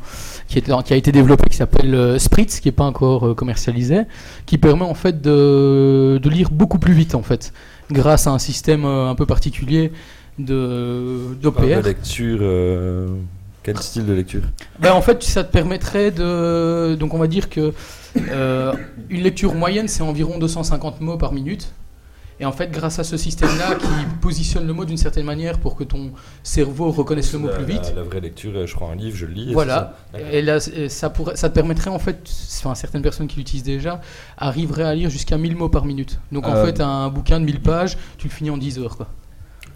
[0.50, 4.02] qui, est- qui a été développée qui s'appelle euh, Spritz qui n'est pas encore commercialisée,
[4.46, 7.54] qui permet en fait de, de lire beaucoup plus vite en fait
[7.90, 9.94] grâce à un système un peu particulier
[10.38, 11.18] de
[11.54, 11.86] Parle de d'OPR.
[11.88, 12.40] lecture.
[13.64, 14.42] Quel style de lecture?
[14.80, 16.96] Ben, en fait, ça te permettrait de.
[16.96, 17.74] Donc, on va dire que
[18.32, 18.74] euh,
[19.10, 21.72] une lecture moyenne, c'est environ 250 mots par minute.
[22.42, 23.88] Et en fait, grâce à ce système-là qui
[24.22, 27.66] positionne le mot d'une certaine manière pour que ton cerveau reconnaisse le mot La- plus
[27.66, 29.50] vite, La, la vraie lecture, je prends un livre, je le lis.
[29.50, 29.94] et voilà.
[30.14, 30.20] ça.
[30.32, 32.18] Et là, ça, pourrait, ça te permettrait en fait,
[32.60, 34.00] enfin, certaines personnes qui l'utilisent déjà,
[34.38, 36.18] arriveraient à lire jusqu'à 1000 mots par minute.
[36.32, 38.96] Donc en Euh, fait, un bouquin de 1000 pages, tu le finis en 10 heures.
[38.96, 39.08] Quoi.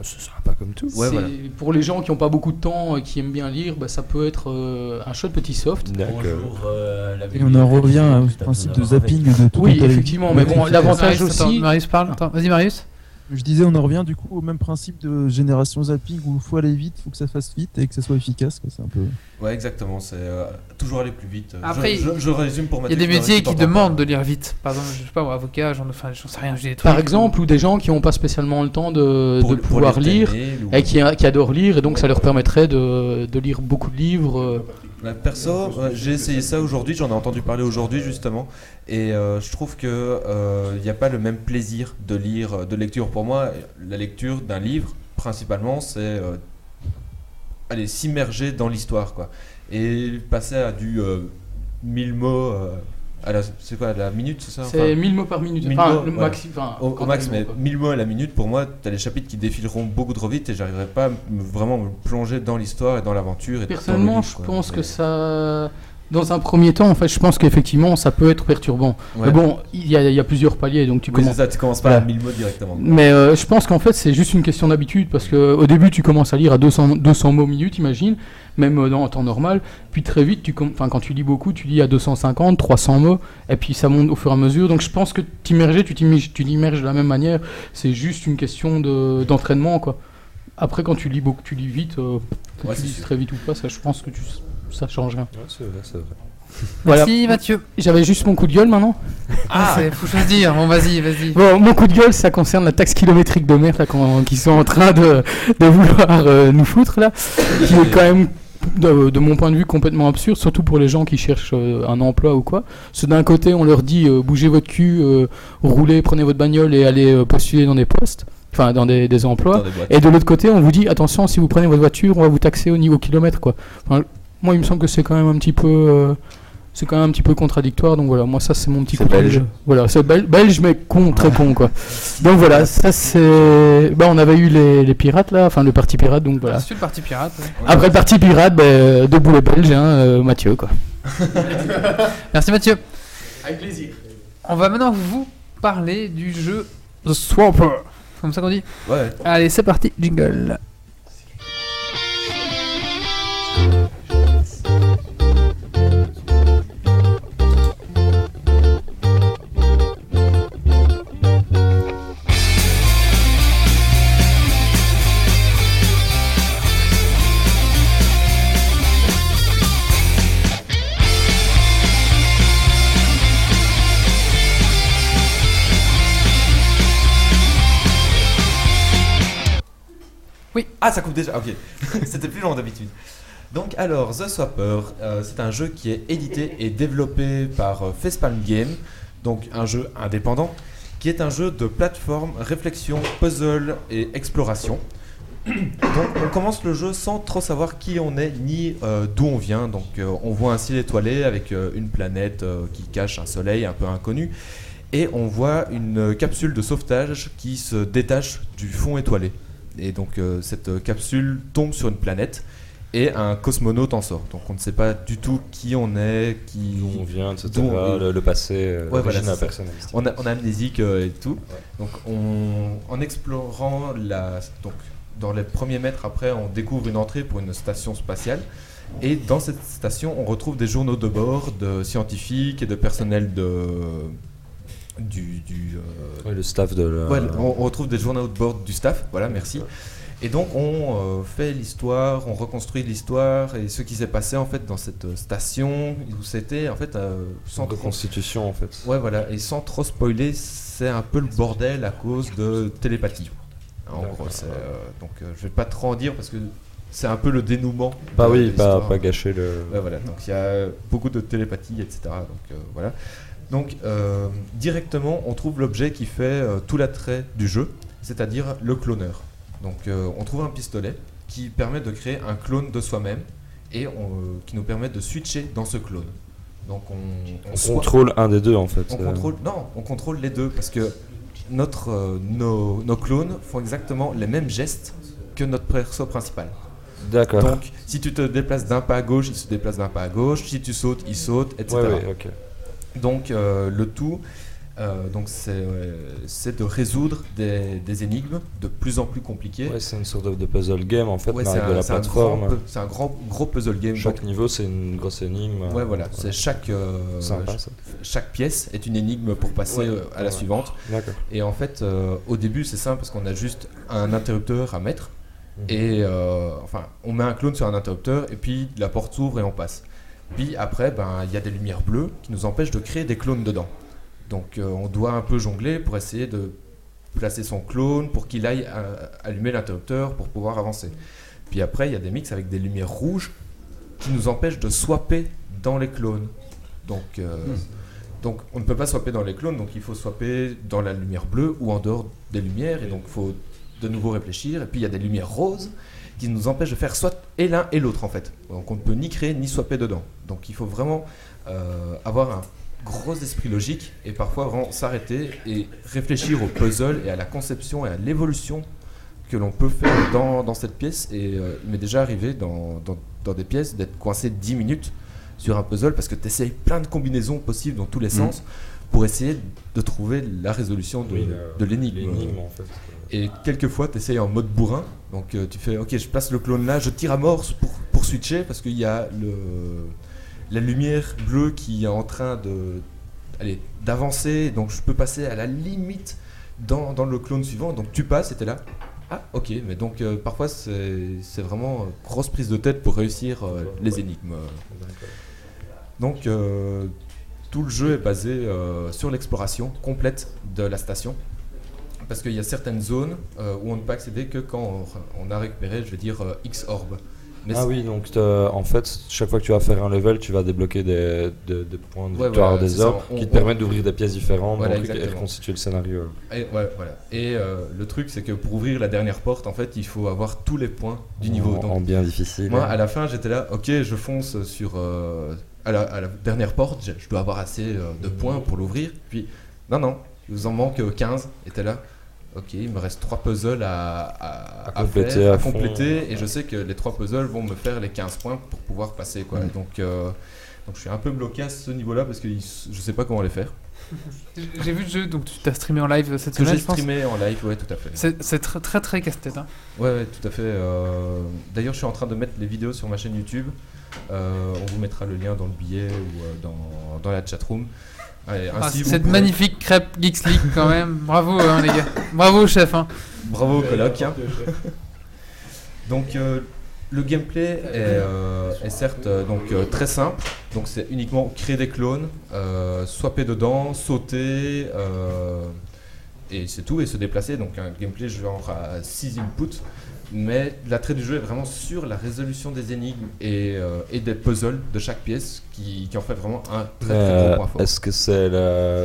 [0.04, 0.86] C'est sympa comme tout.
[0.96, 1.28] Ouais, C'est- voilà.
[1.58, 3.88] Pour les gens qui n'ont pas beaucoup de temps et qui aiment bien lire, bah,
[3.88, 5.92] ça peut être euh, un chouette petit soft.
[5.98, 10.34] Bonjour, euh, la Et on en revient au principe de zapping de tout Oui, effectivement,
[10.34, 11.60] mais bon, l'avantage aussi.
[11.60, 12.12] Marius parle.
[12.34, 12.86] Vas-y Marius.
[13.32, 16.42] Je disais, on en revient du coup au même principe de génération zapping où il
[16.42, 18.60] faut aller vite, il faut que ça fasse vite et que ça soit efficace.
[18.60, 19.00] quoi, C'est un peu.
[19.42, 20.00] Ouais, exactement.
[20.00, 20.46] C'est euh,
[20.78, 21.56] toujours aller plus vite.
[21.64, 24.56] Après, je, je résume pour Il y a des métiers qui demandent de lire vite.
[24.62, 26.84] Par exemple, je sais pas, moi, avocat, j'en enfin, j'en sais rien, j'ai des trucs.
[26.92, 29.68] Par exemple, ou des gens qui n'ont pas spécialement le temps de, Pour- de pour
[29.68, 33.40] pouvoir lire ou- et qui, qui adorent lire, et donc ça leur permettrait de, de
[33.40, 34.64] lire beaucoup de livres.
[35.04, 38.48] Euh, Perso, ouais, j'ai essayé ça aujourd'hui, j'en ai entendu parler aujourd'hui justement,
[38.88, 42.54] et euh, je trouve que euh, il n'y a pas le même plaisir de lire,
[42.54, 43.10] euh, de lecture.
[43.10, 43.52] Pour moi,
[43.88, 46.38] la lecture d'un livre, principalement, c'est euh,
[47.70, 49.30] aller s'immerger dans l'histoire, quoi.
[49.72, 51.22] Et passer à du euh,
[51.84, 52.76] 1000 mots, euh,
[53.60, 55.66] c'est quoi, à la minute, c'est ça C'est Enfin, 1000 mots par minute.
[55.66, 56.30] 1000 Enfin, mots, le ouais.
[56.30, 57.56] maxi- enfin, au, au max, mais quoi.
[57.58, 60.28] 1000 mots à la minute, pour moi, tu as les chapitres qui défileront beaucoup trop
[60.28, 63.62] vite et j'arriverai pas à me- vraiment me plonger dans l'histoire et dans l'aventure.
[63.62, 65.72] dans Personnellement, livre, je pense que ça.
[66.14, 68.96] Dans un premier temps, en fait, je pense qu'effectivement, ça peut être perturbant.
[69.18, 69.26] Ouais.
[69.26, 71.38] Mais bon, il y, a- il y a plusieurs paliers, donc tu Oui, commences.
[71.38, 72.78] ça, tu commences pas à 1000 mots directement.
[72.80, 75.90] Mais euh, je pense qu'en fait, c'est juste une question d'habitude parce que au début,
[75.90, 78.16] tu commences à lire à 200, 200 mots minute, imagine,
[78.58, 79.62] même euh, dans en temps normal.
[79.92, 83.20] Puis très vite, tu enfin, quand tu lis beaucoup, tu lis à 250, 300 mots,
[83.50, 84.68] et puis ça monte au fur et à mesure.
[84.68, 87.40] Donc je pense que t'immerger, tu t'immerges, de la même manière.
[87.74, 89.98] C'est juste une question de, d'entraînement, quoi.
[90.58, 92.20] Après, quand tu lis beaucoup, tu lis vite, euh,
[92.64, 93.04] Ouais, tu sûr.
[93.04, 94.22] très vite ou pas, ça, je pense que tu,
[94.74, 95.28] ça change rien.
[95.34, 96.04] Ouais, c'est vrai, c'est vrai.
[96.84, 97.06] Voilà.
[97.06, 97.62] Merci Mathieu.
[97.78, 98.96] J'avais juste mon coup de gueule maintenant.
[99.50, 100.54] Ah, c'est faut choisir.
[100.54, 101.32] Bon, vas-y, vas-y.
[101.32, 103.86] Bon, mon coup de gueule, ça concerne la taxe kilométrique de merde
[104.26, 105.24] qu'ils sont en train de,
[105.60, 107.12] de vouloir euh, nous foutre là,
[107.66, 108.28] qui est quand même,
[108.78, 111.88] de, de mon point de vue, complètement absurde, surtout pour les gens qui cherchent euh,
[111.88, 112.64] un emploi ou quoi.
[112.92, 115.28] Parce que d'un côté, on leur dit euh, bougez votre cul, euh,
[115.64, 119.26] roulez, prenez votre bagnole et allez euh, postuler dans des postes, enfin dans des, des
[119.26, 119.58] emplois.
[119.58, 119.88] Dans des boîtes.
[119.92, 122.28] Et de l'autre côté, on vous dit attention, si vous prenez votre voiture, on va
[122.28, 123.56] vous taxer au niveau kilomètre quoi.
[123.88, 124.04] Enfin,
[124.44, 125.68] moi, il me semble que c'est quand même un petit peu.
[125.68, 126.14] euh,
[126.76, 129.06] c'est quand même un petit peu contradictoire, donc voilà, moi ça c'est mon petit coup
[129.06, 129.44] belge.
[129.68, 131.70] Voilà, c'est bel- belge mais con, très con quoi.
[132.22, 133.92] Donc voilà, ça c'est.
[133.96, 136.60] Bah on avait eu les, les pirates là, enfin le parti pirate, donc voilà.
[136.60, 137.32] C'est le parti pirate.
[137.40, 137.46] ouais.
[137.68, 140.70] Après le parti pirate, bah, debout les Belges, hein, euh, Mathieu quoi.
[142.34, 142.76] Merci Mathieu.
[143.46, 143.90] Avec plaisir.
[144.50, 145.28] On va maintenant vous
[145.62, 146.66] parler du jeu
[147.06, 147.70] The Swamper.
[148.20, 149.12] Comme ça qu'on dit Ouais.
[149.24, 150.58] Allez, c'est parti, jingle.
[180.56, 180.68] Oui.
[180.82, 181.38] Ah, ça coupe déjà.
[181.38, 181.54] Ok.
[182.06, 182.90] C'était plus long d'habitude.
[183.54, 187.92] Donc alors, The Swapper, euh, c'est un jeu qui est édité et développé par euh,
[187.92, 188.76] Facepalm Game,
[189.24, 190.54] donc un jeu indépendant,
[191.00, 194.80] qui est un jeu de plateforme, réflexion, puzzle et exploration.
[195.46, 199.38] Donc on commence le jeu sans trop savoir qui on est ni euh, d'où on
[199.38, 199.68] vient.
[199.68, 203.74] Donc euh, on voit un ciel étoilé avec une planète qui cache un soleil un
[203.74, 204.32] peu inconnu.
[204.94, 209.34] Et on voit une capsule de sauvetage qui se détache du fond étoilé.
[209.80, 212.44] Et donc euh, cette euh, capsule tombe sur une planète
[212.94, 214.22] et un cosmonaute en sort.
[214.32, 217.50] Donc on ne sait pas du tout qui on est, qui D'où on vient, etc.
[217.58, 219.36] on- le, le passé, euh, Ouais, voilà, ça.
[219.36, 219.90] personnalistique.
[219.94, 221.40] On, a, on a amnésique euh, et tout.
[221.80, 224.40] Donc on, en explorant la...
[224.62, 224.74] Donc
[225.20, 228.42] dans les premiers mètres après, on découvre une entrée pour une station spatiale.
[229.02, 233.34] Et dans cette station, on retrouve des journaux de bord de scientifiques et de personnel
[233.34, 233.68] de...
[235.00, 237.08] Du, du, euh, Ouais, le staff de la...
[237.08, 239.62] Ouais, on, on retrouve des journaux de bord du staff, voilà, merci.
[240.22, 244.46] Et donc on euh, fait l'histoire, on reconstruit l'histoire et ce qui s'est passé en
[244.46, 248.84] fait dans cette station où c'était en fait euh, sans de trop- constitution en fait.
[248.86, 253.32] Ouais voilà, et sans trop spoiler, c'est un peu le bordel à cause de télépathie.
[253.92, 256.38] En gros, euh, donc je vais pas trop en dire parce que
[256.90, 257.94] c'est un peu le dénouement.
[258.16, 259.66] Bah oui, pas, pas gâcher le...
[259.74, 262.00] Ouais, voilà, donc il y a beaucoup de télépathie, etc.
[262.06, 262.94] Donc voilà.
[263.52, 267.70] Donc euh, directement, on trouve l'objet qui fait euh, tout l'attrait du jeu,
[268.02, 269.22] c'est-à-dire le cloneur.
[269.62, 270.96] Donc euh, on trouve un pistolet
[271.28, 273.20] qui permet de créer un clone de soi-même
[273.72, 276.06] et on, qui nous permet de switcher dans ce clone.
[276.68, 278.86] Donc on, On soit- contrôle un des deux en fait.
[278.92, 280.92] on contrôle, non, on contrôle les deux parce que
[281.50, 284.94] notre, nos, nos clones font exactement les mêmes gestes
[285.36, 286.48] que notre perso principal.
[287.12, 287.44] D'accord.
[287.44, 290.10] Donc, si tu te déplaces d'un pas à gauche, il se déplace d'un pas à
[290.10, 290.44] gauche.
[290.48, 291.76] Si tu sautes, il saute, etc.
[291.76, 292.28] Ouais, ouais, ok.
[292.96, 294.22] Donc, euh, le tout,
[294.80, 295.94] euh, donc c'est euh,
[296.26, 299.70] c'est de résoudre des, des énigmes de plus en plus compliquées.
[299.70, 302.58] Ouais, c'est une sorte de, de puzzle game en fait, Ouais, mais de la plateforme.
[302.66, 303.96] C'est un grand, gros puzzle game.
[303.96, 305.62] Chaque Donc, niveau, c'est une grosse énigme.
[305.74, 306.08] ouais, voilà.
[306.12, 306.72] C'est chaque,
[307.20, 307.72] Sympa, ça.
[308.02, 310.74] chaque pièce est une énigme pour passer à la suivante.
[311.32, 311.84] Et en fait,
[312.28, 315.10] au début, c'est simple parce qu'on a juste un interrupteur à mettre.
[315.58, 315.66] Mhm.
[315.70, 319.40] Et euh, enfin, on met un clone sur un interrupteur et puis la porte s'ouvre
[319.40, 319.84] et on passe.
[320.36, 323.18] Puis après, ben, il y a des lumières bleues qui nous empêchent de créer des
[323.18, 323.68] clones dedans.
[324.30, 326.54] Donc euh, on doit un peu jongler pour essayer de
[327.16, 330.92] placer son clone pour qu'il aille euh, allumer l'interrupteur pour pouvoir avancer.
[331.52, 333.32] Puis après, il y a des mix avec des lumières rouges
[334.00, 335.28] qui nous empêchent de swapper
[335.62, 336.28] dans les clones.
[336.88, 337.38] Donc, euh,
[338.24, 340.94] donc on ne peut pas swapper dans les clones, donc il faut swapper dans la
[340.94, 343.34] lumière bleue ou en dehors des lumières, et donc il faut
[343.82, 344.64] de nouveau réfléchir.
[344.64, 345.70] Et puis il y a des lumières roses
[346.20, 348.32] qui nous empêchent de faire soit et l'un et l'autre en fait.
[348.50, 350.04] Donc on ne peut ni créer ni swapper dedans.
[350.28, 351.06] Donc il faut vraiment
[351.48, 352.42] euh, avoir un
[352.86, 357.86] gros esprit logique et parfois vraiment s'arrêter et réfléchir au puzzle et à la conception
[357.86, 358.62] et à l'évolution
[359.30, 361.08] que l'on peut faire dans, dans cette pièce.
[361.12, 364.92] Et euh, il m'est déjà arrivé dans, dans, dans des pièces d'être coincé 10 minutes
[365.38, 368.12] sur un puzzle parce que tu essayes plein de combinaisons possibles dans tous les Mhm.
[368.28, 368.44] sens
[368.92, 369.40] pour essayer
[369.74, 371.98] de trouver la résolution de, Oui, la- de l'énigme.
[371.98, 372.64] l'énigme, en fait.
[373.14, 374.84] Et quelquefois, tu essayes en mode bourrin.
[375.12, 377.72] Donc euh, tu fais, ok, je place le clone là, je tire à mort pour,
[377.92, 379.34] pour switcher parce qu'il y a le,
[380.50, 382.82] la lumière bleue qui est en train de,
[383.86, 384.50] d'avancer.
[384.50, 386.18] Donc je peux passer à la limite
[386.60, 387.72] dans, dans le clone suivant.
[387.72, 388.58] Donc tu passes et t'es là.
[389.12, 392.96] Ah, ok, mais donc euh, parfois c'est c'est vraiment euh, grosse prise de tête pour
[392.96, 394.34] réussir euh, les énigmes.
[396.00, 396.28] Donc
[397.52, 398.48] tout le jeu est basé
[398.92, 401.16] sur l'exploration complète de la station.
[402.08, 404.86] Parce qu'il y a certaines zones euh, où on ne peut accéder que quand
[405.18, 406.98] on, on a récupéré, je vais dire, euh, X orbes.
[407.46, 410.18] Mais ah oui, donc t'as- en fait, chaque fois que tu vas faire un level,
[410.18, 412.88] tu vas débloquer des, des- des points de Ouais, victoire voilà, des ça.
[412.88, 415.12] orbes On- qui te on- permettent d'ouvrir des pièces différentes Voilà, et exactement.
[415.16, 416.04] reconstituer le scénario.
[416.32, 416.98] Et, ouais, voilà.
[417.12, 420.08] Et euh, le truc, c'est que pour ouvrir la dernière porte, en fait, il faut
[420.08, 421.56] avoir tous les points du niveau.
[421.58, 422.50] En- en bien difficile.
[422.50, 424.74] Moi, à la fin, j'étais là, ok, je fonce sur.
[424.78, 425.36] euh,
[425.66, 428.90] à, la, à la dernière porte, je, dois avoir assez euh, de points pour l'ouvrir.
[429.10, 429.28] Puis,
[429.70, 429.98] non, non,
[430.30, 431.28] il vous en manque euh, 15.
[431.46, 431.82] Et t'es là,
[432.36, 435.52] ok, il me reste 3 puzzles à, à, À à compléter faire, à à fond.
[435.52, 436.12] compléter.
[436.12, 438.94] Et je sais que les 3 puzzles vont me faire les 15 points pour pouvoir
[438.94, 439.24] passer.
[439.24, 439.40] Quoi.
[439.40, 439.50] Mm.
[439.50, 440.06] Donc, euh,
[440.66, 443.22] donc, je suis un peu bloqué à ce niveau-là parce que je sais pas comment
[443.22, 443.52] les faire.
[444.62, 447.06] J'ai vu le jeu, donc tu t'as streamé en live cette Que semaine, j'ai streamé
[447.06, 447.92] en live, ouais, tout à fait.
[448.22, 449.38] C'est très très très casse-tête.
[449.38, 449.46] Hein.
[449.78, 450.42] Ouais, ouais, tout à fait.
[450.42, 451.22] euh,
[451.54, 453.48] D'ailleurs, je suis en train de mettre les vidéos sur ma chaîne YouTube.
[454.10, 457.68] Euh, on vous mettra le lien dans le billet ou euh, dans, dans la chatroom.
[458.28, 460.94] Allez, Ah, vous cette magnifique crêpe Geeks League quand même.
[461.02, 461.86] Bravo hein, les gars.
[462.14, 462.74] Bravo chef.
[462.74, 462.88] Hein.
[463.26, 464.02] Bravo, coloc.
[464.02, 464.14] hein.
[465.90, 466.40] Donc, euh,
[466.92, 470.24] le gameplay est, euh, est certes euh, donc, euh, très simple.
[470.54, 475.44] Donc, c'est uniquement créer des clones, euh, swapper dedans, sauter, euh,
[476.32, 477.36] et c'est tout, et se déplacer.
[477.36, 479.60] Donc, un gameplay genre à 6 inputs.
[480.16, 484.14] Mais l'attrait du jeu est vraiment sur la résolution des énigmes et, euh, et des
[484.14, 487.62] puzzles de chaque pièce qui, qui en fait vraiment un très très gros point fort.
[487.62, 488.30] Est-ce que c'est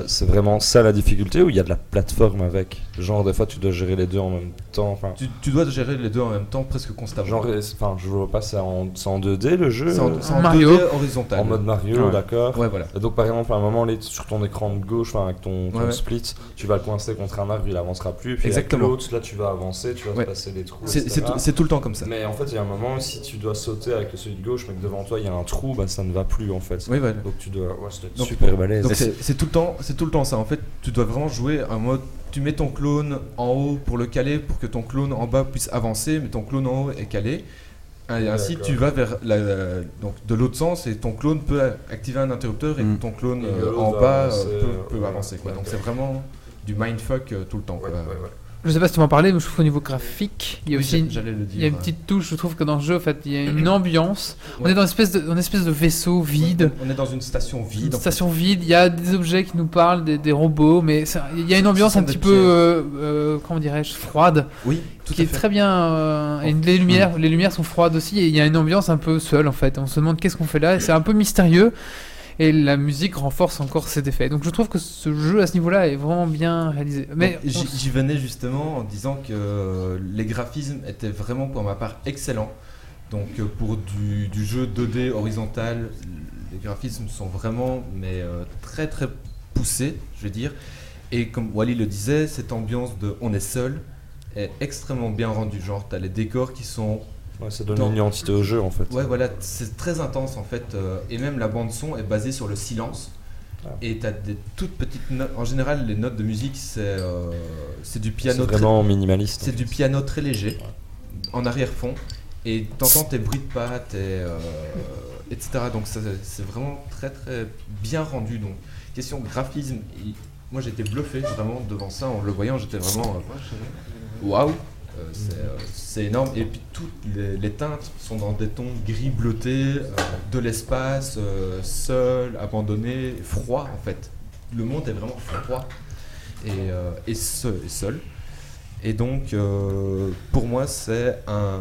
[0.07, 2.81] c'est vraiment ça la difficulté ou il y a de la plateforme avec?
[2.99, 4.99] Genre, des fois, tu dois gérer les deux en même temps.
[5.17, 7.27] Tu, tu dois gérer les deux en même temps presque constamment.
[7.29, 9.93] genre, enfin, je vois pas, c'est en, c'est en 2D le jeu?
[9.93, 10.71] C'est en- c'est en Mario.
[10.77, 11.41] 2D horizontal.
[11.41, 12.13] En mode Mario, Ouais.
[12.13, 12.57] d'accord.
[12.59, 12.87] Ouais, voilà.
[12.95, 15.71] Et donc, par exemple, à un moment, les- sur ton écran de gauche, avec ton,
[15.71, 15.93] ton Ouais, ouais.
[15.93, 18.37] split, tu vas le coincer contre un arbre, il avancera plus.
[18.37, 18.85] Puis Exactement.
[18.87, 20.81] avec l'autre, là, tu vas avancer, tu vas passer les trous.
[20.87, 22.05] C'est- tout- c'est tout le temps comme ça.
[22.09, 24.37] Mais en fait, il y a un moment si tu dois sauter avec le celui
[24.37, 26.25] de gauche, mais que devant toi il y a un trou, bah, ça ne va
[26.25, 26.87] plus en fait.
[26.91, 27.15] Oui, voilà.
[27.15, 27.69] Donc tu dois.
[27.81, 28.83] Ouais, Donc- super balèze.
[28.83, 30.37] Donc c'est c'est tout le temps, c'est tout le temps ça.
[30.37, 32.01] En fait, tu dois vraiment jouer un mode.
[32.31, 35.45] Tu mets ton clone en haut pour le caler, pour que ton clone en bas
[35.45, 37.45] puisse avancer, mais ton clone en haut est calé.
[38.11, 39.37] Et ainsi, tu vas vers la,
[40.01, 41.61] donc de l'autre sens et ton clone peut
[41.91, 42.99] activer un interrupteur et Mm.
[42.99, 45.37] ton clone Et euh, en bas euh, peut, peut ouais, avancer.
[45.37, 45.53] Quoi.
[45.53, 46.23] Donc c'est vraiment
[46.67, 47.77] du mindfuck euh, tout le temps.
[47.79, 47.91] quoi.
[48.65, 50.75] Je sais pas si tu m'en parlais, mais je trouve au niveau graphique, il y
[50.75, 51.07] a Oui, aussi une,
[51.55, 52.29] il y a une petite touche.
[52.31, 54.37] Je trouve que dans le jeu, en fait, il y a une ambiance.
[54.61, 56.73] On est dans une espèce de, une espèce de vaisseau vide.
[56.85, 57.83] On est dans une station vide.
[57.83, 57.97] Une en fait.
[57.99, 61.29] station vide, il y a des objets qui nous parlent, des, des robots, mais ça-
[61.37, 65.15] il y a une ambiance un petit peu, euh, euh, comment dirais-je, froide, Oui, tout
[65.15, 65.37] qui à est fait.
[65.37, 65.69] très bien.
[65.71, 68.89] euh, et les lumières, les lumières sont froides aussi, et il y a une ambiance
[68.89, 69.79] un peu seule en fait.
[69.79, 71.73] On se demande qu'est-ce qu'on fait là, c'est un peu mystérieux.
[72.41, 74.29] Et la musique renforce encore cet effet.
[74.29, 77.09] Donc je trouve que ce jeu à ce niveau-là est vraiment bien réalisé.
[77.17, 81.75] Mais Donc, J'y venais justement en disant que euh, les graphismes étaient vraiment pour ma
[81.75, 82.53] part excellents.
[83.11, 85.91] Donc euh, pour du, du jeu 2D horizontal,
[86.53, 89.09] les graphismes sont vraiment mais euh, très très
[89.55, 90.53] poussés, je veux dire.
[91.11, 93.81] Et comme Wally le disait, cette ambiance de on est seul
[94.37, 95.61] est extrêmement bien rendue.
[95.61, 97.01] Genre, t'as les décors qui sont.
[97.41, 98.93] Ouais, ça donne dans- une identité au jeu en fait.
[98.93, 100.75] Ouais, voilà, c'est très intense en fait.
[100.75, 103.11] euh, et même la bande-son est basée sur le silence.
[103.65, 103.71] Ah.
[103.83, 105.31] Et t'as des toutes petites notes.
[105.37, 107.31] En général, les notes de musique, c'est euh,
[107.83, 109.43] c'est du C'est piano très- vraiment minimaliste.
[109.45, 110.59] c'est du piano très léger,
[111.33, 111.95] en arrière-fond,
[112.45, 114.39] et t'entends tes bruits de pas, tes, euh,
[115.31, 115.51] etc.
[115.73, 117.47] Donc ça, c'est vraiment très très
[117.83, 118.39] bien rendu.
[118.39, 118.55] Donc
[118.95, 120.15] question graphisme, il-
[120.53, 123.21] moi j'étais bluffé vraiment devant ça en le voyant, j'étais vraiment
[124.23, 124.53] waouh.
[125.13, 129.11] C'est, euh, c'est énorme et puis toutes les, les teintes sont dans des tons gris
[129.11, 129.85] bleutés, euh,
[130.33, 134.11] de l'espace, euh, seul, abandonné, froid en fait.
[134.57, 135.69] Le monde est vraiment froid
[136.47, 137.99] et, euh, et seul, et seul.
[138.85, 141.59] Et donc, euh, pour moi, c'est un,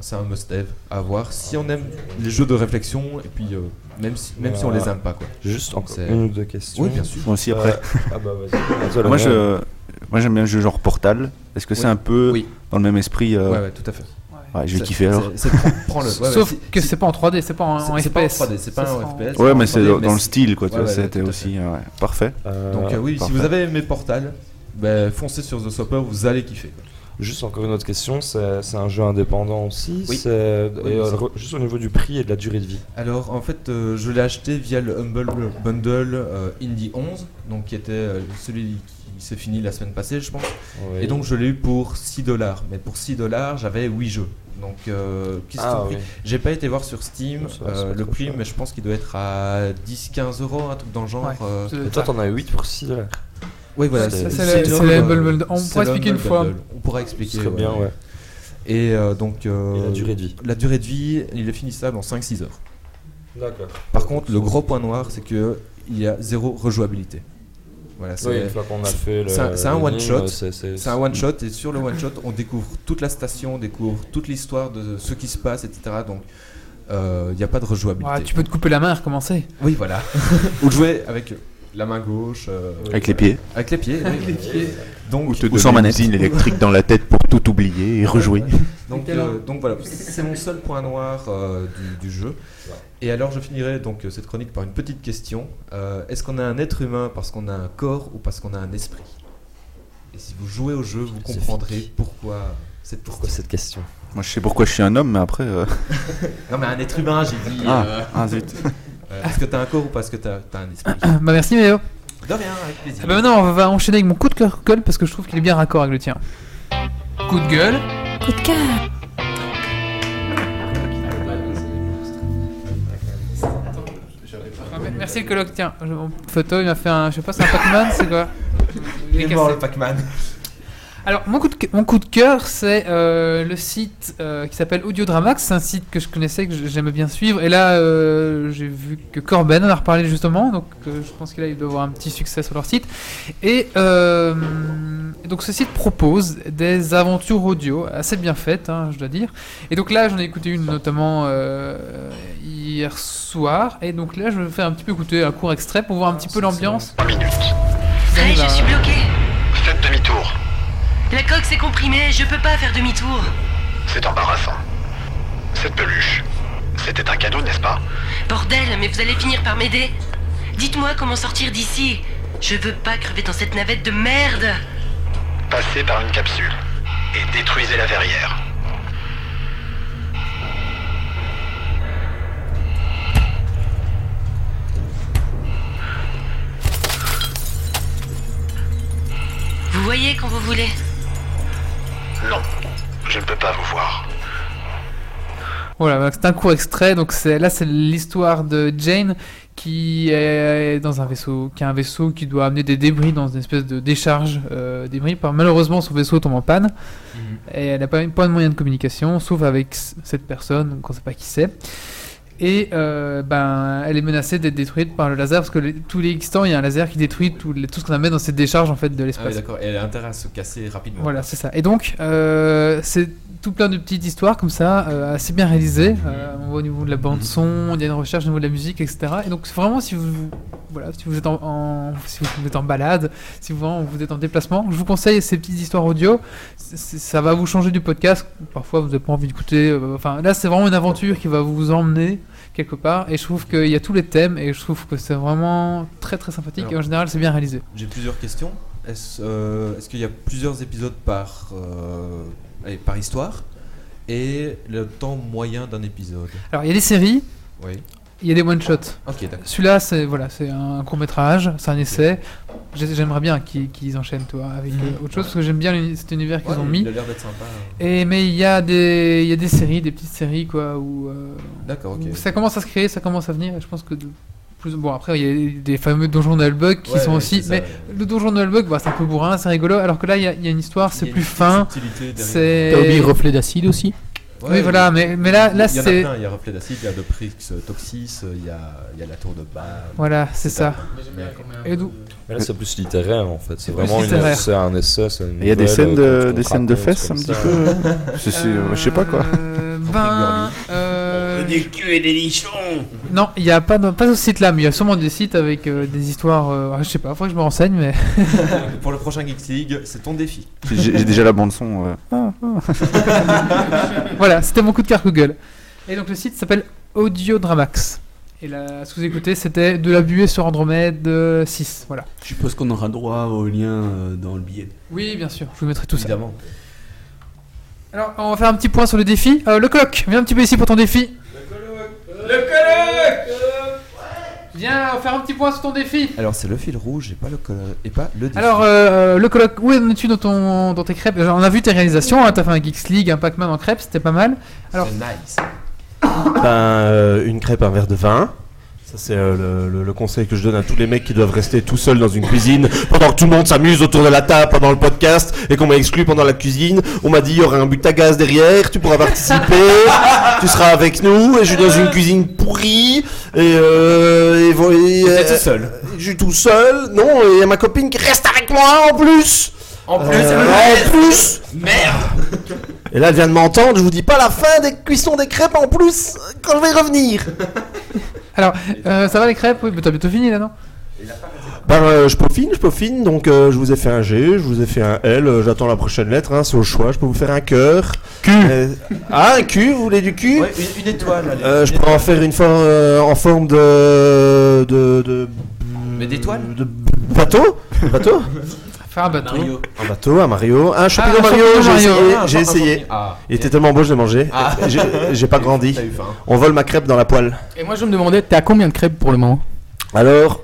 [0.00, 1.82] c'est un must-have à voir si on aime
[2.20, 3.62] les jeux de réflexion et puis euh,
[4.00, 5.14] même si, même si on les aime pas.
[5.14, 5.26] Quoi.
[5.44, 6.84] Juste encore une ou deux questions.
[6.84, 7.22] Oui, bien sûr.
[7.26, 7.72] Moi aussi après.
[7.72, 9.02] Euh, ah bah vas-y.
[9.08, 9.18] Moi, Daniel.
[9.18, 9.58] je,
[10.12, 11.32] moi j'aime bien le jeu genre Portal.
[11.56, 11.90] Est-ce que c'est Oui.
[11.90, 12.46] un peu Oui.
[12.70, 14.04] Dans le même esprit euh, Ouais, ouais, tout à fait.
[14.54, 15.30] ouais, je vais kiffer alors.
[15.88, 16.02] prends-.
[16.02, 18.28] Ouais, Sauf que c'est pas en 3D, c'est pas en, en c'est- c'est pas en
[18.28, 18.40] FPS.
[18.40, 19.38] 3D, c'est pas en FPS.
[19.38, 20.68] Ouais, mais c'est 3D, dans, le style quoi.
[20.68, 21.64] Ouais, c'était aussi ouais,
[21.98, 22.32] parfait.
[22.46, 24.32] Euh, Donc, euh, oui, si vous avez aimé Portal,
[24.74, 26.68] ben, foncez sur The Swapper, vous allez kiffer.
[26.68, 26.84] quoi.
[27.18, 28.38] Juste encore une autre question, c'est
[28.76, 30.16] un jeu indépendant aussi Oui.
[30.24, 32.78] et, Oui, euh, Juste au niveau du prix et de la durée de vie.
[32.96, 35.26] Alors en fait, euh, je l'ai acheté via le Humble
[35.62, 38.06] Bundle euh, Indie 11, donc qui était
[38.40, 38.76] celui
[39.20, 40.42] qui s'est fini la semaine passée, je pense.
[40.92, 41.00] Oui.
[41.02, 42.64] Et donc je l'ai eu pour 6 dollars.
[42.70, 44.28] Mais pour 6 dollars, j'avais 8 jeux.
[44.60, 45.96] Donc, euh, qu'est-ce Ah, oui.
[46.24, 48.34] J'ai pas été voir sur Steam Ça euh, le prix, cher.
[48.36, 51.24] mais je pense qu'il doit être à 10-15 euros, un truc dans le genre.
[51.26, 51.34] Ouais.
[51.42, 51.86] euh.
[51.86, 53.06] Et toi, t'en as 8 pour 6 dollars.
[53.78, 54.10] Oui, voilà.
[54.10, 55.46] C'est- Humble euh, Bundle.
[55.48, 56.46] On pourra expliquer une fois.
[56.74, 57.38] On pourra expliquer.
[57.38, 57.90] Serait bien, ouais.
[58.66, 59.46] Et euh, donc.
[59.46, 60.36] euh, Et la durée de vie.
[60.44, 62.60] La durée de vie, il est finissable en 5-6 heures.
[63.36, 63.68] D'accord.
[63.92, 67.22] Par contre, le gros point noir, c'est que il y a zéro rejouabilité.
[68.00, 69.28] Voilà, c'est Oui, une fois qu'on a fait le.
[69.28, 70.26] c'est un, one shot.
[70.26, 73.58] c'est- un one shot et sur le one shot, on découvre toute la station, on
[73.58, 75.80] découvre toute l'histoire de ce qui se passe, etc.
[76.06, 76.22] Donc,
[76.90, 78.10] euh, il n'y a pas de rejouabilité.
[78.10, 79.46] Ouais, tu peux te couper la main et recommencer.
[79.62, 80.02] Oui, voilà.
[80.62, 81.34] Ou jouer avec
[81.74, 82.46] la main gauche.
[82.48, 83.38] euh, Avec les pieds.
[83.54, 84.00] Avec les pieds.
[84.04, 84.26] Avec oui.
[84.28, 84.68] les pieds.
[85.10, 86.14] Donc, Ou te Ou sans donner une manette.
[86.20, 88.44] électrique dans la tête pour tout oublier et rejouer.
[88.88, 91.66] Donc, euh, donc voilà, c'est mon seul point noir euh,
[92.00, 92.34] du, du jeu.
[93.00, 95.46] Et alors je finirai donc euh, cette chronique par une petite question.
[95.72, 98.52] Euh, Est-ce qu'on a un être humain parce qu'on a un corps ou parce qu'on
[98.52, 99.02] a un esprit?
[100.14, 103.42] Et si vous jouez au jeu, vous comprendrez pourquoi cette Pourquoi question.
[103.42, 103.80] cette question?
[104.14, 105.44] Moi je sais pourquoi je suis un homme, mais après.
[105.44, 105.64] euh,
[106.50, 107.62] Non mais un être humain, j'ai dit.
[107.66, 108.52] Ah, euh, ah, zut.
[109.24, 110.92] Est-ce que t'as un corps ou parce que t'as as un esprit?
[111.22, 111.78] Bah merci Méo.
[112.28, 113.00] De rien, avec plaisir.
[113.04, 115.12] Ah bah maintenant on va enchaîner avec mon coup de cœur gueule parce que je
[115.12, 116.16] trouve qu'il est bien raccord avec le tien.
[117.28, 117.74] Coup de gueule.
[118.24, 118.56] Coup de cœur.
[124.98, 125.72] Merci le coloc, tiens.
[126.28, 127.10] photo, il m'a fait un.
[127.10, 128.28] Je sais pas, c'est un Pac-Man, c'est quoi
[129.12, 129.96] Il est mort le Pac-Man.
[131.06, 134.84] Alors, mon coup de, mon coup de cœur, c'est euh, le site euh, qui s'appelle
[134.84, 135.42] Audiodramax.
[135.42, 137.40] C'est un site que je connaissais, que j'aimais bien suivre.
[137.42, 140.52] Et là, euh, j'ai vu que Corben en a reparlé justement.
[140.52, 142.86] Donc, euh, je pense qu'il doit avoir un petit succès sur leur site.
[143.42, 144.34] Et euh,
[145.26, 149.32] donc, ce site propose des aventures audio assez bien faites, hein, je dois dire.
[149.70, 152.10] Et donc là, j'en ai écouté une notamment euh,
[152.44, 153.78] hier soir.
[153.80, 156.10] Et donc là, je vais faire un petit peu écouter un court extrait pour voir
[156.10, 156.94] un petit peu l'ambiance.
[157.06, 157.22] minutes.
[158.14, 158.99] Ça y est, je suis bloqué.
[161.12, 163.20] La coque s'est comprimée, je peux pas faire demi-tour.
[163.88, 164.54] C'est embarrassant.
[165.54, 166.22] Cette peluche,
[166.76, 167.80] c'était un cadeau, n'est-ce pas?
[168.28, 169.92] Bordel, mais vous allez finir par m'aider.
[170.56, 172.00] Dites-moi comment sortir d'ici.
[172.40, 174.54] Je veux pas crever dans cette navette de merde.
[175.50, 176.52] Passez par une capsule
[177.16, 178.36] et détruisez la verrière.
[189.72, 190.68] Vous voyez quand vous voulez.
[192.28, 192.36] Non,
[193.08, 194.08] je ne peux pas vous voir.
[195.78, 196.94] Voilà, c'est un court extrait.
[196.94, 199.16] Donc c'est là, c'est l'histoire de Jane
[199.56, 203.28] qui est dans un vaisseau, qui a un vaisseau qui doit amener des débris dans
[203.28, 205.18] une espèce de décharge euh, débris.
[205.32, 206.70] Malheureusement, son vaisseau tombe en panne
[207.54, 210.92] et elle n'a pas, pas de moyen de communication, sauf avec cette personne, donc on
[210.92, 211.50] ne sait pas qui c'est.
[212.40, 216.00] Et euh, ben, elle est menacée d'être détruite par le laser parce que les- tous
[216.00, 217.92] les X temps, il y a un laser qui détruit tout, les- tout ce qu'on
[217.92, 219.34] amène dans cette décharge en fait de Ah oui, l'espace.
[219.34, 219.58] d'accord.
[219.60, 221.02] Elle a intérêt à se casser rapidement.
[221.02, 221.50] Voilà, c'est ça.
[221.52, 223.08] Et donc, euh, c'est
[223.42, 225.96] tout plein de petites histoires comme ça, euh, assez bien réalisées.
[226.06, 228.28] Euh, on voit au niveau de la bande son, il y a une recherche au
[228.28, 228.98] niveau de la musique, etc.
[229.26, 230.28] Et donc, vraiment si vous,
[230.70, 233.10] voilà, si vous êtes en, en- si vous êtes en balade,
[233.40, 233.66] si vous,
[234.00, 236.20] êtes en déplacement, je vous conseille ces petites histoires audio.
[236.56, 238.26] Ça va vous changer du podcast.
[238.52, 239.70] Parfois, vous n'avez pas envie d'écouter.
[239.70, 242.20] euh, Enfin, là, c'est vraiment une aventure qui va vous emmener
[242.52, 243.10] quelque part.
[243.10, 245.86] Et je trouve qu'il y a tous les thèmes et je trouve que c'est vraiment
[246.00, 246.64] très très sympathique.
[246.64, 247.62] Alors- et en général, c'est bien réalisé.
[247.74, 248.50] J'ai plusieurs questions.
[248.86, 251.48] Est-ce euh, est-ce qu'il y a plusieurs épisodes par,
[252.84, 253.44] par histoire
[254.08, 257.22] Et le temps moyen d'un épisode Alors il y a des séries,
[257.64, 257.72] Oui.
[258.22, 258.74] il y a des one shots.
[259.06, 259.38] Ok, d'accord.
[259.44, 262.18] Celui-là, c'est voilà, c'est un court métrage, c'est un essai.
[262.74, 264.80] J'ai- J'aimerais bien qu'ils qu'ils enchaînent, toi, avec Mhm.
[264.80, 266.80] euh, autre chose parce que j'aime bien cet univers qu'ils Ouais, ont mis.
[266.80, 267.44] Il a l'air d'être sympa.
[267.80, 270.76] Et mais il y a des il y a des séries, des petites séries quoi
[270.78, 271.34] où, euh,
[271.66, 272.06] D'accord, ok.
[272.12, 273.54] où ça commence à se créer, ça commence à venir.
[273.56, 274.06] Et je pense que de
[274.60, 277.16] plus bon après il y a des fameux donjons de Nullbug qui Ouais, sont ouais,
[277.16, 277.36] aussi.
[277.36, 277.66] c'est ça, mais ouais.
[277.98, 279.76] le donjon de Nullbug, bah, c'est un peu bourrin, c'est rigolo.
[279.76, 281.66] Alors que là il y, a- il y a une histoire, c'est plus fin.
[282.16, 282.70] C'est.
[282.74, 283.92] T'as oublié Reflet d'acide aussi?
[284.42, 286.00] Oui, voilà, mais, mais là, là il y en a c'est.
[286.00, 287.30] plein, il y a Reflet d'acide, il y a de Prix
[287.66, 288.58] Toxis, il y a,
[288.94, 289.64] il y a la tour de Bâle.
[289.98, 290.74] Voilà, c'est ça.
[291.66, 291.92] Et d'où
[292.26, 293.54] Mais là, c'est plus littéraire en fait.
[293.58, 294.36] C'est C'est vraiment une, littéraire.
[294.38, 295.10] c'est un essai.
[295.10, 297.26] c'est une Il y a des scènes euh, de, des scènes de fesses un petit
[297.26, 297.34] peu.
[297.86, 297.96] hein.
[298.16, 299.26] Je, sais pas quoi.
[299.38, 300.50] Euh, ben.
[301.20, 302.48] Euh, Des culs et des lichons
[303.12, 305.08] Non, il n'y a pas, de- pas ce site-là, mais il y a sûrement des
[305.10, 306.50] sites avec euh, des histoires.
[306.50, 307.94] euh, je sais pas, faudrait que je me renseigne, mais.
[308.82, 310.46] Pour le prochain Geeks League, c'est ton défi.
[310.70, 311.86] J'ai déjà la bande son.
[311.86, 311.94] euh.
[312.10, 314.14] Ah, ah.
[314.18, 315.36] voilà, c'était mon coup de cœur Google.
[315.88, 316.64] Et donc le site s'appelle
[316.94, 318.00] Audiodramax.
[318.42, 321.84] Et là, ce que vous écoutez, c'était de la buée sur Andromède euh, 6.
[321.88, 322.06] Voilà.
[322.22, 324.68] Je suppose qu'on aura droit au lien euh, dans le billet.
[324.90, 326.32] Oui, bien sûr, je vous mettrai tout Évidemment.
[326.38, 326.46] ça.
[327.92, 329.42] Alors, on va faire un petit point sur le défi.
[329.48, 331.10] Euh, le coloc, viens un petit peu ici pour ton défi.
[332.08, 333.36] Le coloc
[334.54, 336.10] Viens, on va faire un petit point sur ton défi.
[336.18, 337.38] Alors c'est le fil rouge et pas le,
[337.84, 338.38] et pas le défi.
[338.38, 341.18] Alors, euh, le colloque, où en es-tu dans, ton, dans tes crêpes?
[341.18, 343.56] Genre, On a vu tes réalisations, hein, t'as fait un Geeks League, un Pac-Man en
[343.58, 344.36] crêpes, c'était pas mal.
[344.72, 345.36] Alors, C'est nice.
[346.34, 348.32] Ben, euh, une crêpe, un verre de vin.
[348.90, 351.62] Ça, c'est euh, le, conseil que je donne à tous les mecs qui doivent rester
[351.62, 354.50] tout seuls dans une cuisine pendant que tout le monde s'amuse autour de la table
[354.50, 356.80] pendant le podcast et qu'on m'a exclu pendant la cuisine.
[357.04, 359.54] On m'a dit il y aura un but à gaz derrière, tu pourras participer,
[360.40, 361.38] tu seras avec nous.
[361.38, 363.04] Et je suis dans une cuisine pourrie
[363.36, 365.70] et, euh, et, euh, tout seul.
[365.96, 368.88] Je suis tout seul, non, et il y a ma copine qui reste avec moi
[368.90, 369.52] en plus.
[369.86, 371.42] En plus, Euh, en plus.
[371.54, 372.56] Merde
[372.92, 375.28] Et là, elle vient de m'entendre, je vous dis pas la fin des cuissons des
[375.28, 377.24] crêpes en plus quand je vais revenir.
[378.36, 378.52] Alors
[378.86, 379.58] euh, ça va les crêpes?
[379.62, 380.50] Oui, mais t'as bientôt fini là, non?
[381.66, 384.38] Ben, euh, je peaufine, je peaufine, donc euh, je vous ai fait un G, je
[384.42, 386.98] vous ai fait un L, euh, j'attends la prochaine lettre, hein, c'est au choix, je
[386.98, 387.92] peux vous faire un cœur.
[388.22, 388.30] Q
[389.10, 391.24] Ah, un Q, vous voulez du cul Ouais, une, une étoile.
[391.30, 391.42] allez.
[391.44, 394.64] Euh, Je Une pourrais en faire une forme, euh, en forme de...
[394.68, 395.02] de...
[395.02, 395.28] de...
[395.98, 396.40] Mais d'étoile?
[396.56, 396.66] de
[397.14, 397.58] bateau?
[397.90, 398.22] Bateau?
[398.90, 399.36] Faire un bateau.
[399.36, 399.60] Mario.
[399.80, 402.66] Un bateau, un Mario, un champignon un Mario, champignon j'ai essayé, Ah, j'ai essayé.
[402.78, 402.86] champignon.
[402.90, 404.26] Ah, Il était tellement beau, je l'ai mangé.
[404.32, 404.56] Ah.
[405.12, 405.78] J'ai- pas grandi.
[406.26, 407.36] On vole ma crêpe dans la poêle.
[407.56, 409.40] Et moi je me demandais, t'es à combien de crêpes pour le moment?
[409.94, 410.42] Alors,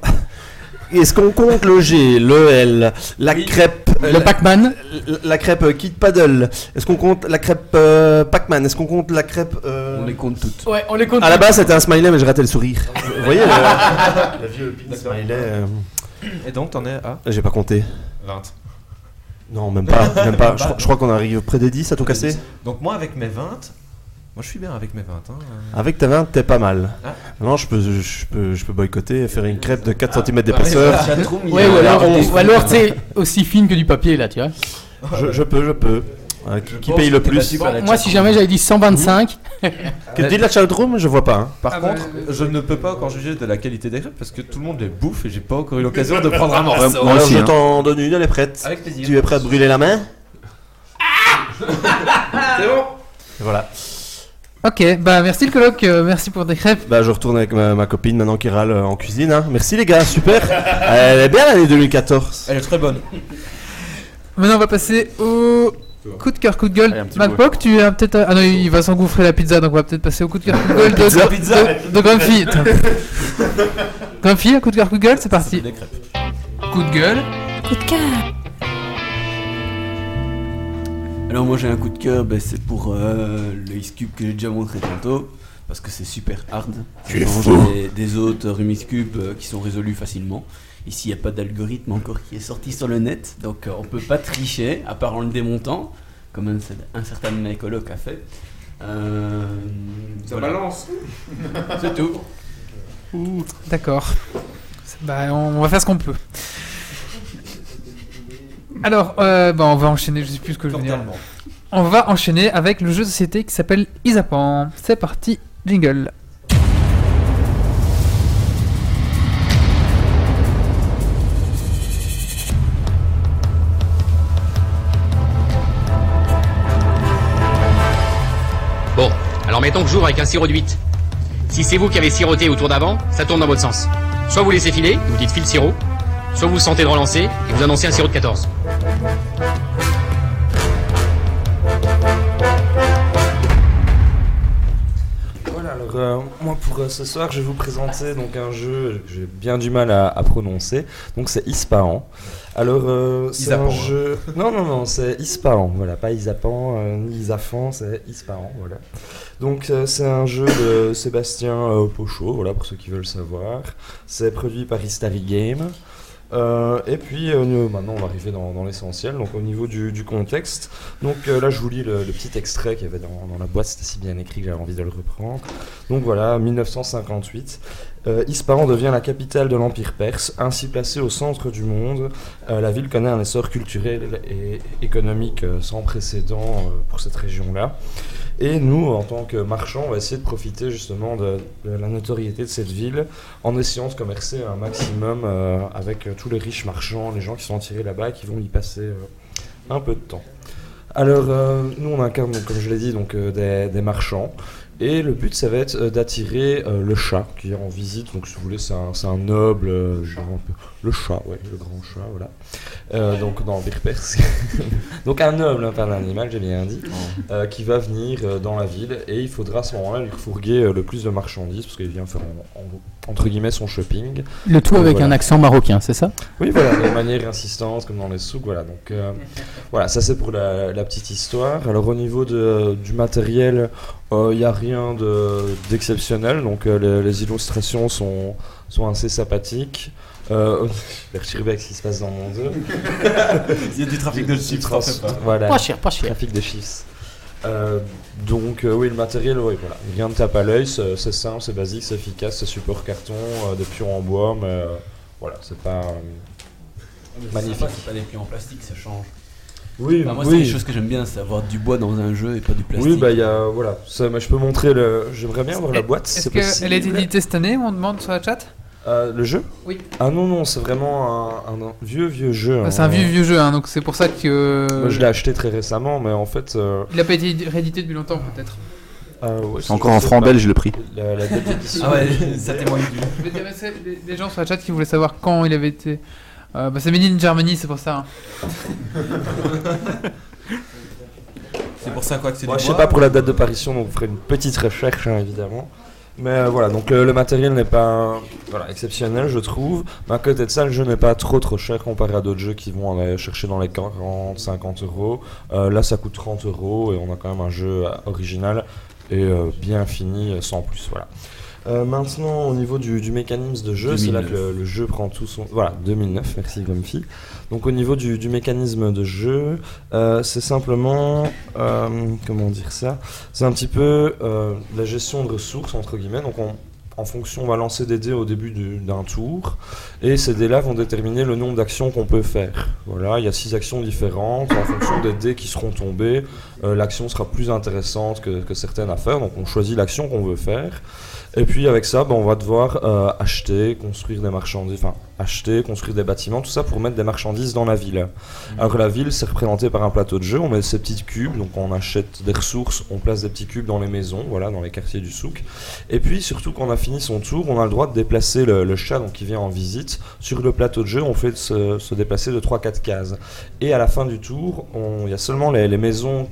[0.92, 4.74] est-ce qu'on compte le G, le L, la crêpe, euh, Le la, Pac-Man?
[5.24, 8.64] la crêpe euh, Kid Paddle Est-ce qu'on compte la crêpe euh, Pac-Man?
[8.64, 10.66] Est-ce qu'on compte la crêpe euh, On les compte toutes.
[10.72, 11.24] Ouais, on les compte.
[11.24, 12.78] À la base, c'était un smiley, mais j'ai raté le sourire.
[13.18, 13.40] Vous voyez
[14.40, 15.66] le, le vieux smiley euh,
[16.46, 17.18] Et donc t'en es à?
[17.26, 17.82] J'ai pas compté.
[18.26, 18.42] 20.
[19.52, 20.12] Non, même pas.
[20.24, 20.56] Même pas.
[20.56, 22.36] Je, crois- je crois qu'on arrive près des 10 à tout casser.
[22.64, 23.58] Donc moi avec mes 20, moi
[24.40, 25.12] je suis bien avec mes 20.
[25.30, 25.38] Hein.
[25.72, 26.90] Avec ta 20, t'es pas mal.
[27.04, 27.14] Ah.
[27.40, 30.36] Non, je peux, je, peux, je peux boycotter et faire une crêpe de 4 cm
[30.36, 31.00] Ouais, d'épaisseur.
[31.44, 34.50] Ouais, ou alors, ou alors tu sais, aussi fine que du papier là, tu vois.
[35.20, 36.02] Je, je peux, je peux.
[36.48, 39.36] Euh, qui paye le plus Moi, si jamais j'avais dit 125,
[40.14, 41.34] Que dit la chatroom Je vois pas.
[41.34, 41.48] hein.
[41.60, 44.14] Par Ah bah, contre, je ne peux pas encore juger de la qualité des crêpes
[44.16, 46.54] parce que tout le monde les bouffe et j'ai pas encore eu l'occasion de prendre
[46.56, 47.02] un morceau.
[47.02, 47.44] Moi Alors aussi, je hein.
[47.44, 48.62] t'en donne une, elle est prête.
[48.64, 49.04] Avec plaisir.
[49.06, 50.00] Tu es prêt à brûler la main
[51.58, 52.84] C'est bon
[53.40, 53.68] Voilà.
[54.64, 56.88] Ok, bah merci le coloc, euh, merci pour tes crêpes.
[56.88, 59.32] Bah je retourne avec ma, ma copine maintenant qui râle euh, en cuisine.
[59.32, 59.44] hein.
[59.50, 60.42] Merci les gars, super.
[60.88, 62.46] Elle est bien l'année 2014.
[62.48, 62.98] Elle est très bonne.
[64.36, 65.72] Maintenant, on va passer au
[66.18, 67.06] coup de cœur, coup de gueule.
[67.16, 68.24] MacPoc, tu es peut-être.
[68.28, 70.44] Ah non, il va s'engouffrer la pizza, donc on va peut-être passer au coup de
[70.44, 71.64] cœur, coup de gueule de, Pizza, de, pizza.
[71.64, 72.46] de, de Grumpy.
[74.22, 75.62] Grumpy, un coup de cœur, coup de gueule, c'est parti.
[76.72, 77.18] Coup de gueule.
[77.68, 77.98] Coup de cœur.
[81.30, 84.32] Alors moi j'ai un coup de cœur, ben, c'est pour euh, le X-Cube que j'ai
[84.32, 85.28] déjà montré tantôt,
[85.66, 86.72] parce que c'est super hard.
[87.08, 87.50] Tu es fou.
[87.74, 90.44] Des, des autres Rubik's Cube euh, qui sont résolus facilement.
[90.86, 93.72] Ici il n'y a pas d'algorithme encore qui est sorti sur le net, donc euh,
[93.76, 95.92] on peut pas tricher, à part en le démontant,
[96.32, 96.58] comme un,
[96.94, 98.22] un certain de mes colocs a fait.
[98.82, 99.46] Euh,
[100.26, 100.48] voilà.
[100.48, 100.88] balance.
[101.80, 102.20] C'est tout.
[103.68, 104.12] D'accord.
[105.02, 106.14] Bah, on, va faire ce qu'on peut.
[108.82, 110.98] Alors, euh, bah, on va enchaîner, je sais plus ce que je veux dire.
[111.72, 114.70] On va enchaîner avec le jeu de société qui s'appelle Isapan.
[114.76, 116.12] C'est parti, jingle.
[129.56, 130.76] Alors mettons que j'ouvre avec un sirop de 8.
[131.48, 133.88] Si c'est vous qui avez siroté au tour d'avant, ça tourne dans votre sens.
[134.28, 135.72] Soit vous laissez filer, vous dites file sirop,
[136.34, 138.46] soit vous sentez de relancer et vous annoncez un sirop de 14.
[145.68, 149.12] Alors euh, moi pour euh, ce soir, je vais vous présenter donc un jeu que
[149.12, 150.86] j'ai bien du mal à, à prononcer.
[151.16, 152.08] Donc c'est Ispahan.
[152.54, 153.70] Alors euh, c'est un hein.
[153.70, 154.18] jeu.
[154.36, 155.72] Non non non, c'est Ispahan.
[155.74, 158.52] Voilà, pas Isapan ni Isafan, c'est Ispahan.
[158.58, 158.76] Voilà.
[159.40, 162.32] Donc c'est un jeu de Sébastien Pochot.
[162.32, 163.62] Voilà pour ceux qui veulent savoir.
[164.06, 165.70] C'est produit par Istari Game.
[166.32, 170.70] Euh, et puis euh, maintenant on va arriver dans, l'essentiel, donc au niveau du, contexte.
[171.02, 173.46] Donc euh, là je vous lis le, petit extrait qu'il y avait dans, dans la
[173.46, 175.40] boîte, c'était si bien écrit que j'avais envie de le reprendre.
[175.88, 177.60] Donc voilà, 1958.
[178.08, 182.10] Euh, Ispahan devient la capitale de l'Empire perse, ainsi placée au centre du monde.
[182.48, 187.76] La ville connaît un essor culturel et économique sans précédent pour cette région-là.
[188.38, 192.42] Et nous, en tant que marchands, on va essayer de profiter justement de, la notoriété
[192.42, 193.06] de cette ville
[193.44, 197.34] en essayant de commercer un maximum euh, avec euh, tous les riches marchands, les gens
[197.34, 198.94] qui sont attirés là-bas qui vont y passer euh,
[199.70, 200.22] un peu de temps.
[200.94, 201.26] Alors,
[201.78, 204.32] nous, on incarne, comme je l'ai dit, donc, des marchands.
[204.78, 208.12] Et le but, ça va être euh, d'attirer euh, le chat qui est en visite.
[208.12, 211.22] Donc, si vous voulez, c'est un, c'est un noble, euh, genre un peu- le chat,
[211.26, 212.28] ouais, le grand chat, voilà.
[212.94, 214.18] Euh, donc, dans l'Empire perse.
[215.06, 216.80] donc, un noble, hein, pas un animal, j'ai bien dit,
[217.50, 218.98] qui va venir dans la ville.
[219.08, 222.04] Et il faudra à ce moment-là lui fourguer le plus de marchandises parce qu'il vient
[222.06, 222.20] faire,
[222.54, 224.22] en- en- entre guillemets, son shopping.
[224.46, 225.06] Le tout avec voilà.
[225.06, 226.12] un accent marocain, c'est ça?
[226.40, 228.62] Oui, voilà, de manière insistante, comme dans les souks, voilà.
[228.62, 228.92] Donc,
[229.72, 231.66] voilà, ça c'est pour la, la petite histoire.
[231.68, 233.70] Alors, au niveau de- du matériel,
[234.12, 236.42] il n'y a rien de- d'exceptionnel.
[236.42, 238.34] Donc, euh, les, les illustrations sont,
[238.68, 239.90] sont assez sympathiques.
[240.30, 242.50] Euh, je vais retirer avec ce qui se passe dans mon dos.
[243.76, 244.68] Il y a du trafic de chiffres,
[245.00, 245.12] pas.
[245.22, 245.48] Voilà.
[245.48, 246.06] Pas cher, pas cher.
[246.06, 246.84] Trafic de chiffres.
[247.44, 247.78] Euh,
[248.26, 251.52] donc euh, oui le matériel oui voilà rien de tape à l'œil c'est simple c'est
[251.54, 254.74] basique c'est efficace c'est support carton euh, des pions en bois mais euh,
[255.20, 259.04] voilà c'est pas euh, magnifique C'est pas des pieds en plastique, ça change.
[259.78, 260.30] Oui, Enfin, moi, oui.
[260.38, 262.54] c'est des choses que j'aime bien, c'est avoir du bois dans un jeu et pas
[262.54, 262.90] du plastique.
[262.92, 265.08] Oui, bah il y a voilà, ça, mais je peux montrer le.
[265.12, 266.06] J'aimerais bien voir la boîte.
[266.06, 266.60] Est-ce c'est possible.
[266.60, 268.38] qu'elle a été éditée cette année On demande sur la chat?
[268.88, 269.42] Euh, le jeu?
[269.66, 269.78] Oui.
[270.00, 272.60] Ah non non, c'est vraiment un, un vieux vieux jeu.
[272.62, 272.70] Bah, hein.
[272.70, 274.66] C'est un vieux vieux jeu, hein, donc c'est pour ça que.
[274.70, 276.54] Moi, je l'ai acheté très récemment, mais en fait.
[276.56, 278.56] euh, Il a pas été réédité depuis longtemps, peut-être.
[279.24, 280.72] euh, ouais, C'est encore en franc belge le prix.
[280.96, 281.24] La, la.
[281.82, 282.06] Ah ouais,
[282.38, 282.98] ça témoigne du.
[283.26, 285.98] Il y avait des gens sur la chat qui voulaient savoir quand il avait été.
[286.56, 288.04] Euh, bah, c'est Made in Germany, c'est pour ça.
[288.44, 288.48] hein.
[291.82, 293.26] C'est pour ça quoi que c'est Moi, du je sais bois pas pour la date
[293.26, 295.68] d'apparition, donc vous ferez une petite recherche, hein, évidemment.
[296.18, 298.20] Mais euh, voilà, donc le, le matériel n'est pas
[298.50, 299.84] voilà, exceptionnel, je trouve.
[300.08, 302.40] Mais à côté de ça, le jeu n'est pas trop trop cher comparé à d'autres
[302.40, 305.20] jeux qui vont aller chercher dans les 40, 50 euros.
[305.52, 308.64] Euh, là, ça coûte 30 euros et on a quand même un jeu euh, original
[309.10, 310.88] et euh, bien fini, euh, sans plus.
[310.90, 311.06] Voilà.
[311.68, 314.52] Euh, maintenant, au niveau du, du mécanisme de jeu, c'est là que 2009.
[314.52, 315.46] le, le jeu prend tout son.
[315.50, 317.04] Voilà, 2009, merci Grumpy.
[317.50, 319.58] Donc, au niveau du, du mécanisme de jeu,
[319.92, 321.24] euh, c'est simplement.
[321.58, 321.88] euh,
[322.26, 322.98] comment dire ça?
[323.32, 324.14] C'est un petit peu
[324.76, 326.22] la gestion de ressources, entre guillemets.
[326.22, 326.54] Donc, on,
[326.98, 329.58] en fonction, on va lancer des dés au début du- d'un tour,
[330.02, 332.68] et ces dés-là vont déterminer le nombre d'actions qu'on peut faire.
[332.86, 334.50] Voilà, il y a six actions différentes.
[334.52, 336.22] En fonction des dés qui seront tombés,
[336.64, 339.20] euh, l'action sera plus intéressante que, que certaines à faire.
[339.20, 340.80] Donc, on choisit l'action qu'on veut faire.
[341.38, 345.62] Et puis avec ça, ben, on va devoir euh, acheter, construire des marchandises, enfin acheter,
[345.62, 348.08] construire des bâtiments, tout ça pour mettre des marchandises dans la ville.
[348.58, 351.36] Alors la ville, c'est représenté par un plateau de jeu, on met ces petits cubes,
[351.36, 354.62] donc on achète des ressources, on place des petits cubes dans les maisons, voilà, dans
[354.62, 355.44] les quartiers du souk.
[355.90, 358.46] Et puis surtout quand on a fini son tour, on a le droit de déplacer
[358.46, 360.00] le, le chat donc, qui vient en visite.
[360.20, 363.14] Sur le plateau de jeu, on fait se, se déplacer de 3-4 cases.
[363.60, 364.66] Et à la fin du tour,
[365.04, 366.30] il y a seulement les, les maisons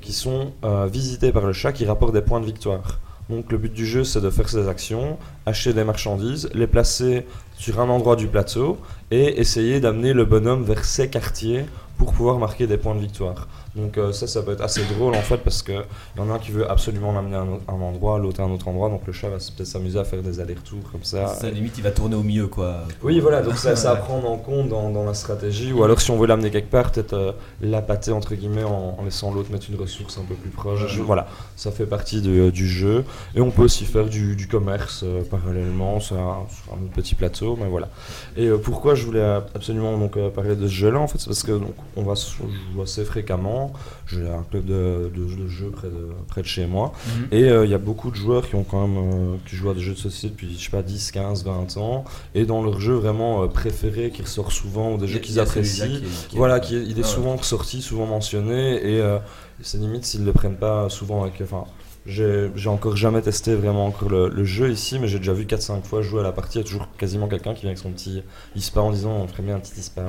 [0.00, 2.98] qui sont euh, visitées par le chat qui rapportent des points de victoire.
[3.28, 7.26] Donc le but du jeu c'est de faire ces actions, acheter des marchandises, les placer
[7.56, 8.78] sur un endroit du plateau
[9.10, 11.66] et essayer d'amener le bonhomme vers ses quartiers
[11.98, 13.48] pour pouvoir marquer des points de victoire.
[13.76, 16.30] Donc euh, ça, ça peut être assez drôle en fait parce que il y en
[16.30, 17.40] a un qui veut absolument l'amener à
[17.72, 20.22] un, endroit, l'autre à un autre endroit, donc le chat va peut-être s'amuser à faire
[20.22, 21.28] des allers-retours comme ça.
[21.34, 22.78] Ça, limite, il va tourner au milieu quoi.
[23.02, 25.72] Oui, voilà, donc ça, ça à prendre en compte dans, dans la stratégie.
[25.72, 29.04] Ou alors, si on veut l'amener quelque part, peut-être euh, l'appâter entre guillemets en, en
[29.04, 30.96] laissant l'autre mettre une ressource un peu plus proche.
[30.98, 31.02] Ouais.
[31.04, 33.04] Voilà, ça fait partie de- du jeu.
[33.34, 37.56] Et on peut aussi faire du, du commerce euh, parallèlement sur un, un petit plateau,
[37.60, 37.88] mais voilà.
[38.36, 39.22] Et euh, pourquoi je voulais
[39.54, 42.30] absolument donc, parler de ce jeu-là En fait, c'est parce que donc, on va se-
[42.38, 43.57] je joue assez fréquemment.
[44.06, 46.92] J'ai un club de, de, de jeux près de, près de chez moi.
[47.06, 47.28] Mhm.
[47.32, 49.70] Et euh, il y a beaucoup de joueurs qui ont quand même euh, qui jouent
[49.70, 52.04] à des jeux de société depuis je sais pas 10, 15, 20 ans
[52.34, 55.40] et dans leur jeu vraiment euh, préféré qui ressort souvent ou des jeux il qu'ils
[55.40, 55.86] apprécient.
[55.86, 57.12] qui est- qui est- voilà, qui est- il est Ah ouais.
[57.14, 59.02] souvent ressorti, souvent mentionné et
[59.60, 61.64] c'est limite s'ils le prennent pas souvent avec enfin
[62.08, 65.82] j'ai encore jamais testé vraiment encore le, le jeu ici, mais j'ai déjà vu 4-5
[65.82, 66.58] fois jouer à la partie.
[66.58, 68.22] Il y a toujours quasiment quelqu'un qui vient avec son petit
[68.56, 70.02] ISPA en disant on ferait bien un petit ISPA.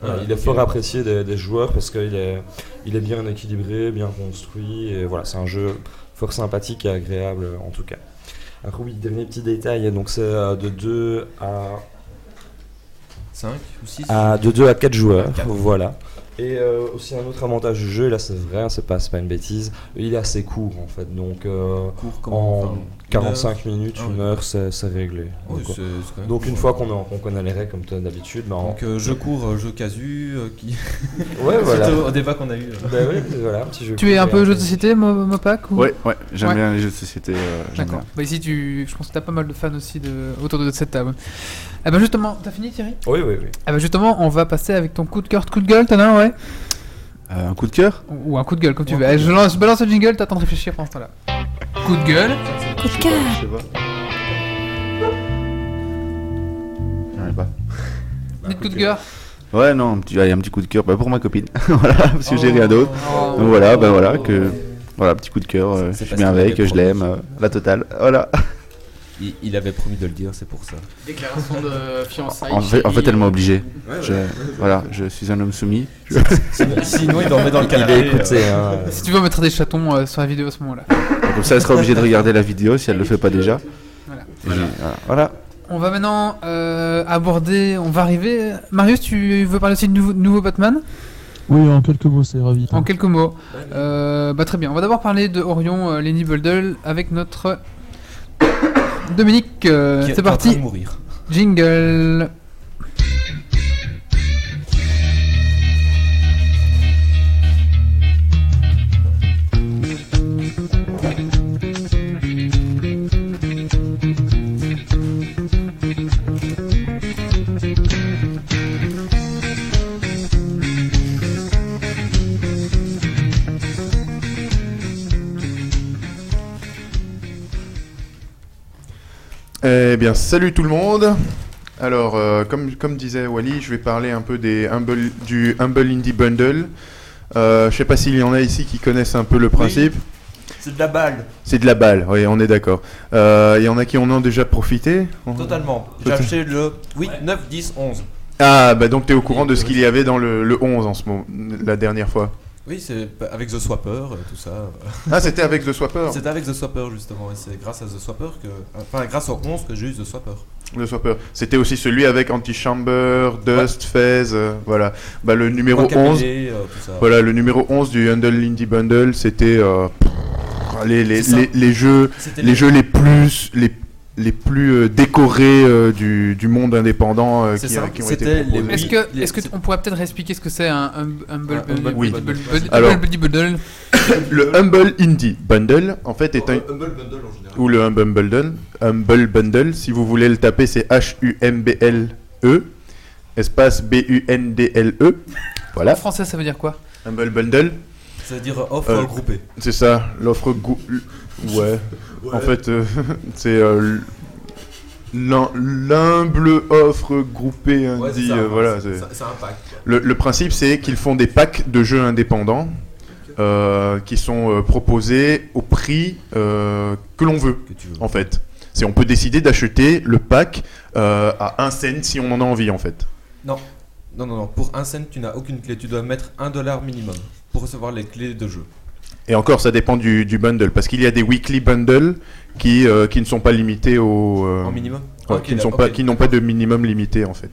[0.00, 2.42] voilà, Ouais, il est fort apprécié des, des joueurs parce qu'il est,
[2.86, 4.88] il est bien équilibré, bien construit.
[4.88, 5.76] Et voilà, c'est un jeu
[6.14, 7.96] fort sympathique et agréable en tout cas.
[8.64, 11.80] Alors oui, dernier petit détail, donc c'est euh, de 2 à
[13.32, 13.50] 5
[13.82, 15.94] ou 6 à, de 2 à 4 joueurs, voilà.
[16.38, 19.18] Et euh, aussi un autre avantage du jeu, et là c'est vrai, c'est pas, pas
[19.18, 21.90] une bêtise, il est assez court en fait, donc euh,
[22.22, 22.78] Court en Enfin,
[23.10, 24.24] 45 heure minutes, Ah une ouais.
[24.26, 25.26] heure, c'est c'est réglé.
[25.48, 27.52] Oui, donc, c'est- c'est quand même donc court, une fois qu'on a- qu'on connaît les
[27.52, 30.76] règles comme tu as d'habitude, bah, Donc euh, je cours, euh, jeu casu, euh, qui.
[31.44, 31.90] Ouais, voilà.
[31.92, 32.60] Au, débat qu'on a eu.
[32.70, 32.88] euh.
[32.90, 35.70] Bah oui, voilà, un petit jeu Tu es un peu jeu de société, Mo- Mopac
[35.70, 35.76] ou...
[35.76, 36.54] Ouais, ouais, j'aime Ouais.
[36.54, 37.32] bien les jeux de société.
[37.34, 38.00] euh, j'aime D'accord.
[38.00, 38.08] bien.
[38.16, 38.86] Bah ici, tu...
[38.88, 40.10] je pense que t'as pas mal de fans aussi de...
[40.42, 41.14] autour de cette table.
[41.86, 42.94] Eh ben justement, t'as fini Thierry?
[43.06, 43.46] Oui, oui, oui.
[43.66, 45.98] Eh ben justement, on va passer avec ton coup de cœur, coup de gueule, t'en
[45.98, 46.32] as un, ouais?
[47.32, 49.06] Euh, un coup de cœur Ou un coup de gueule, comme tu veux.
[49.08, 51.10] Eh, je, lance, je balance le jingle, t'attends de réfléchir pendant ce temps-là.
[51.86, 52.32] Coup de gueule.
[52.80, 53.12] Coup de cœur.
[53.34, 53.62] Je sais pas.
[57.16, 57.46] J'arrive pas.
[58.48, 58.98] Dites coup de cœur.
[59.52, 61.46] Ouais, non, un petit, allez, un petit coup de cœur bah, pour ma copine.
[61.68, 62.90] voilà, parce que j'ai rien d'autre.
[63.12, 63.38] Oh.
[63.38, 64.50] Donc voilà, ben voilà, que.
[64.96, 67.84] Voilà, petit coup de cœur, euh, je suis bien avec, je l'aime, euh, la totale.
[67.98, 68.28] Voilà.
[69.20, 70.76] Il, il avait promis de le dire, c'est pour ça.
[71.06, 72.52] Déclaration de fiançailles.
[72.52, 73.62] En fait, en fait, elle m'a obligé.
[73.88, 74.26] Ouais, Je- ouais.
[74.58, 75.86] Voilà, je suis un homme soumis.
[76.82, 78.10] Sinon- il dormait dans le canapé.
[78.12, 78.74] euh.
[78.74, 78.78] hein.
[78.90, 80.84] Si tu veux mettre des chatons euh, sur la vidéo à ce moment-là.
[81.34, 83.58] Comme ça, elle sera obligée de regarder la vidéo si elle le fait pas déjà.
[85.06, 85.32] Voilà.
[85.68, 88.52] On va maintenant euh, aborder, on va arriver.
[88.72, 90.80] Marius, tu veux parler aussi de nouveau, nouveau Batman?
[91.48, 92.66] Oui, en quelques mots, c'est ravi.
[92.72, 93.34] En quelques mots.
[93.74, 97.58] Euh, bah, très bien, on va d'abord parler de Orion euh, Lenny Bundle avec notre
[99.16, 99.66] Dominique.
[99.66, 100.56] euh, c'est parti.
[100.58, 100.98] mourir.
[101.30, 102.30] Jingle.
[129.62, 131.14] Eh bien, salut tout le monde.
[131.80, 135.90] Alors, euh, comme, comme disait Wally, je vais parler un peu des Humble, du Humble
[135.90, 136.66] Indie Bundle.
[137.36, 139.94] Euh, je sais pas s'il y en a ici qui connaissent un peu le principe.
[140.60, 141.26] C'est de la balle.
[141.44, 142.80] C'est de la balle, oui, on est d'accord.
[143.12, 145.06] Euh, Il y en a qui en ont déjà profité
[145.36, 145.88] Totalement.
[146.04, 148.04] J'ai acheté le 8, 9, 10, 11.
[148.38, 150.56] Ah, bah donc tu es au courant de ce qu'il y avait dans le, le
[150.62, 151.26] 11 en ce moment,
[151.64, 152.32] la dernière fois.
[152.70, 154.70] Oui, c'est avec The Swapper, euh, tout ça.
[155.10, 157.28] Ah, c'était avec The Swapper C'était avec The Swapper, justement.
[157.32, 158.48] Et c'est grâce à The Swapper que.
[158.78, 160.36] Enfin, grâce au 11 que j'ai eu The Swapper.
[160.76, 161.14] Le Swapper.
[161.34, 164.92] C'était aussi celui avec Antichamber, Dust, Fez, euh, voilà.
[165.24, 166.20] Bah, le numéro Guacamole, 11.
[166.24, 166.92] euh, tout ça.
[167.00, 169.88] Voilà, le numéro 11 du Handle Indie Bundle, c'était euh,
[170.86, 173.72] les, les, les, les jeux, les les- jeux les plus, les,
[174.20, 178.42] les plus euh, décorés euh, du, du monde indépendant euh, qui, ça, qui ont été
[178.44, 178.72] proposés.
[178.72, 181.62] Est-ce que, est-ce que on pourrait peut-être expliquer ce que c'est un hum- Humble.
[181.66, 182.36] Bundle?
[182.70, 183.58] Alors- Humble Bundle
[184.30, 186.54] Le Humble Indie Bundle, en fait, est un...
[186.54, 187.58] Humble Bundle en général.
[187.58, 192.64] Ou le Humble Bundle, Humble Bundle, si vous voulez le taper, c'est H-U-M-B-L-E,
[193.36, 195.06] espace B-U-N-D-L-E.
[195.06, 196.78] En Voilà, français, ça veut dire quoi?
[197.06, 197.72] Humble Bundle.
[198.30, 199.40] Ça veut dire euh, offre Euh, regroupée.
[199.58, 200.54] C'est ça, l'offre
[200.88, 201.00] l-
[201.52, 201.80] Ouais.
[202.32, 202.84] En fait, euh,
[203.34, 203.98] c'est euh,
[205.12, 208.28] l'hum- l'humble offre groupée Ouais, indie.
[208.28, 208.80] ça, euh, voilà.
[208.80, 209.56] c'est- un pack.
[209.84, 212.68] Le, le principe, c'est qu'ils font des packs de jeux indépendants
[213.40, 217.94] euh, qui sont euh, proposés au prix euh, que l'on veut, Que tu veux.
[218.00, 218.40] en fait.
[218.74, 220.62] C'est on peut décider d'acheter le pack
[220.96, 223.08] euh, à 1 cent si on en a envie, en fait.
[223.44, 223.56] Non.
[224.16, 224.46] Non, non, non.
[224.46, 225.76] Pour un cent, tu n'as aucune clé.
[225.76, 227.16] Tu dois mettre un dollar minimum
[227.52, 228.64] pour recevoir les clés de jeu.
[229.28, 232.16] Et encore, ça dépend du, du bundle, parce qu'il y a des weekly bundles
[232.58, 234.44] qui, euh, qui ne sont pas limités au...
[234.46, 237.50] euh, En minimum ouais, Ok, qui pas, n'ont pas de minimum limité, en fait.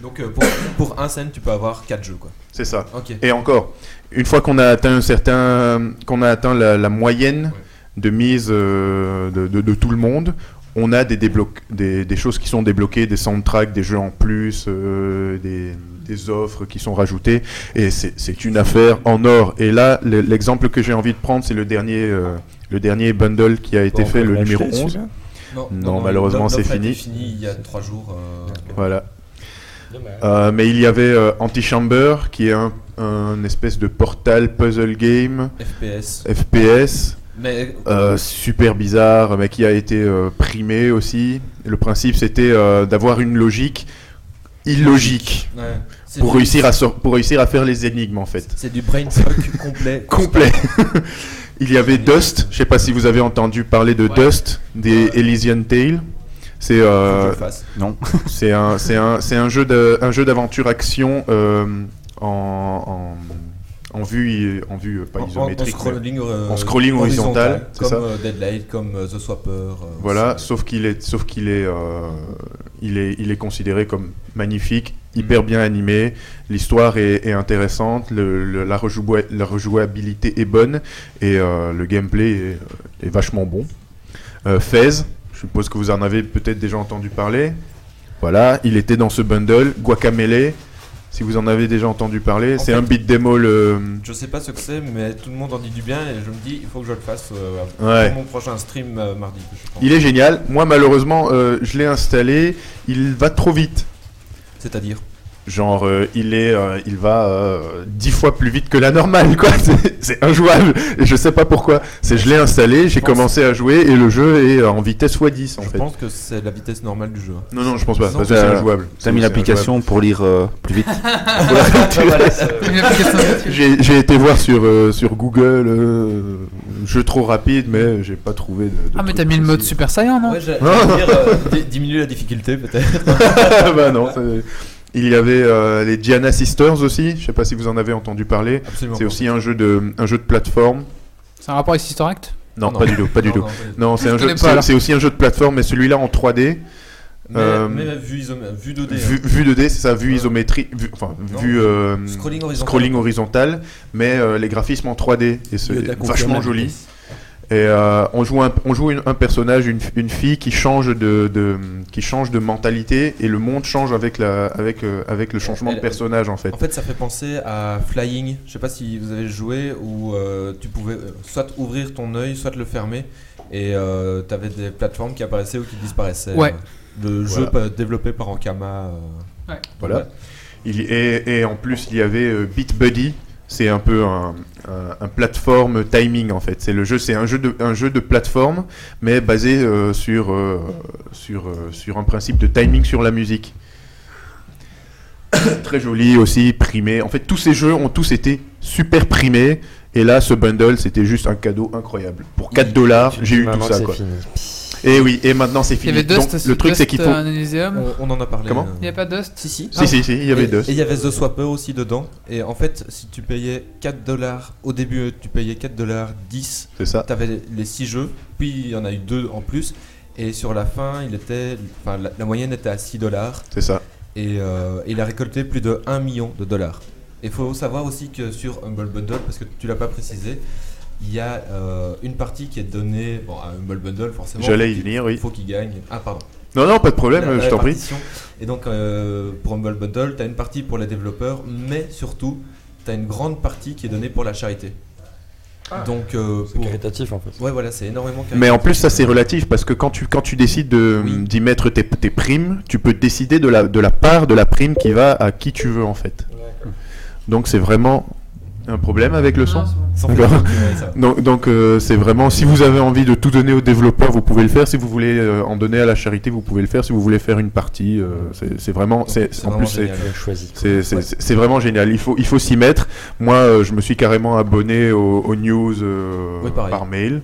[0.00, 0.42] Donc euh, pour,
[0.76, 2.30] pour un cent, tu peux avoir 4 jeux, quoi.
[2.52, 2.86] C'est ça.
[3.22, 3.74] Et encore,
[4.10, 7.52] une fois qu'on a atteint un certain, qu'on a atteint la, la moyenne
[7.96, 10.34] de mise de, de- de tout le monde,
[10.74, 14.66] on a des, des, des choses qui sont débloquées, des soundtracks, des jeux en plus,
[14.66, 15.74] des,
[16.12, 17.42] des offres qui sont rajoutées,
[17.74, 19.54] et c'est une affaire en or.
[19.58, 22.36] Et là, le- l'exemple que j'ai envie de prendre, c'est le dernier, euh,
[22.70, 24.92] le dernier bundle qui a été Bon, fait, le numéro l'acheter, 11.
[24.92, 25.08] celui-là
[25.72, 26.94] Non, malheureusement, c'est fini.
[26.94, 28.16] fini il y a 3 jours.
[28.16, 29.04] euh, Voilà.
[30.24, 34.96] Euh, mais il y avait euh, Antichamber, qui est un, un espèce de portal puzzle
[34.96, 35.50] game.
[35.60, 36.24] FPS.
[36.26, 37.18] FPS.
[37.38, 41.40] Mais- euh, super bizarre, mais qui a été euh, primé aussi.
[41.66, 43.86] Le principe, c'était euh, d'avoir une logique
[44.64, 45.62] illogique Ouais.
[46.20, 48.46] Pour du- réussir à sor- pour réussir à faire les énigmes en fait.
[48.56, 50.04] C'est du brain fuck complet.
[50.08, 50.52] complet.
[51.60, 55.10] Il y avait Dust, je sais pas si vous avez entendu parler de Dust, des
[55.14, 56.02] Elysian Tale.
[56.58, 57.32] C'est euh.
[57.78, 57.96] Non.
[58.26, 61.64] c'est un c'est un c'est un jeu de un jeu d'aventure action euh,
[62.20, 62.26] en,
[62.86, 63.16] en
[63.94, 66.94] en vue en vue euh, pas En- en- isométrique en scrolling, mais euh, en scrolling
[66.94, 69.50] horizontal, c'est comme ça euh, Deadlight, comme The Swapper.
[69.50, 72.08] euh, Voilà, sauf qu'il est, sauf qu'il est, euh,
[72.80, 76.14] il est, il est considéré comme magnifique, hyper bien animé.
[76.50, 80.80] L'histoire est, est intéressante, le- le- la, rejoua- la rejouabilité est bonne
[81.20, 82.56] et le gameplay
[83.02, 83.66] est, est vachement bon.
[84.58, 84.90] Fez,
[85.32, 87.52] je suppose que vous en avez peut-être déjà entendu parler.
[88.20, 89.72] Voilà, il était dans ce bundle.
[89.80, 90.52] Guacamele,
[91.12, 93.78] si vous en avez déjà entendu parler, En c'est un beat demo le.
[94.02, 96.14] Je sais pas ce que c'est, mais tout le monde en dit du bien et
[96.24, 97.62] je me dis, il faut que je le fasse euh,
[98.02, 98.08] Ouais.
[98.08, 99.40] pour mon prochain stream euh, mardi.
[99.52, 99.82] je pense.
[99.82, 100.40] Il est génial.
[100.48, 102.56] Moi, malheureusement, euh, je l'ai installé.
[102.88, 103.84] Il va trop vite.
[104.58, 104.96] C'est-à-dire
[105.48, 109.36] Genre, euh, il est, euh, il va euh, dix fois plus vite que la normale,
[109.36, 109.48] quoi.
[110.00, 110.72] C'est- injouable.
[110.98, 111.82] Et je sais pas pourquoi.
[112.00, 115.16] C'est, je l'ai installé, j'ai pense- commencé à jouer et le jeu est en vitesse
[115.18, 115.78] x10 en Je fait.
[115.78, 117.32] pense que c'est la vitesse normale du jeu.
[117.52, 118.06] Non, non, je pense pas.
[118.06, 118.86] Sinon, Parce que c'est injouable.
[119.02, 120.86] T'as mis l'application pour lire euh, plus vite.
[123.48, 126.20] J'ai été voir sur, euh, sur Google euh,
[126.86, 128.70] jeu trop rapide, mais j'ai pas trouvé de.
[128.70, 129.62] de Ah, mais t'as mis le mode.
[129.62, 133.04] Super Saiyan, non Ouais, j'allais dire, euh, di- diminuer la difficulté peut-être.
[133.74, 134.08] bah non.
[134.94, 137.16] Il y avait euh, les Gianna Sisters aussi.
[137.18, 138.62] Je sais pas si vous en avez entendu parler.
[138.66, 140.84] Absolument C'est aussi un jeu de, un jeu de plateforme.
[141.40, 142.34] C'est un rapport avec Sister Act?
[142.58, 142.78] Non, Non.
[142.78, 143.44] pas du tout, pas du Non, tout.
[143.78, 144.28] non, c'est un jeu.
[144.60, 146.58] c'est- aussi un jeu de plateforme, mais celui-là en 3D.
[147.30, 148.94] Mais, Euh, mais vue, isomé- vue 2D.
[148.96, 149.20] Vue, hein.
[149.24, 152.68] vue 2D, c'est ça, vue isométrique, vue, enfin Non, vue euh, scrolling horizontal.
[152.68, 153.62] scrolling horizontal,
[153.94, 155.72] mais euh, les graphismes en 3D et c'est
[156.04, 156.64] vachement joli.
[156.64, 156.88] vitesse.
[157.52, 160.86] Et euh, on joue un, on joue une- un personnage, une, une fille qui change
[160.86, 161.58] de, de-
[161.90, 165.70] qui change de mentalité et le monde change avec la avec euh, avec le changement
[165.70, 166.54] Elle- de personnage en fait.
[166.54, 168.36] En fait, ça fait penser à Flying.
[168.46, 172.36] Je sais pas si vous avez joué où euh, tu pouvais soit ouvrir ton œil,
[172.36, 173.04] soit le fermer,
[173.52, 173.74] et
[174.28, 176.34] tu avais des plateformes qui apparaissaient ou qui disparaissaient.
[176.34, 176.54] Ouais.
[177.02, 177.50] Le Voilà.
[177.52, 178.86] jeu développé par Ankama.
[178.86, 179.60] euh, Ouais.
[179.80, 180.08] Voilà.
[180.64, 183.12] Il, et, et en plus, il y avait euh, Beat Buddy.
[183.52, 184.34] C'est un peu un,
[184.66, 186.62] un, un plateforme timing en fait.
[186.62, 188.64] C'est le jeu, c'est un jeu de un jeu de plateforme,
[189.02, 190.60] mais basé euh, sur euh,
[191.12, 193.54] sur euh, sur un principe de timing sur la musique.
[195.64, 197.02] Très joli aussi, primé.
[197.02, 199.60] En fait, tous ces jeux ont tous été super primés.
[199.94, 202.24] Et là, ce bundle, c'était juste un cadeau incroyable.
[202.36, 203.94] Pour 4 dollars, j'ai eu tout ça c'est quoi.
[203.94, 204.14] fini.
[204.84, 205.92] Et oui, et maintenant c'est Il y fini.
[205.92, 207.08] avait Dust Donc, le truc, c'est qu'il faut.
[207.08, 207.78] euh, Elysium.
[208.00, 208.48] On, on en a parlé.
[208.48, 209.68] Comment euh, Il n'y a pas Dust Si, si.
[209.72, 210.68] Si, si, si, il y avait et, Dust.
[210.68, 212.06] Et il y avait The Swapper aussi dedans.
[212.28, 216.68] Et en fait, si tu payais 4 dollars, au début, tu payais 4 dollars 10.
[216.78, 217.04] C'est ça.
[217.06, 219.74] Tu avais les 6 jeux, puis il y en a eu 2 en plus.
[220.18, 223.42] Et sur la fin, il était, enfin, la, la moyenne était à 6 dollars.
[223.54, 223.80] C'est ça.
[224.16, 226.80] Et euh, il a récolté plus de 1 million de dollars.
[227.22, 230.40] Il faut savoir aussi que sur Humble Bundle, parce que tu l'as pas précisé,
[231.04, 234.44] il y a euh, une partie qui est donnée bon, à Humble Bundle, forcément.
[234.44, 235.16] J'allais faut y qu'il- venir, oui.
[235.16, 235.72] faut qu'il gagne.
[235.90, 236.20] Ah, pardon.
[236.54, 237.76] Non, non, pas de problème, La- la je t'en prie.
[238.40, 242.40] Et donc, euh, pour Humble Bundle, tu as une partie pour les développeurs, mais surtout,
[242.84, 244.72] tu as une grande partie qui est donnée pour la charité.
[245.86, 246.64] Donc, euh, C'est pour...
[246.66, 247.42] caritatif en fait.
[247.42, 248.96] Ouais, voilà, c'est énormément Mais en plus, ça caritatif.
[248.98, 252.60] c'est relatif parce que quand tu, quand tu décides de- d'y mettre tes, tes primes,
[252.68, 255.50] tu peux décider de la, de la part de la prime qui va à qui
[255.52, 256.26] tu veux en fait.
[257.28, 258.06] Donc c'est vraiment
[258.68, 259.64] un problème avec le son.
[260.08, 260.28] D'accord.
[260.28, 260.42] va.
[260.96, 264.22] Donc donc euh, c'est vraiment si vous avez envie de tout donner aux développeurs, vous
[264.22, 264.66] pouvez le faire.
[264.68, 266.84] Si vous voulez euh, en donner à la charité, vous pouvez le faire.
[266.84, 268.14] Si vous voulez faire une partie, euh,
[268.58, 269.80] c'est vraiment c'est en vraiment plus
[270.54, 271.90] c'est c'est vraiment génial.
[271.90, 272.88] Il faut il faut s'y mettre.
[273.20, 277.22] Moi, euh, je me suis carrément abonné aux, aux news euh, Oui, par mail.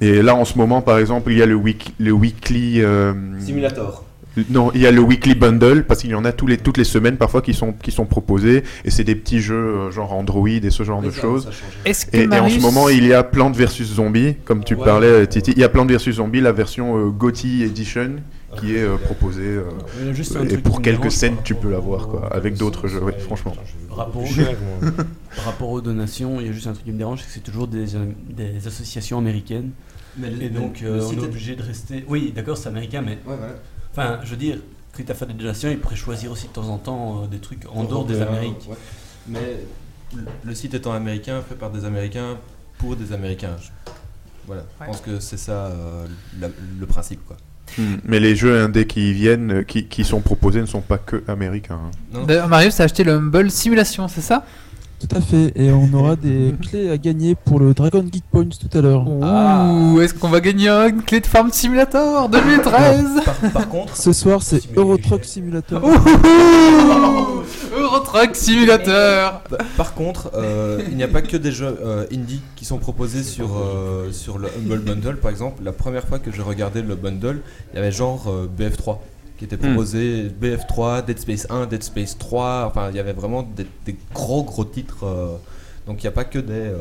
[0.00, 2.82] Et là, en ce moment, par exemple, il y a le, week, le weekly.
[2.82, 4.03] euh, Simulator.
[4.50, 6.76] Non, il y a le weekly bundle parce qu'il y en a tous les, toutes
[6.76, 10.12] les semaines parfois qui sont, qui sont proposés et c'est des petits jeux euh, genre
[10.12, 11.48] Android et ce genre Oui, de choses.
[11.86, 11.90] Et,
[12.22, 14.84] et en ce moment, il y a Plants vs Zombie, comme tu Ouais.
[14.84, 15.52] parlais, euh, Titi.
[15.52, 18.16] Il y a Plants vs Zombie, la version euh, GOTY Edition,
[18.58, 19.42] qui est euh, proposée.
[19.42, 19.64] euh,
[20.02, 20.12] un
[20.44, 23.16] et truc pour quelques dérange scènes, tu peux rapport l'avoir, quoi, avec d'autres jeux, ouais,
[23.18, 23.54] franchement.
[25.44, 27.40] Rapport, aux donations, il y a juste un truc qui me dérange, c'est que c'est
[27.40, 29.70] toujours des, euh, des associations américaines.
[30.16, 32.04] Mais Et donc, euh, on est est- obligé de rester.
[32.08, 33.12] Oui, d'accord, c'est américain, mais.
[33.26, 33.54] Ouais, voilà.
[33.96, 34.58] Enfin, je veux dire,
[34.96, 37.38] quitte à faire des donations, ils pourraient choisir aussi de temps en temps euh, des
[37.38, 38.66] trucs en dehors des Amériques.
[38.68, 38.76] ouais.
[39.28, 39.58] Mais
[40.44, 42.36] le- site étant américain, fait par des Américains
[42.78, 43.56] pour des Américains.
[43.60, 43.68] Je-
[44.46, 46.06] Voilà, je pense que c'est ça euh,
[46.40, 46.48] la-
[46.78, 47.24] le principe.
[47.26, 47.36] Quoi.
[47.78, 47.96] Hmm.
[48.04, 51.24] Mais les jeux indés qui viennent, euh, qui, qui sont proposés, ne sont pas que
[51.28, 51.80] américains.
[52.14, 52.24] hein.
[52.26, 54.44] D'ailleurs, Marius a acheté le Humble Simulation, c'est ça?
[55.06, 58.44] Tout à fait, et on aura des clés à gagner pour le Dragon Geek Points
[58.48, 59.06] tout à l'heure.
[59.06, 64.14] Ouh, est-ce qu'on va gagner une clé de Farm Simulator 2013 Par, par contre, Ce
[64.14, 65.82] soir, c'est Euro Truck Simulator.
[67.76, 69.42] Euro Truck Simulator
[69.76, 73.22] Par contre, euh, il n'y a pas que des jeux euh, indie qui sont proposés
[73.22, 75.16] sur, euh, sur le Humble Bundle.
[75.16, 77.40] Par exemple, la première fois que j'ai regardé le bundle,
[77.72, 78.98] il y avait genre euh, BF3
[79.38, 80.30] qui était proposé.
[80.40, 82.64] BF3, Dead Space 1, Dead Space 3.
[82.66, 85.04] Enfin, il y avait vraiment des, des gros gros titres.
[85.04, 85.36] euh,
[85.86, 86.52] donc il n'y a pas que des.
[86.52, 86.78] euh,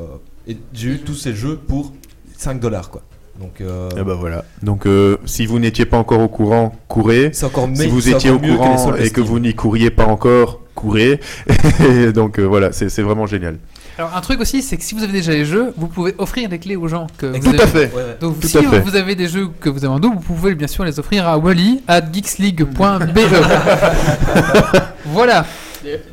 [0.47, 1.91] et j'ai eu tous ces jeux pour
[2.37, 3.01] 5 dollars quoi.
[3.39, 4.45] Donc euh, Et bah voilà.
[4.61, 7.31] Donc euh, si vous n'étiez pas encore au courant, courez.
[7.33, 10.61] C'est encore si vous étiez au que courant et que vous n'y courriez pas encore,
[10.75, 11.19] courez.
[11.89, 13.57] Et donc euh, voilà, c'est c'est vraiment génial.
[13.97, 16.49] Alors un truc aussi, c'est que si vous avez déjà les jeux, vous pouvez offrir
[16.49, 17.05] les clés aux gens.
[17.17, 17.91] Que vous Tout à avez- fait.
[17.95, 18.17] Ouais, ouais.
[18.19, 18.79] Donc Tout si à fait.
[18.79, 21.27] vous avez des jeux que vous avez en double, vous pouvez bien sûr les offrir
[21.27, 23.19] à Wally at geeksleague.be.
[25.05, 25.45] voilà.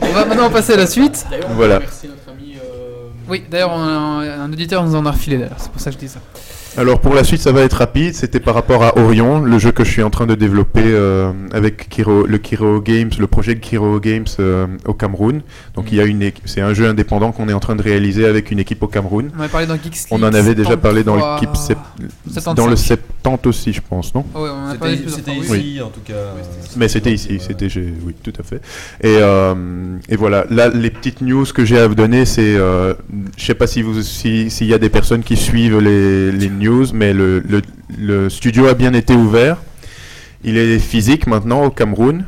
[0.01, 1.27] On va maintenant passer à la suite.
[1.31, 1.77] D'ailleurs, on Voilà.
[1.77, 2.57] remercie notre ami.
[2.57, 5.81] euh, Oui, d'ailleurs, on a un, un auditeur nous en a refilé d'ailleurs, c'est pour
[5.81, 6.19] ça que je dis ça.
[6.79, 8.15] Alors pour la suite, ça va être rapide.
[8.15, 11.33] C'était par rapport à Orion, le jeu que je suis en train de développer euh,
[11.53, 15.43] avec Kiro, le Kiro Games, le projet Kiro Games euh, au Cameroun.
[15.75, 18.25] Donc il y a une, c'est un jeu indépendant qu'on est en train de réaliser
[18.25, 19.31] avec une équipe au Cameroun.
[19.37, 22.55] On avait parlé dans Geeks On en avait déjà parlé dans 73, l'équipe sep- 75.
[22.55, 24.25] dans le 70 aussi, je pense, non?
[24.35, 25.81] Ouais, on en a parlé C'était ici oui.
[25.83, 26.13] en tout cas.
[26.15, 26.35] euh,
[26.77, 27.67] Mais c'était ici, c'était.
[28.07, 28.57] Oui, tout à fait.
[29.03, 29.55] Et, euh,
[30.09, 32.55] et voilà, là, les petites news que j'ai à vous donner, c'est...
[32.57, 32.95] Euh,
[33.37, 36.49] je sais pas si vous, si- s'il y a des personnes qui suivent les, les
[36.61, 37.63] news, mais le, le,
[37.99, 39.57] le studio a bien été ouvert.
[40.45, 42.25] Il est physique maintenant au Cameroun.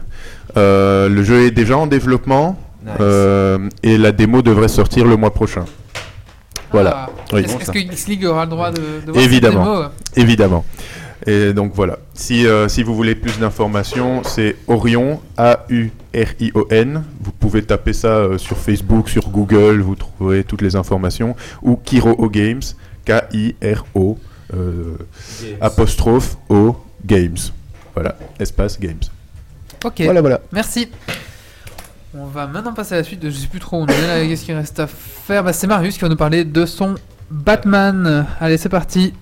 [0.56, 2.58] Euh, le jeu est déjà en développement.
[2.84, 2.94] Nice.
[3.00, 5.64] euh, et la démo devrait sortir le mois prochain.
[6.72, 7.06] Voilà.
[7.06, 7.10] Ah.
[7.32, 7.42] Oui.
[7.44, 8.76] Est-ce que Geeks League aura le droit de,
[9.06, 9.64] de voir cette Évidemment.
[9.76, 10.64] démo Évidemment.
[11.26, 11.98] Et donc voilà.
[12.14, 17.04] Si, euh, si vous voulez plus d'informations, c'est Orion, A-U-R-I-O-N.
[17.20, 21.36] Vous pouvez taper ça euh, sur Facebook, sur Google, vous trouverez toutes les informations.
[21.62, 22.62] Ou Kiro Games,
[23.04, 24.18] K-I-R-O,
[24.54, 24.96] euh,
[25.42, 25.56] Games.
[25.60, 27.38] apostrophe O Games.
[27.94, 29.00] Voilà, espace Games.
[29.84, 30.02] Ok.
[30.02, 30.40] Voilà, voilà.
[30.52, 30.88] Merci.
[32.14, 33.24] On va maintenant passer à la suite.
[33.24, 34.26] Je sais plus trop où on est là.
[34.26, 36.94] Qu'est-ce qu'il reste à faire bah, C'est Marius qui va nous parler de son
[37.30, 38.26] Batman.
[38.38, 39.14] Allez, c'est parti.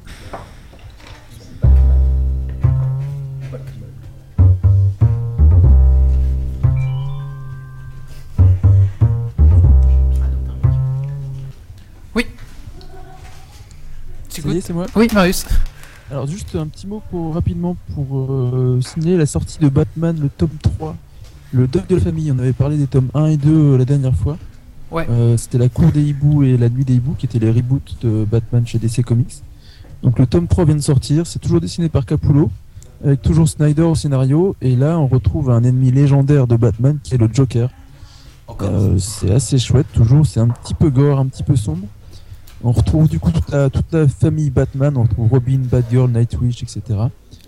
[14.30, 15.44] Ça y est, c'est moi Oui, Marius.
[16.10, 20.28] Alors juste un petit mot pour, rapidement pour euh, signaler la sortie de Batman, le
[20.28, 20.96] tome 3.
[21.52, 23.84] Le deuil de la famille, on avait parlé des tomes 1 et 2 euh, la
[23.84, 24.38] dernière fois.
[24.90, 25.06] Ouais.
[25.08, 27.96] Euh, C'était la cour des hiboux et la nuit des hiboux qui étaient les reboots
[28.02, 29.42] de Batman chez DC Comics.
[30.02, 32.50] Donc le tome 3 vient de sortir, c'est toujours dessiné par Capullo,
[33.04, 37.14] avec toujours Snyder au scénario, et là on retrouve un ennemi légendaire de Batman qui
[37.14, 37.68] est le Joker.
[38.62, 41.86] Euh, c'est assez chouette, toujours, c'est un petit peu gore, un petit peu sombre.
[42.62, 46.62] On retrouve du coup toute la, toute la famille Batman, on retrouve Robin, Batgirl, Nightwish,
[46.62, 46.82] etc.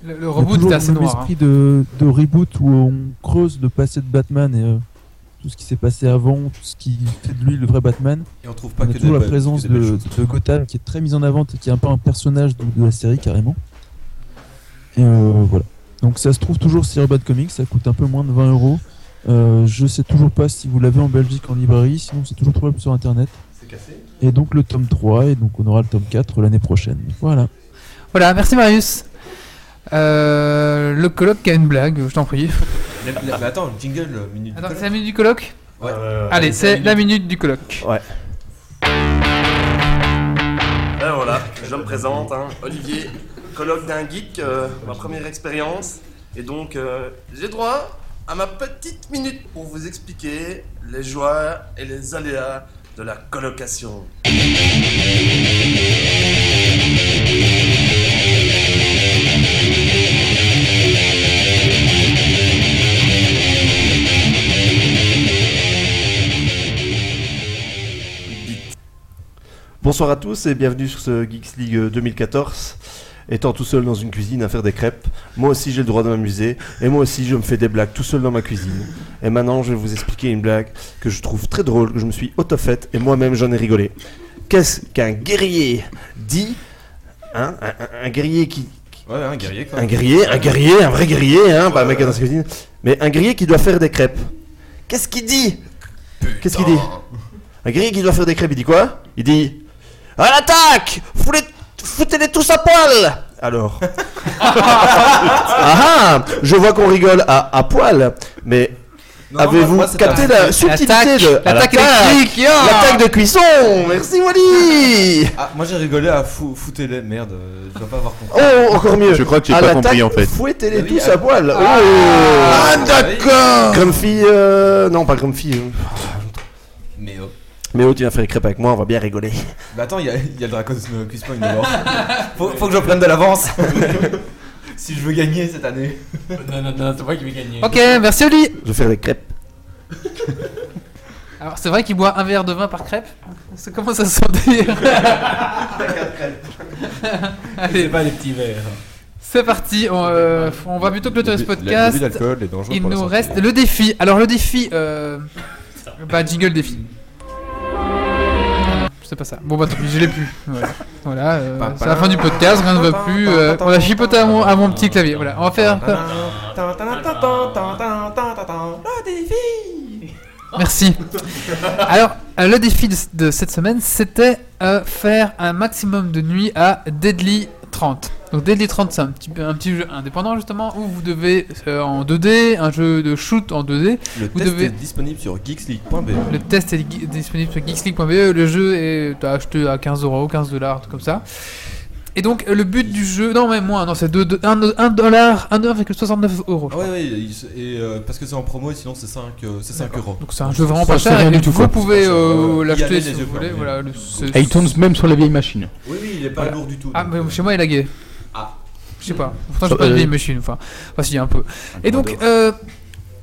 [0.04, 1.04] Le, a reboot est assez noir.
[1.16, 1.20] hein.
[1.20, 4.78] esprit de, de reboot où on creuse le passé de Batman et euh,
[5.42, 8.22] tout ce qui s'est passé avant, tout ce qui fait de lui le vrai Batman.
[8.42, 10.24] Et on trouve pas a que toujours des la présence que des belles de, de
[10.24, 12.64] Gotham qui est très mise en avant et qui est un peu un personnage de,
[12.76, 13.54] de la série carrément.
[14.96, 15.64] Et euh, voilà.
[16.00, 18.50] Donc ça se trouve toujours sur Urban Comics, ça coûte un peu moins de 20
[18.50, 18.78] euros.
[19.28, 22.52] Euh, je sais toujours pas si vous l'avez en Belgique en librairie, sinon c'est toujours
[22.52, 23.28] trouvable sur internet.
[23.60, 24.01] C'est cassé?
[24.22, 26.98] Et donc le tome 3, et donc on aura le tome 4 l'année prochaine.
[27.20, 27.48] Voilà.
[28.12, 29.04] Voilà, merci Marius.
[29.92, 32.48] Euh, le colloque a une blague, je t'en prie.
[33.04, 34.54] Mais, mais attends, le jingle, le minute.
[34.56, 35.90] Attends, c'est la minute du colloque Ouais.
[36.30, 37.82] Allez, c'est la minute du colloque.
[37.88, 38.00] Ouais.
[41.00, 43.10] Ben voilà, je me présente, hein, Olivier,
[43.56, 45.98] colloque d'un geek, euh, ma première expérience.
[46.36, 50.62] Et donc, euh, j'ai droit à ma petite minute pour vous expliquer
[50.92, 52.66] les joies et les aléas
[52.96, 54.04] de la colocation.
[69.82, 72.76] Bonsoir à tous et bienvenue sur ce Geeks League euh, 2014.
[73.28, 76.02] Étant tout seul dans une cuisine à faire des crêpes, moi aussi j'ai le droit
[76.02, 78.86] de m'amuser et moi aussi je me fais des blagues tout seul dans ma cuisine.
[79.22, 80.68] Et maintenant je vais vous expliquer une blague
[81.00, 83.90] que je trouve très drôle, que je me suis auto-faite et moi-même j'en ai rigolé.
[84.48, 85.84] Qu'est-ce qu'un guerrier
[86.16, 86.54] dit
[87.34, 88.68] Hein un, un- un guerrier qui.
[89.08, 89.78] Ouais, un guerrier quoi.
[89.78, 92.44] Un guerrier, un guerrier, un vrai guerrier, hein, pas un mec dans sa cuisine.
[92.84, 94.18] Mais un guerrier qui doit faire des crêpes.
[94.88, 95.58] Qu'est-ce qu'il dit?
[96.42, 96.78] Qu'est-ce qu'il dit?
[97.64, 99.02] Un guerrier qui doit faire des crêpes, il dit quoi?
[99.16, 99.62] Il dit
[100.18, 101.44] À l'attaque Foutez-
[101.84, 103.80] Foutez-les tous à poil Alors.
[104.40, 105.74] ah
[106.20, 108.12] ah Je vois qu'on rigole à, à poil,
[108.44, 108.70] mais
[109.36, 113.40] Avez-vous capté la- subtilité de l'attaque électrique, L'attaque de cuisson?
[113.88, 118.12] Merci Wally Ah, moi j'ai rigolé à fou, foutez-les, merde, euh, je dois pas avoir
[118.12, 118.38] compris.
[118.68, 120.26] Oh, encore mieux Je crois que j'ai pas compris en fait.
[120.26, 121.78] Fouettez-les Ah tous à- poil Ah,
[122.74, 123.72] Oh d'accord.
[123.72, 124.90] Grumpy, euh...
[124.90, 125.52] non pas Grumpy.
[125.54, 125.70] euh.
[126.98, 127.30] Mais oh.
[127.74, 129.32] Mais oh, tu viens faire les crêpes avec moi, on va bien rigoler.
[129.76, 131.66] Bah attends, il y, a- il y a le Quiz Point dehors.
[132.36, 133.46] faut, faut que je prenne de l'avance.
[134.76, 135.98] si je veux gagner cette année.
[136.28, 137.60] Non, non, non, c'est moi qui vais gagner.
[137.62, 138.48] Ok, merci Oli.
[138.62, 139.32] Je vais faire les crêpes.
[141.40, 143.08] Alors c'est vrai qu'il boit un verre de vin par crêpe
[143.56, 144.76] C'est comment ça se sentir
[147.58, 148.62] Allez, C'est pas les petits verres.
[149.20, 149.88] c'est parti.
[149.90, 151.98] On, euh, on va plutôt clôturer ce podcast.
[152.70, 153.96] Il nous reste le défi.
[153.98, 155.18] Alors le défi, euh...
[156.08, 156.78] bah jingle défi.
[159.12, 159.36] C'est pas ça.
[159.42, 160.26] Bon bah tant pis, je l'ai plus.
[161.04, 163.28] Voilà, voilà euh, c'est la fin du podcast, rien ne va plus.
[163.28, 165.16] euh, on a chipoté à mon, à mon petit clavier.
[165.16, 165.78] Voilà, on va faire.
[170.56, 170.96] Merci.
[171.80, 176.52] Alors, euh, le défi de, de cette semaine, c'était euh, faire un maximum de nuits
[176.54, 178.12] à Deadly 30.
[178.32, 181.82] Donc Deadly 30, c'est un petit, un petit jeu indépendant justement où vous devez euh,
[181.82, 183.98] en 2D, un jeu de shoot en 2D.
[184.20, 184.64] Le vous test devez...
[184.66, 186.10] est disponible sur geeksleague.be.
[186.32, 188.34] Le test est disponible sur geeksleague.be.
[188.34, 191.22] Le jeu est à acheter à 15 euros, 15 dollars, tout comme ça.
[192.14, 196.30] Et donc, euh, le but du jeu, non, même moins, non, c'est 1 dollar, 1,69
[196.46, 196.68] euros.
[196.70, 196.92] je Ah ouais, crois.
[196.92, 197.02] ouais,
[197.56, 200.18] et euh, parce que c'est en promo et sinon c'est 5, euh, c'est 5 euros.
[200.20, 201.16] Donc, c'est un jeu vraiment pas cher.
[201.16, 201.68] rien et du tout, vous quoi.
[201.68, 203.48] pouvez euh, l'acheter si vous voulez.
[203.56, 203.92] Voilà, le-
[204.34, 205.68] Et il tourne même sur la vieille machine.
[205.88, 206.56] Oui, oui, il est pas Voilà.
[206.58, 206.90] lourd du tout.
[206.92, 207.88] Ah, mais euh, chez moi, il est lagué.
[208.34, 208.56] Ah.
[209.00, 209.32] Je sais pas.
[209.48, 210.36] Pourtant, j'ai pas de euh, vieille machine.
[210.38, 210.58] Enfin,
[210.92, 211.42] enfin, si, un peu.
[211.82, 212.52] Et donc, euh,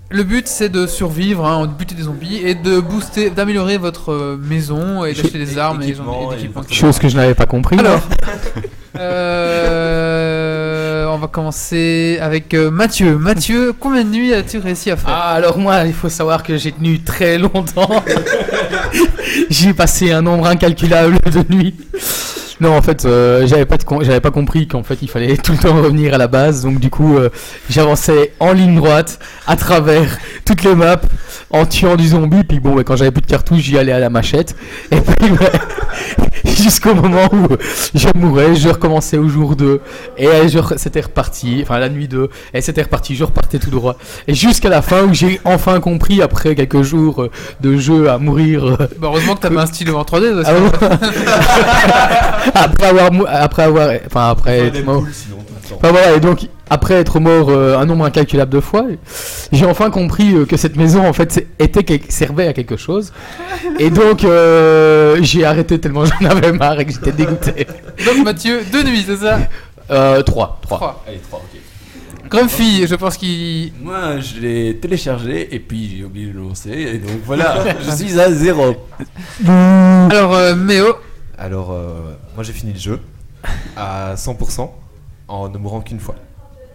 [0.09, 4.11] le but, c'est de survivre, hein, de buter des zombies et de booster, d'améliorer votre
[4.11, 6.63] euh, maison et d'acheter des armes et, équipement et et d'équipements.
[6.71, 7.77] Chose que je n'avais pas compris.
[7.77, 8.01] Alors,
[8.97, 13.17] euh, on va commencer avec euh, Mathieu.
[13.17, 15.09] Mathieu, combien de nuits as-tu réussi à faire?
[15.13, 18.03] Ah, alors moi, il faut savoir que j'ai tenu très longtemps.
[19.49, 21.75] j'ai passé un nombre incalculable de nuits.
[22.61, 25.59] Non, en fait, euh, j'avais pas, j'avais pas compris qu'en fait, il fallait tout le
[25.59, 26.63] temps revenir à la base.
[26.63, 27.17] Donc, du coup,
[27.69, 30.99] j'avançais en ligne droite à travers toutes les maps
[31.51, 32.43] en tuant du zombie.
[32.43, 34.55] Puis bon, quand j'avais plus de cartouches, j'y allais à la machette.
[34.91, 35.51] Et puis, ouais,
[36.63, 37.47] jusqu'au moment où
[37.95, 39.81] je mourais, je recommençais au jour 2.
[40.17, 42.29] Et re- c'était reparti, enfin la nuit 2.
[42.53, 43.95] Et c'était reparti, je repartais tout droit.
[44.27, 47.27] Et jusqu'à la fin où j'ai enfin compris, après quelques jours
[47.61, 48.65] de jeu à mourir.
[48.65, 50.43] euh, Bah, heureusement que t'avais un stylo en 3D.
[50.45, 50.51] ah
[52.53, 55.37] après avoir mou- après avoir enfin après être mort sinon.
[55.75, 58.85] Enfin, voilà et donc après être mort euh, un nombre incalculable de fois
[59.51, 63.11] j'ai enfin compris euh, que cette maison en fait était servait à quelque chose
[63.79, 67.67] et donc euh, j'ai arrêté tellement j'en avais marre et que j'étais dégoûté
[68.05, 69.39] Donc, Mathieu, deux nuits, c'est ça?
[69.91, 71.03] Euh, 3 3 Trois.
[71.07, 71.59] Allez, 3, ok.
[72.29, 73.73] Grumpy, je pense qu'il.
[73.81, 76.69] Moi, je l'ai téléchargé et puis j'ai oublié de le lancer.
[76.69, 78.75] Et donc voilà, je suis à zéro.
[79.47, 80.95] Alors, euh, Méo?
[81.37, 82.99] Alors, euh, moi j'ai fini le jeu
[83.75, 84.69] à 100%
[85.29, 86.15] en ne mourant qu'une fois.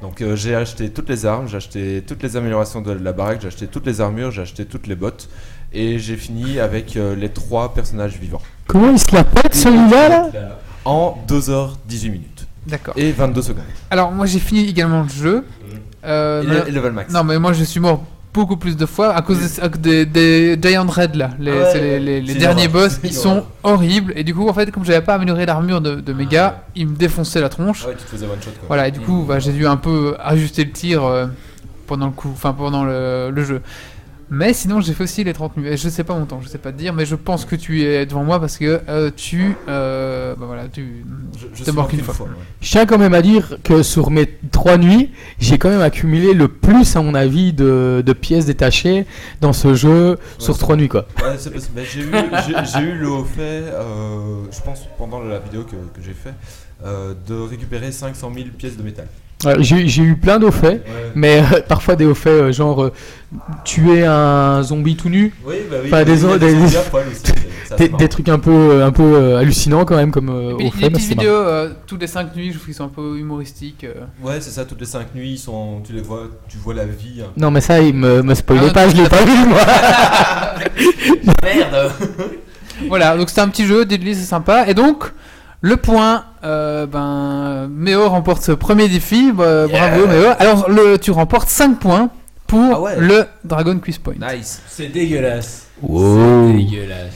[0.03, 3.41] Donc euh, j'ai acheté toutes les armes, j'ai acheté toutes les améliorations de la baraque,
[3.43, 5.29] j'ai acheté toutes les armures, j'ai acheté toutes les bottes
[5.73, 8.43] et j'ai fini avec euh, les trois personnages vivants.
[8.67, 10.31] comment il se la pète celui-là là
[10.85, 12.95] En 2h18 minutes D'accord.
[12.97, 13.65] et 22 secondes.
[13.91, 15.45] Alors, moi, j'ai fini également le jeu.
[16.05, 17.13] Euh, Et mais- le- et level max.
[17.13, 18.05] Non, mais moi, je suis mort
[18.35, 19.39] beaucoup plus de fois à cause
[19.79, 21.31] des, Giant Red là.
[21.39, 24.13] Les, Ah ouais, c'est les, les- les c'est derniers boss, ils sont horribles.
[24.17, 26.87] Et du coup, en fait, comme j'avais pas amélioré l'armure de, de mes gars, ils
[26.89, 27.83] me défonçaient la tronche.
[27.85, 28.65] Ah ouais, tu te faisais one shot quoi.
[28.69, 31.27] Voilà, et du coup, bah, j'ai dû un peu ajuster le tir euh,
[31.87, 33.63] pendant le coup, enfin pendant le, le jeu.
[34.31, 35.77] Mais sinon, j'ai fait aussi les 30 nuits.
[35.77, 37.83] Je sais pas mon temps, je sais pas te dire, mais je pense que tu
[37.83, 39.55] es devant moi parce que euh, tu.
[39.69, 41.05] Euh, bah voilà, tu.
[41.55, 42.15] Je, je mort qu'une qu'une fois.
[42.15, 42.27] fois.
[42.27, 42.33] ouais.
[42.61, 46.33] Je tiens quand même à dire que sur mes trois nuits, j'ai quand même accumulé
[46.35, 49.07] le plus, à mon avis, de, de pièces détachées
[49.41, 51.07] dans ce jeu sur c'est- trois nuits, quoi.
[51.23, 51.81] Ouais, c'est possible.
[51.93, 52.11] J'ai eu,
[52.47, 56.15] j'ai- j'ai eu le haut fait, euh, je pense, pendant la vidéo que, que j'ai
[56.15, 56.35] fait,
[56.85, 59.07] euh, de récupérer 500 000 pièces de métal.
[59.45, 61.11] Ouais, j'ai eu plein d'hauts faits, Ouais.
[61.15, 62.93] mais euh, parfois des hauts faits, euh, genre euh,
[63.65, 65.33] tuer un zombie tout nu.
[65.47, 65.89] Oui, bah oui.
[65.93, 66.77] Enfin, des, aussi,
[67.13, 67.35] c'est-
[67.77, 70.91] c'est trucs un peu, un peu euh, hallucinants quand même comme euh, puis, hauts les
[70.91, 73.85] petites c'est vidéos euh, toutes les 5 nuits, je trouve qu'ils sont un peu humoristiques.
[73.85, 73.95] euh.
[74.23, 76.85] Ouais, c'est ça, toutes les 5 nuits, ils sont, tu les vois, tu vois la
[76.85, 77.23] vie.
[77.23, 77.31] hein.
[77.37, 79.59] Non, mais ça, il me, me spoilait Ah, pas, je l'ai pas vu moi.
[81.43, 81.93] Merde
[82.89, 84.67] Voilà, donc c'était un petit jeu, Deadly, c'est sympa.
[84.69, 85.05] Et donc,
[85.67, 89.33] le point, euh, ben, Méo remporte ce premier défi.
[89.33, 90.27] bah, Bravo, Méo.
[90.39, 92.11] Alors, le, tu remportes 5 points
[92.47, 92.97] pour Ah ouais.
[92.99, 94.17] le Dragon Quiz Point.
[94.21, 94.61] Nice.
[94.69, 95.69] C'est dégueulasse.
[95.81, 96.49] Wow.
[96.49, 97.15] C'est dégueulasse.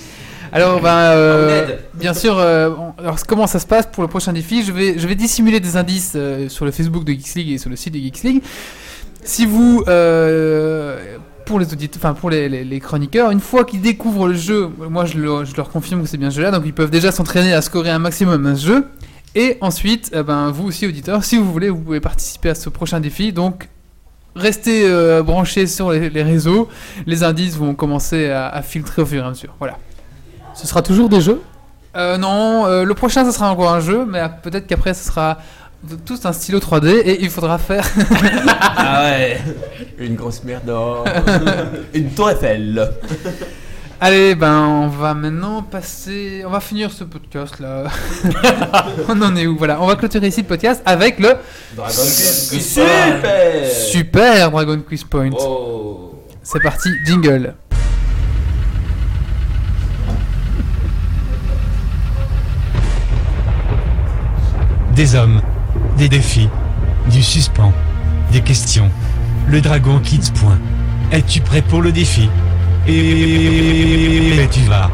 [0.50, 4.32] Alors, ben, euh, bien sûr, euh, on- alors, comment ça se passe pour le prochain
[4.32, 4.64] défi?
[4.64, 7.58] Je vais, je vais dissimuler des indices euh, sur le Facebook de Geeks League et
[7.58, 8.42] sur le site de Geeks League.
[9.24, 11.18] Si vous euh,
[11.48, 14.70] pour les auditeurs, enfin pour les, les- les chroniqueurs, une fois qu'ils découvrent le jeu,
[14.90, 17.10] moi je, leur- je leur confirme que c'est bien ce jeu-là, donc ils peuvent déjà
[17.10, 18.86] s'entraîner à scorer un maximum à ce jeu.
[19.34, 22.68] Et ensuite, eh ben, vous aussi auditeurs, si vous voulez, vous pouvez participer à ce
[22.68, 23.32] prochain défi.
[23.32, 23.68] Donc
[24.36, 26.68] restez euh, branchés sur les, les réseaux.
[27.06, 29.54] Les indices vont commencer à, à filtrer au fur et à mesure.
[29.58, 29.76] Voilà.
[30.54, 31.40] Ce sera toujours des jeux?
[31.96, 35.38] Euh, non, euh, le prochain, ce sera encore un jeu, mais peut-être qu'après, ce sera
[36.04, 37.84] tout un stylo 3D et il faudra faire.
[38.80, 39.40] Ah ouais
[39.98, 41.04] Une grosse merde d'or.
[41.94, 42.90] Une tour Eiffel.
[44.00, 46.42] Allez, ben, on va maintenant passer.
[46.46, 47.84] On va finir ce podcast là.
[49.08, 51.34] on en est où Voilà, on va clôturer ici le podcast avec le.
[51.74, 52.60] Dragon Quiz.
[52.62, 55.30] Super Super Dragon Quiz Point.
[55.38, 56.24] Oh.
[56.42, 57.54] C'est parti, jingle.
[64.94, 65.40] Des hommes,
[65.98, 66.48] des défis,
[67.10, 67.72] du suspens,
[68.30, 68.88] des questions.
[69.48, 70.30] Le Dragon Kids.
[70.32, 70.58] Point.
[71.10, 72.30] Es-tu prêt pour le défi?
[72.86, 74.90] Et tu vas.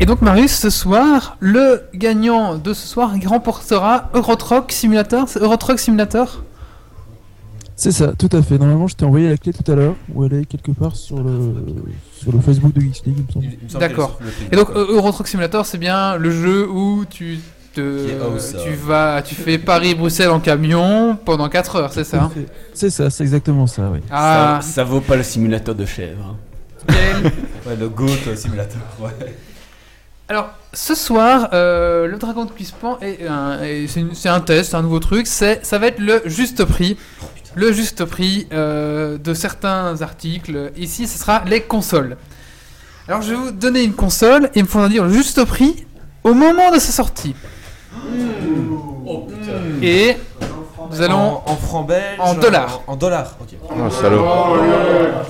[0.00, 5.28] Et donc, Marius, ce soir, le gagnant de ce soir, remportera Euro Truck Simulator.
[5.28, 6.42] C'est Euro Truck Simulator?
[7.82, 8.58] C'est ça, tout à fait.
[8.58, 11.20] Normalement, je t'ai envoyé la clé tout à l'heure, où elle est quelque part sur
[11.20, 11.52] le,
[12.16, 13.80] sur le Facebook de Geeks League, il me semble.
[13.80, 14.20] D'accord.
[14.52, 17.40] Et donc euh, Euro Truck Simulator, c'est bien le jeu où tu
[17.74, 18.06] te,
[18.64, 22.30] tu vas, tu fais Paris-Bruxelles en camion pendant 4 heures, c'est ça hein
[22.72, 23.98] C'est ça, c'est exactement ça, oui.
[24.12, 24.60] Ah.
[24.62, 26.36] Ça, ça vaut pas le simulateur de chèvre.
[26.88, 29.34] ouais, le Goat euh, simulateur, ouais.
[30.28, 33.26] Alors, ce soir, euh, le Dragon de Cuispan est
[34.14, 35.26] c'est un test, un nouveau truc.
[35.26, 36.96] C'est, ça va être le juste prix,
[37.54, 40.70] le juste prix euh, de certains articles.
[40.76, 42.16] Ici, ce sera les consoles.
[43.08, 45.86] Alors, je vais vous donner une console et il me faudra dire le juste prix
[46.24, 47.34] au moment de sa sortie.
[49.82, 50.16] Et
[50.90, 52.82] nous allons En, en francs belges en dollars.
[52.86, 53.48] En, en dollars, ok.
[53.68, 54.24] Oh, salaud.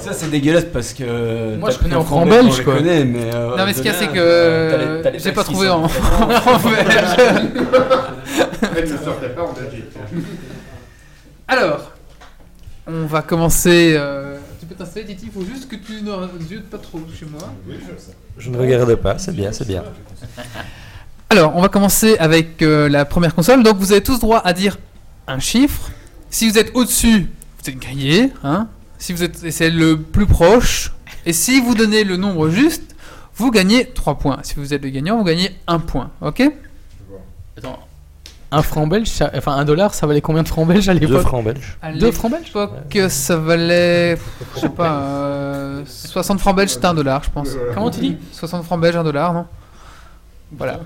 [0.00, 1.56] Ça c'est dégueulasse parce que.
[1.56, 2.74] Moi, je connais en francs belge, belges, quoi.
[2.80, 3.30] mais.
[3.34, 5.88] euh, non mais ce qu'il y a c'est dollars, que euh, j'ai pas trouvé en,
[5.88, 7.16] sont- en belge.
[9.34, 9.84] pas en Belgique.
[11.48, 11.92] Alors,
[12.86, 13.94] on va commencer.
[13.96, 15.26] euh, Tu peux t'installer, Titi.
[15.26, 17.40] Il faut juste que tu ne ziotes pas trop chez moi.
[18.38, 19.84] Je ne regarde pas, c'est bien, c'est bien.
[21.30, 23.62] Alors, on va commencer avec euh, la première console.
[23.62, 24.78] Donc, vous avez tous droit à dire
[25.26, 25.90] un chiffre.
[26.30, 27.30] Si vous êtes au-dessus,
[27.62, 28.32] vous êtes grillé.
[28.44, 28.68] Hein
[28.98, 30.92] si vous êtes, c'est le plus proche.
[31.24, 32.94] Et si vous donnez le nombre juste,
[33.34, 34.38] vous gagnez 3 points.
[34.42, 36.10] Si vous êtes le gagnant, vous gagnez 1 point.
[36.20, 36.42] Ok?
[37.56, 37.78] Attends.
[38.54, 41.08] Un franc belge, ça- enfin un dollar, ça valait combien de francs belges à l'époque
[41.10, 41.78] Deux francs belges.
[41.80, 42.70] À Deux francs belges l'époque,
[43.10, 44.16] ça valait,
[44.54, 47.48] je sais pas, euh, 60 francs belges, c'était un dollar, je pense.
[47.74, 48.18] Comment tu dis?
[48.32, 49.46] 60 francs belges, un dollar, non?
[50.52, 50.80] Voilà.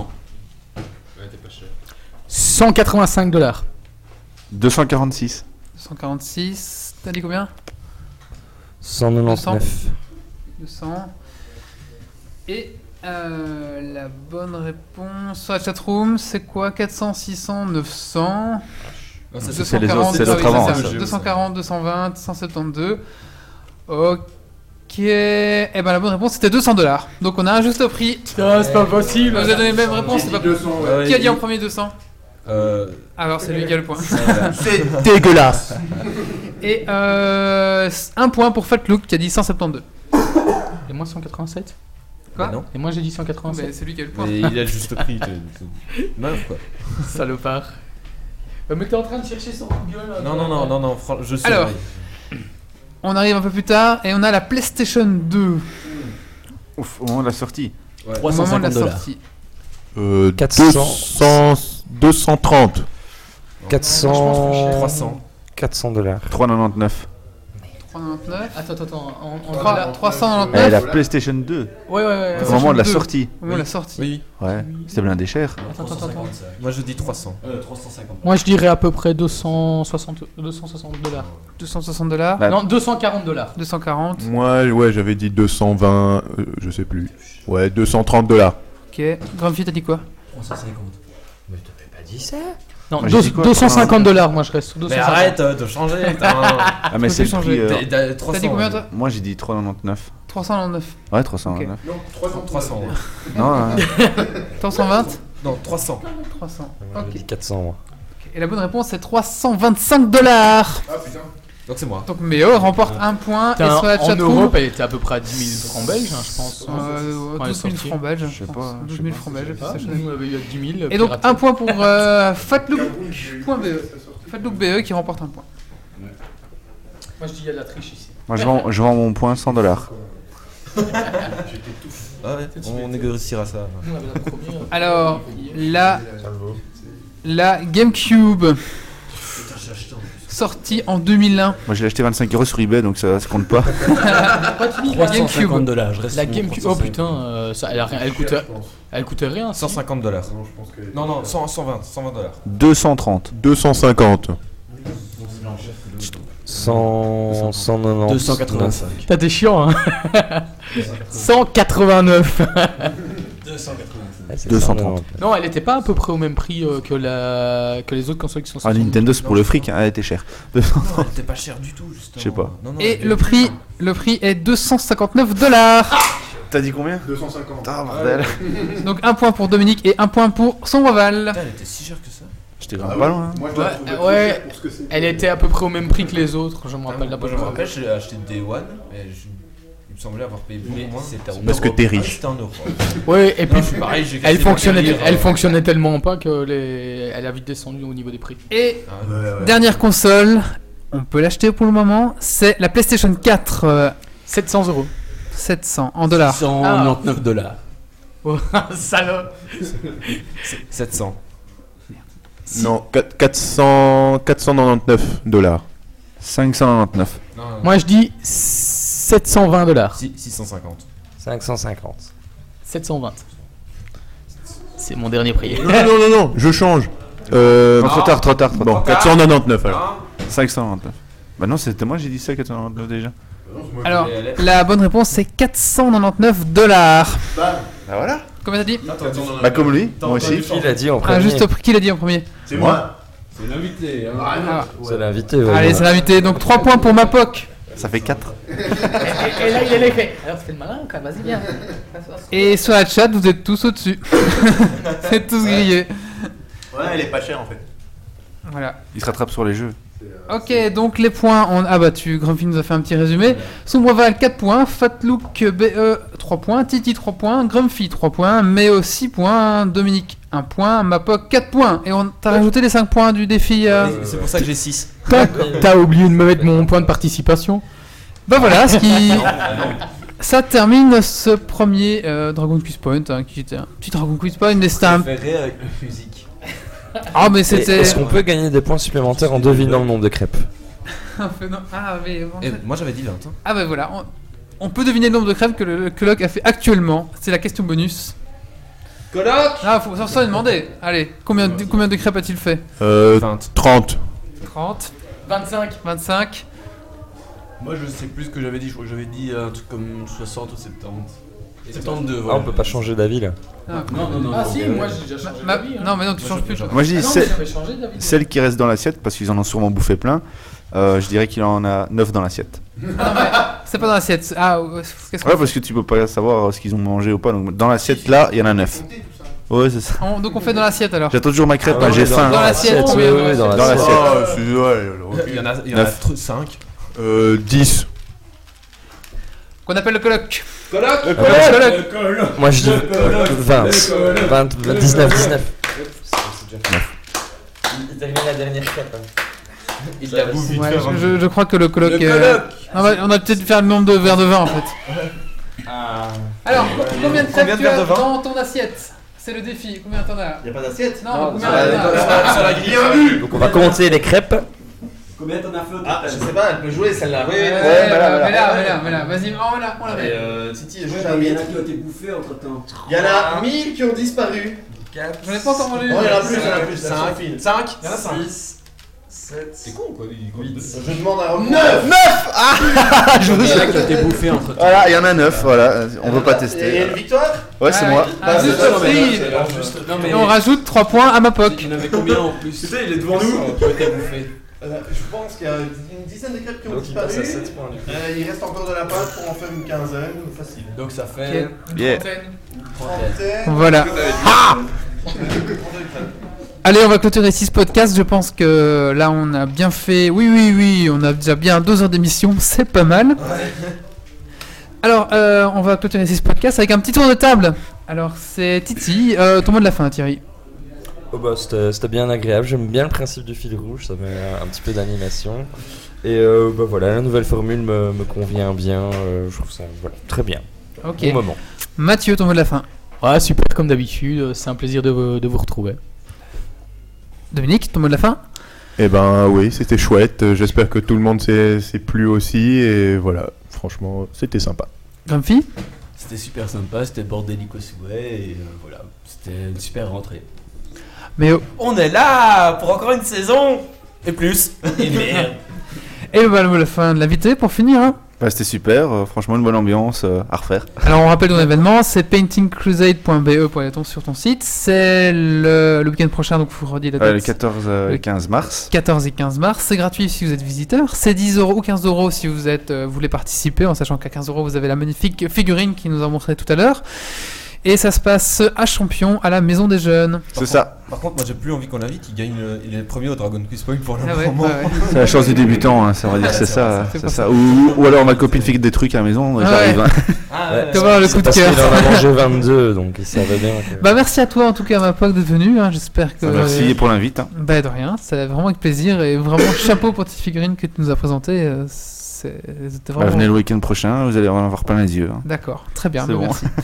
[2.26, 3.64] 185 dollars.
[4.50, 5.44] 246.
[5.76, 6.94] 146.
[7.04, 7.48] T'as dit combien?
[8.80, 9.86] 199.
[10.58, 11.12] 200.
[12.48, 16.72] Et euh, la bonne réponse sur la chatroom, c'est quoi?
[16.72, 18.60] 400, 600, 900
[19.40, 20.89] C'est- c'est les autres, 240, c'est l'autre ah oui, avant, c'est ça.
[20.90, 20.98] ça.
[20.98, 22.98] 240, 220, 172.
[23.89, 24.98] Ok.
[24.98, 27.09] Eh ben la bonne réponse c'était 200 dollars.
[27.20, 28.16] Donc on a un juste prix.
[28.24, 29.32] Putain, c'est pas possible.
[29.32, 31.93] Vous avez donné la même réponse, c'est pas Ouais, Qui a dit en premier 200
[32.47, 32.86] Euh,
[33.16, 33.97] Alors c'est lui qui a le point.
[34.52, 35.74] C'est dégueulasse.
[36.62, 39.82] Et euh, un point pour Fatlook qui a dit 172.
[40.89, 41.74] Et moi 187
[42.36, 42.47] Quoi?
[42.47, 42.65] Bah non.
[42.74, 43.74] Et moi j'ai dit Mais 187.
[43.74, 44.27] c'est lui qui a le point.
[44.27, 45.19] Mais il a le juste prix.
[46.19, 46.56] Meuf, quoi.
[47.09, 47.73] Salopard.
[48.70, 50.11] Euh, mais t'es en train de chercher sur Google.
[50.11, 51.47] là, Non, non, non, non, non, fran- je sais.
[51.47, 51.69] Alors.
[53.03, 55.59] On arrive un peu plus tard et on a la PlayStation 2
[56.78, 57.73] Ouf, au moment de la sortie.
[58.07, 58.15] Ouais.
[58.23, 58.93] au moment de la 350 dollars.
[58.97, 59.19] sortie.
[59.99, 60.65] Euh, 400.
[60.73, 61.55] 200,
[61.91, 62.85] 230.
[63.69, 64.70] 400.
[64.73, 65.20] 300.
[65.55, 66.20] 400 dollars.
[66.31, 67.07] 399.
[67.98, 68.50] 399.
[68.56, 69.12] Attends, attends, attends.
[69.22, 69.92] En, en Trois- dollars.
[69.92, 70.64] 399.
[70.66, 71.68] Eh, la PlayStation 2.
[71.88, 72.36] Ouais, ouais, ouais.
[72.46, 73.28] Au moment de la sortie.
[73.40, 74.00] Au moment de la sortie.
[74.00, 74.22] Oui.
[74.40, 75.54] Ouais, c'était blindé cher.
[75.70, 76.24] Attends, attends, attends.
[76.60, 77.36] Moi, je dis 300.
[77.46, 78.24] Euh, 350.
[78.24, 81.24] Moi je dirais à peu près 260, 260 dollars.
[81.58, 82.38] 260 dollars.
[82.38, 83.52] Bah, Non, 240 dollars.
[83.56, 84.24] 240.
[84.26, 87.10] Moi, ouais, j'avais dit 220, euh, je sais plus.
[87.46, 88.54] Ouais, 230 dollars.
[88.88, 89.02] Ok.
[89.38, 90.00] Grumpy, t'as dit quoi?
[90.32, 90.74] 350.
[91.48, 92.36] Mais t'avais pas dit ça?
[92.90, 95.09] Non, Moi, j'ai deux- dit quoi 250 dollars, moi je reste sur Mais 250.
[95.15, 95.97] arrête euh, de changer.
[96.20, 97.59] Ah, mais c'est le prix.
[97.59, 100.11] euh, T'as- t'as 300, T'as dit combien toi Moi j'ai dit 399.
[100.28, 100.85] 399.
[101.12, 101.78] Ouais, 399.
[101.86, 102.43] Non, 300.
[102.47, 102.81] 300.
[102.82, 103.36] ouais.
[103.39, 103.77] Non, hein.
[104.61, 105.06] 320
[105.44, 106.02] Non, 300.
[106.39, 106.69] 300.
[106.93, 107.06] Moi, Ok.
[107.12, 107.74] j'ai dit 400, moi.
[108.35, 110.82] Et la bonne réponse c'est 325 dollars.
[110.89, 111.19] Ah putain.
[111.66, 112.05] Donc c'est moi.
[112.07, 113.55] Donc Méo remporte un point.
[113.55, 116.12] Et sur la en Europe, elle était à peu près à 10 000 francs belges,
[116.12, 116.66] hein, je pense.
[116.69, 117.89] euh, Quand elle est 12 000 sortie.
[117.89, 118.27] francs belges.
[118.31, 119.20] Je sais pas, je 12 sais 000 pas.
[119.20, 119.57] francs belges.
[119.62, 120.91] Ah, ça, je- nous, on avait eu à 10 000.
[120.93, 123.66] Et donc un point pour euh, Fatlook.be.
[124.31, 125.45] Fatlook BE qui remporte un point.
[126.01, 128.09] Moi je dis il y a de la triche ici.
[128.28, 129.91] Moi je vends, je vends mon point 100 dollars.
[132.27, 132.49] Ah ouais,
[132.82, 133.69] on négociera ça.
[134.70, 135.20] Alors
[135.55, 136.01] la
[137.24, 138.45] la GameCube
[140.35, 141.55] sortie en 2001.
[141.66, 143.65] Moi je l'ai acheté 25 euros sur eBay donc ça, ça compte pas.
[144.05, 145.65] La 350 GameCube.
[145.65, 146.82] dollars, je reste La GameCube, oh 350.
[146.82, 148.36] putain, euh, ça, elle, a rien, elle, coûtait,
[148.93, 149.52] elle rien.
[149.52, 149.61] si.
[149.61, 150.24] 150 dollars.
[150.94, 152.32] Non, non, 100, 120, 120 dollars.
[152.47, 153.32] 230.
[153.35, 154.31] 250.
[156.44, 158.12] 100, 190.
[158.12, 158.89] 285.
[158.98, 159.74] Putain, t'es chiant, hein
[161.11, 162.47] 189 Ouais,
[163.56, 163.70] c'est
[164.28, 164.78] 230.
[164.78, 165.20] 190.
[165.20, 167.82] Non, elle était pas à peu près au même prix euh, que, la...
[167.82, 168.80] que les autres consoles qui sont Ah, sorties.
[168.84, 170.24] Nintendo c'est pour le fric, hein, elle était chère.
[170.55, 170.62] Non,
[170.98, 172.14] elle était pas chère du tout, justement.
[172.16, 172.51] Je sais pas.
[172.64, 176.20] Non, non, Et le prix, le prix est 259 dollars.
[176.51, 177.66] T'as dit combien 250.
[177.66, 178.24] Ah bordel.
[178.84, 181.26] Donc un point pour Dominique et un point pour son rival.
[181.28, 182.24] Putain, elle était si chère que ça.
[182.60, 183.22] J'étais vraiment pas loin.
[183.24, 183.34] hein.
[183.40, 186.06] Moi, je Ouais, euh, pour ce que elle était à peu près au même prix
[186.06, 187.28] que les autres, je me rappelle Moi, d'abord.
[187.28, 189.26] je me rappelle, j'ai acheté Day One, mais je-
[189.94, 191.02] Il me semblait avoir payé beaucoup Mais moins.
[191.46, 192.18] Parce que t'es riche.
[192.24, 192.50] Ah, en euros.
[193.06, 195.18] Ouais, et puis Non, pareil, elle fonctionnait, elle euh.
[195.18, 198.36] fonctionnait tellement pas que les, elle a vite descendu au niveau des prix.
[198.50, 199.44] Et Ah, ouais, ouais.
[199.46, 200.40] dernière console,
[200.90, 203.64] on peut l'acheter pour le moment, c'est la PlayStation 4.
[203.64, 203.90] euh,
[204.26, 204.86] 700 euros.
[205.32, 206.34] 700 en dollars.
[206.34, 207.54] 199 dollars.
[208.74, 209.32] Salope
[210.70, 211.14] 700.
[212.62, 215.62] Non, 4- 400 499 dollars.
[216.20, 217.20] 599.
[217.36, 217.56] Non, non, non.
[217.62, 218.12] Moi je dis
[219.23, 219.97] 720 dollars.
[219.97, 220.78] Si- 650.
[221.19, 221.95] 550.
[222.65, 223.12] 720.
[224.77, 225.59] C'est mon dernier prix.
[225.62, 226.91] Non, non, non, non, je change.
[227.32, 228.85] Euh, Non, trop tard, trop tard, trop Bon, tard.
[229.03, 230.03] 499 alors.
[230.28, 230.93] 599.
[231.39, 233.12] Bah non, c'était moi, j'ai dit ça, 499 déjà.
[233.85, 234.09] Alors,
[234.39, 237.16] la bonne réponse c'est 499 dollars.
[237.36, 237.53] Bah
[237.89, 238.20] voilà.
[238.45, 238.81] Combien t'as dit
[239.43, 240.41] Bah comme lui, moi aussi.
[240.41, 242.99] Qui l'a dit en Ah, premier juste prix, qui l'a dit en premier C'est moi.
[243.39, 244.07] C'est l'invité.
[244.09, 244.19] hein.
[244.20, 244.65] Ah.
[244.82, 245.36] C'est l'invité.
[245.43, 245.53] ouais.
[245.57, 246.20] Allez, c'est l'invité.
[246.20, 247.49] Donc 3 points pour Mapoc.
[247.76, 248.34] Ça fait 4.
[248.48, 250.16] Et, et là il est fait.
[250.26, 251.40] Alors fais le malin, quoi, vas-y viens.
[252.32, 253.98] Et sur la chat, vous êtes tous au-dessus.
[254.10, 255.86] vous êtes tous grillés.
[256.76, 257.59] Ouais, elle est pas chère en fait.
[258.51, 258.76] Voilà.
[258.94, 259.72] Il se rattrape sur les jeux.
[260.30, 262.18] Ok, donc les points, on a battu.
[262.18, 263.36] Grumpy nous a fait un petit résumé.
[263.64, 269.09] Sombreval 4 points, Fatlook BE 3 points, Titi 3 points, Grumpy 3 points, Méo 6
[269.09, 271.82] points, Dominique 1 point, Mapoc 4 points.
[271.86, 273.66] Et on t'a rajouté les 5 points du défi.
[273.66, 274.90] euh, C'est pour ça que j'ai 6.
[275.09, 275.26] T'as
[275.60, 277.62] t'as oublié de me mettre mon point de participation.
[278.28, 279.10] Bah voilà, ce qui.
[280.20, 284.36] Ça termine ce premier euh, Dragon Quiz Point, hein, qui était un petit Dragon Quiz
[284.36, 285.01] Point, mais c'était un.
[285.01, 286.26] Préféré avec la musique.
[287.14, 287.81] Ah, mais c'était.
[287.81, 290.36] Est-ce qu'on peut gagner des points supplémentaires en devinant le nombre de crêpes
[291.18, 292.24] Ah, mais.
[292.24, 293.10] en Et fait- moi j'avais dit 20.
[293.12, 293.31] hein.
[293.44, 293.90] Ah, bah voilà.
[293.93, 294.05] On,
[294.66, 297.10] on peut deviner le nombre de crêpes que le que Locke a fait actuellement.
[297.20, 298.14] C'est la question bonus.
[299.12, 300.68] Coloc Ah, faut sans lui demander.
[300.81, 302.60] Allez, combien de, combien de crêpes a-t-il fait?
[302.81, 303.51] Euh, 20.
[303.55, 303.98] 30.
[304.44, 304.92] 30,
[305.28, 305.70] 25.
[305.84, 306.46] 25.
[307.62, 309.68] Moi je sais plus ce que j'avais dit, je crois que j'avais dit un truc
[309.68, 310.90] comme 60 ou 70.
[311.72, 312.38] 72, Ah, voilà.
[312.40, 313.30] on peut pas changer d'avis là.
[313.66, 314.30] Ah, Non, non, non.
[314.34, 315.78] Ah non, si, moi j'ai déjà changé Ma- d'avis.
[315.78, 315.82] hein.
[315.82, 316.58] Non, mais non, tu Moi, changes plus.
[316.70, 318.00] Moi je dis Ah non, mais c'est- j'avais changé d'avis.
[318.00, 320.20] celle qui reste dans l'assiette, parce qu'ils en ont sûrement bouffé plein.
[320.74, 322.60] euh, je dirais qu'il en a 9 dans l'assiette.
[323.64, 324.34] C'est pas dans l'assiette.
[324.36, 327.12] Ah, ouais, qu'est-ce qu'on Ouais, parce que tu peux pas savoir ce qu'ils ont mangé
[327.12, 327.30] ou pas.
[327.32, 328.82] Donc dans l'assiette là, il y en a 9.
[329.50, 329.94] Ouais, c'est ça.
[330.00, 331.10] On- Donc on fait dans l'assiette alors.
[331.10, 332.30] J'attends toujours ma crêpe, Ah hein, j'ai dans- faim.
[332.30, 333.76] Dans l'assiette, oui, oui, dans Dans l'assiette.
[333.78, 333.96] l'assiette.
[334.00, 335.12] Ah, c'est- ouais, alors.
[335.26, 336.00] Il y en a, il y en a Neuf.
[336.16, 336.58] 5.
[336.98, 337.86] Euh, 10.
[339.66, 340.44] Qu'on appelle le colloque.
[340.70, 342.70] Coloc Ah bah, Moi je dis
[343.38, 343.64] 20.
[344.28, 344.44] 20,
[344.78, 345.40] 19, 19.
[347.90, 348.96] Il termine la dernière crêpe.
[350.00, 350.92] Il la bouffe vite Ouais, fait, hein.
[350.98, 351.92] je- je crois que le colloque.
[352.00, 352.52] Le euh, colloque.
[352.74, 354.64] on va, on va peut-être faire le nombre de verres de vin en fait.
[356.44, 356.64] Alors,
[357.02, 358.93] combien de crêpes tu verres as de vin dans ton assiette?
[359.24, 359.80] C'est le défi.
[359.82, 362.52] Combien t'en as Y a pas d'assiette Non, combien Ah, t'en as d'accord, sur la
[362.52, 363.20] grille.
[363.20, 364.34] Donc on va compter les crêpes.
[365.18, 367.26] Combien t'en as fait Ah, je sais pas, elle peut jouer celle-là.
[367.26, 368.55] Ouais, Oui, ouais, ouais, voilà, voilà, mais là, voilà.
[368.55, 370.05] mais là, mais là, vas-y, on l'a, on l'a.
[370.05, 371.38] Et euh, Titi, j'ai un Il y en mythe.
[371.40, 372.66] a qui ont été bouffés entre temps.
[372.90, 374.59] Il y en a 1000 qui ont disparu.
[374.94, 375.86] J'en ai pas encore mangé.
[375.90, 376.76] Oh, il y en a plus, il y en a plus.
[376.76, 376.96] 5.
[377.38, 378.10] 5 Il y en a 5.
[379.15, 379.51] 7.
[379.53, 380.07] C'est con quoi.
[380.11, 381.85] il- Je demande un 9
[383.20, 384.55] Je vous Il y en a qui ont été bouffés entre temps.
[384.59, 385.86] Voilà, il y en a 9, voilà.
[386.03, 386.82] On veut pas Et tester.
[386.89, 388.07] une victoire Ouais, c'est Ah, moi.
[388.23, 388.61] Ah, juste
[390.07, 391.53] Et on rajoute 3 points à ma POC.
[391.62, 393.41] il y en avait combien en plus Tu sais, il est devant nous.
[394.65, 397.07] Euh, Je pense qu'il y a une dizaine de crêpes qui ont Donc il passe
[397.19, 397.28] disparu.
[397.28, 397.91] à 7 points du coup.
[397.91, 400.65] Euh, il reste encore de la pâte pour en faire une quinzaine, facile.
[400.77, 401.99] Donc ça fait Yeah.
[401.99, 403.45] Trentaine.
[403.47, 403.85] Voilà.
[404.27, 404.57] Ah
[406.66, 407.95] Allez, on va clôturer 6 podcasts.
[407.95, 410.09] Je pense que là, on a bien fait.
[410.09, 412.35] Oui, oui, oui, on a déjà bien 2 heures d'émission.
[412.39, 413.16] C'est pas mal.
[414.82, 417.55] Alors, euh, on va clôturer 6 podcasts avec un petit tour de table.
[417.86, 419.15] Alors, c'est Titi.
[419.19, 420.20] Euh, ton mot de la fin, Thierry.
[421.12, 424.47] Oh bah, c'était bien agréable, j'aime bien le principe du fil rouge, ça met un
[424.47, 425.47] petit peu d'animation.
[426.03, 429.62] Et euh, bah voilà, la nouvelle formule me, me convient bien, euh, je trouve ça
[429.81, 430.41] voilà, très bien.
[430.82, 431.03] Ok.
[431.03, 431.36] Bon moment.
[431.77, 432.62] Mathieu, ton mot de la fin.
[433.01, 435.77] Ouais, super comme d'habitude, c'est un plaisir de vous retrouver.
[437.35, 438.19] Dominique, ton mot de la fin
[438.78, 440.35] Eh ben oui, c'était chouette.
[440.35, 442.59] J'espère que tout le monde s'est s'est plu aussi.
[442.61, 444.69] Et voilà, franchement, c'était sympa.
[445.09, 445.44] Grumpy
[445.97, 450.23] C'était super sympa, c'était bordélique au souhait et euh, voilà, c'était une super rentrée.
[451.19, 451.43] Mais oh.
[451.59, 453.59] On est là pour encore une saison
[454.06, 454.52] et plus.
[454.78, 455.32] Et merde.
[456.12, 457.81] Et le mot de la fin de l'invité pour finir.
[457.81, 457.97] hein.
[458.24, 460.64] Bah, c'était super, euh, franchement une bonne ambiance euh, à refaire.
[460.86, 464.42] Alors on rappelle ton événement, c'est paintingcrusade.be pour aller sur ton site.
[464.42, 467.09] C'est le, le week-end prochain, donc vous redis la date.
[467.09, 468.70] Euh, le 14 euh, Le et 15 mars.
[468.72, 469.62] 14 et 15 mars.
[469.68, 470.96] C'est gratuit si vous êtes visiteur.
[470.96, 474.09] C'est 10 euros ou 15 euros si vous êtes, vous voulez participer, en sachant qu'à
[474.09, 476.82] 15 euros vous avez la magnifique figurine qui nous a montré tout à l'heure.
[477.66, 480.20] Et ça se passe à Champion, à la Maison des Jeunes.
[480.35, 480.77] C'est ça.
[480.91, 483.09] Par contre, moi j'ai plus envie qu'on l'invite, il gagne, euh, il est le premier
[483.09, 484.43] au Dragon Quiz Point pour le Ah ouais, moment.
[484.45, 484.51] ouais.
[484.91, 486.86] C'est la chance du débutant, hein, ça va dire que c'est ça.
[486.93, 487.31] C'est c'est pour ça.
[487.31, 489.78] Ou, ou alors ma copine fait des trucs à la maison, Ah j'arrive.
[489.78, 489.85] ouais.
[489.85, 490.12] hein.
[490.36, 491.51] Ah, Tu vois le coup de Parce cœur.
[491.55, 493.81] qu'il en a mangé 22, donc il savait bien que...
[493.81, 495.70] Bah merci à toi en tout cas ma pote d'être venu, hein.
[495.73, 496.27] j'espère que...
[496.27, 497.20] Merci pour l'invite.
[497.20, 497.28] hein.
[497.39, 500.73] Bah de rien, c'est vraiment avec plaisir et vraiment chapeau pour tes figurines que tu
[500.78, 501.41] nous as présentées.
[501.47, 501.65] euh,
[502.32, 505.10] c'est- Bah, venez le week-end prochain, vous allez en avoir plein les yeux.
[505.12, 505.20] hein.
[505.24, 506.20] D'accord, très bien, bah, bon.
[506.22, 506.46] merci.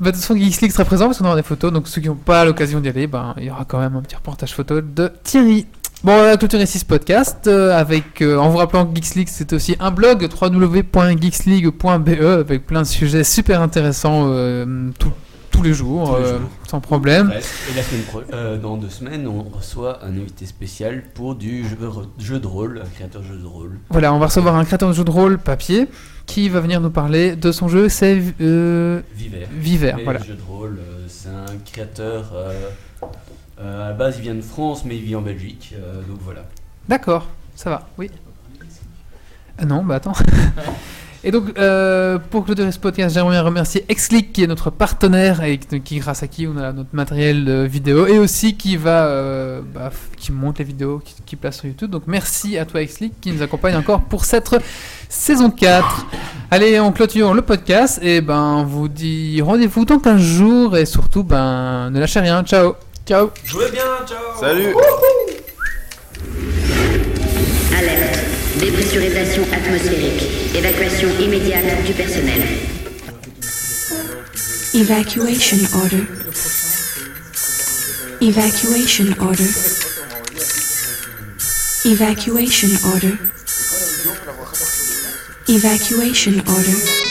[0.00, 2.00] Bah, de toute façon, Geeks League sera présent parce qu'on aura des photos, donc ceux
[2.00, 4.54] qui n'ont pas l'occasion d'y aller, ben, il y aura quand même un petit reportage
[4.54, 5.66] photo de Thierry.
[6.02, 9.28] Bon, on va clôturer ce podcast euh, avec, euh, en vous rappelant que Geeks League
[9.30, 12.08] c'est aussi un blog www.geeksleague.be
[12.40, 15.12] avec plein de sujets super intéressants euh, tout-
[15.60, 16.48] tous les jours, Tous les euh, jours.
[16.66, 17.30] sans problème.
[17.30, 21.76] Et la semaine euh, dans deux semaines, on reçoit un invité spécial pour du jeu,
[22.18, 23.78] jeu de rôle, un créateur de jeu de rôle.
[23.90, 25.86] Voilà, on va recevoir un créateur de jeu de rôle papier
[26.24, 29.46] qui va venir nous parler de son jeu, c'est euh, Viver.
[29.52, 30.20] Viver, Mais voilà.
[30.22, 32.32] Jeu de rôle, euh, c'est un créateur.
[32.34, 32.52] euh,
[33.60, 35.74] euh, à la base, il vient de France, mais il vit en Belgique.
[35.76, 36.44] euh, donc voilà.
[36.88, 38.10] D'accord, ça va, oui.
[39.58, 40.14] Ah non, bah attends.
[41.22, 45.42] Et donc, euh, pour clôturer ce podcast, j'aimerais bien remercier Xclick qui est notre partenaire
[45.44, 49.04] et qui, grâce à qui on a notre matériel de vidéo et aussi qui va,
[49.04, 51.90] euh, bah, qui monte les vidéos, qui, qui place sur YouTube.
[51.90, 54.48] Donc merci à toi Xclick qui nous accompagne encore pour cette
[55.10, 56.06] saison 4.
[56.50, 60.86] Allez, on clôture le podcast et ben on vous dit rendez-vous dans 15 jours et
[60.86, 62.42] surtout ben ne lâchez rien.
[62.44, 62.76] Ciao.
[63.06, 63.30] Ciao.
[63.44, 65.19] Jouez bien, ciao Salut Alerte.
[68.60, 70.54] Dépressurisation atmosphérique.
[70.54, 72.42] Évacuation immédiate du personnel.
[74.74, 76.04] Evacuation order.
[78.20, 79.48] Evacuation order.
[81.86, 83.14] Evacuation order.
[85.48, 87.09] Evacuation order.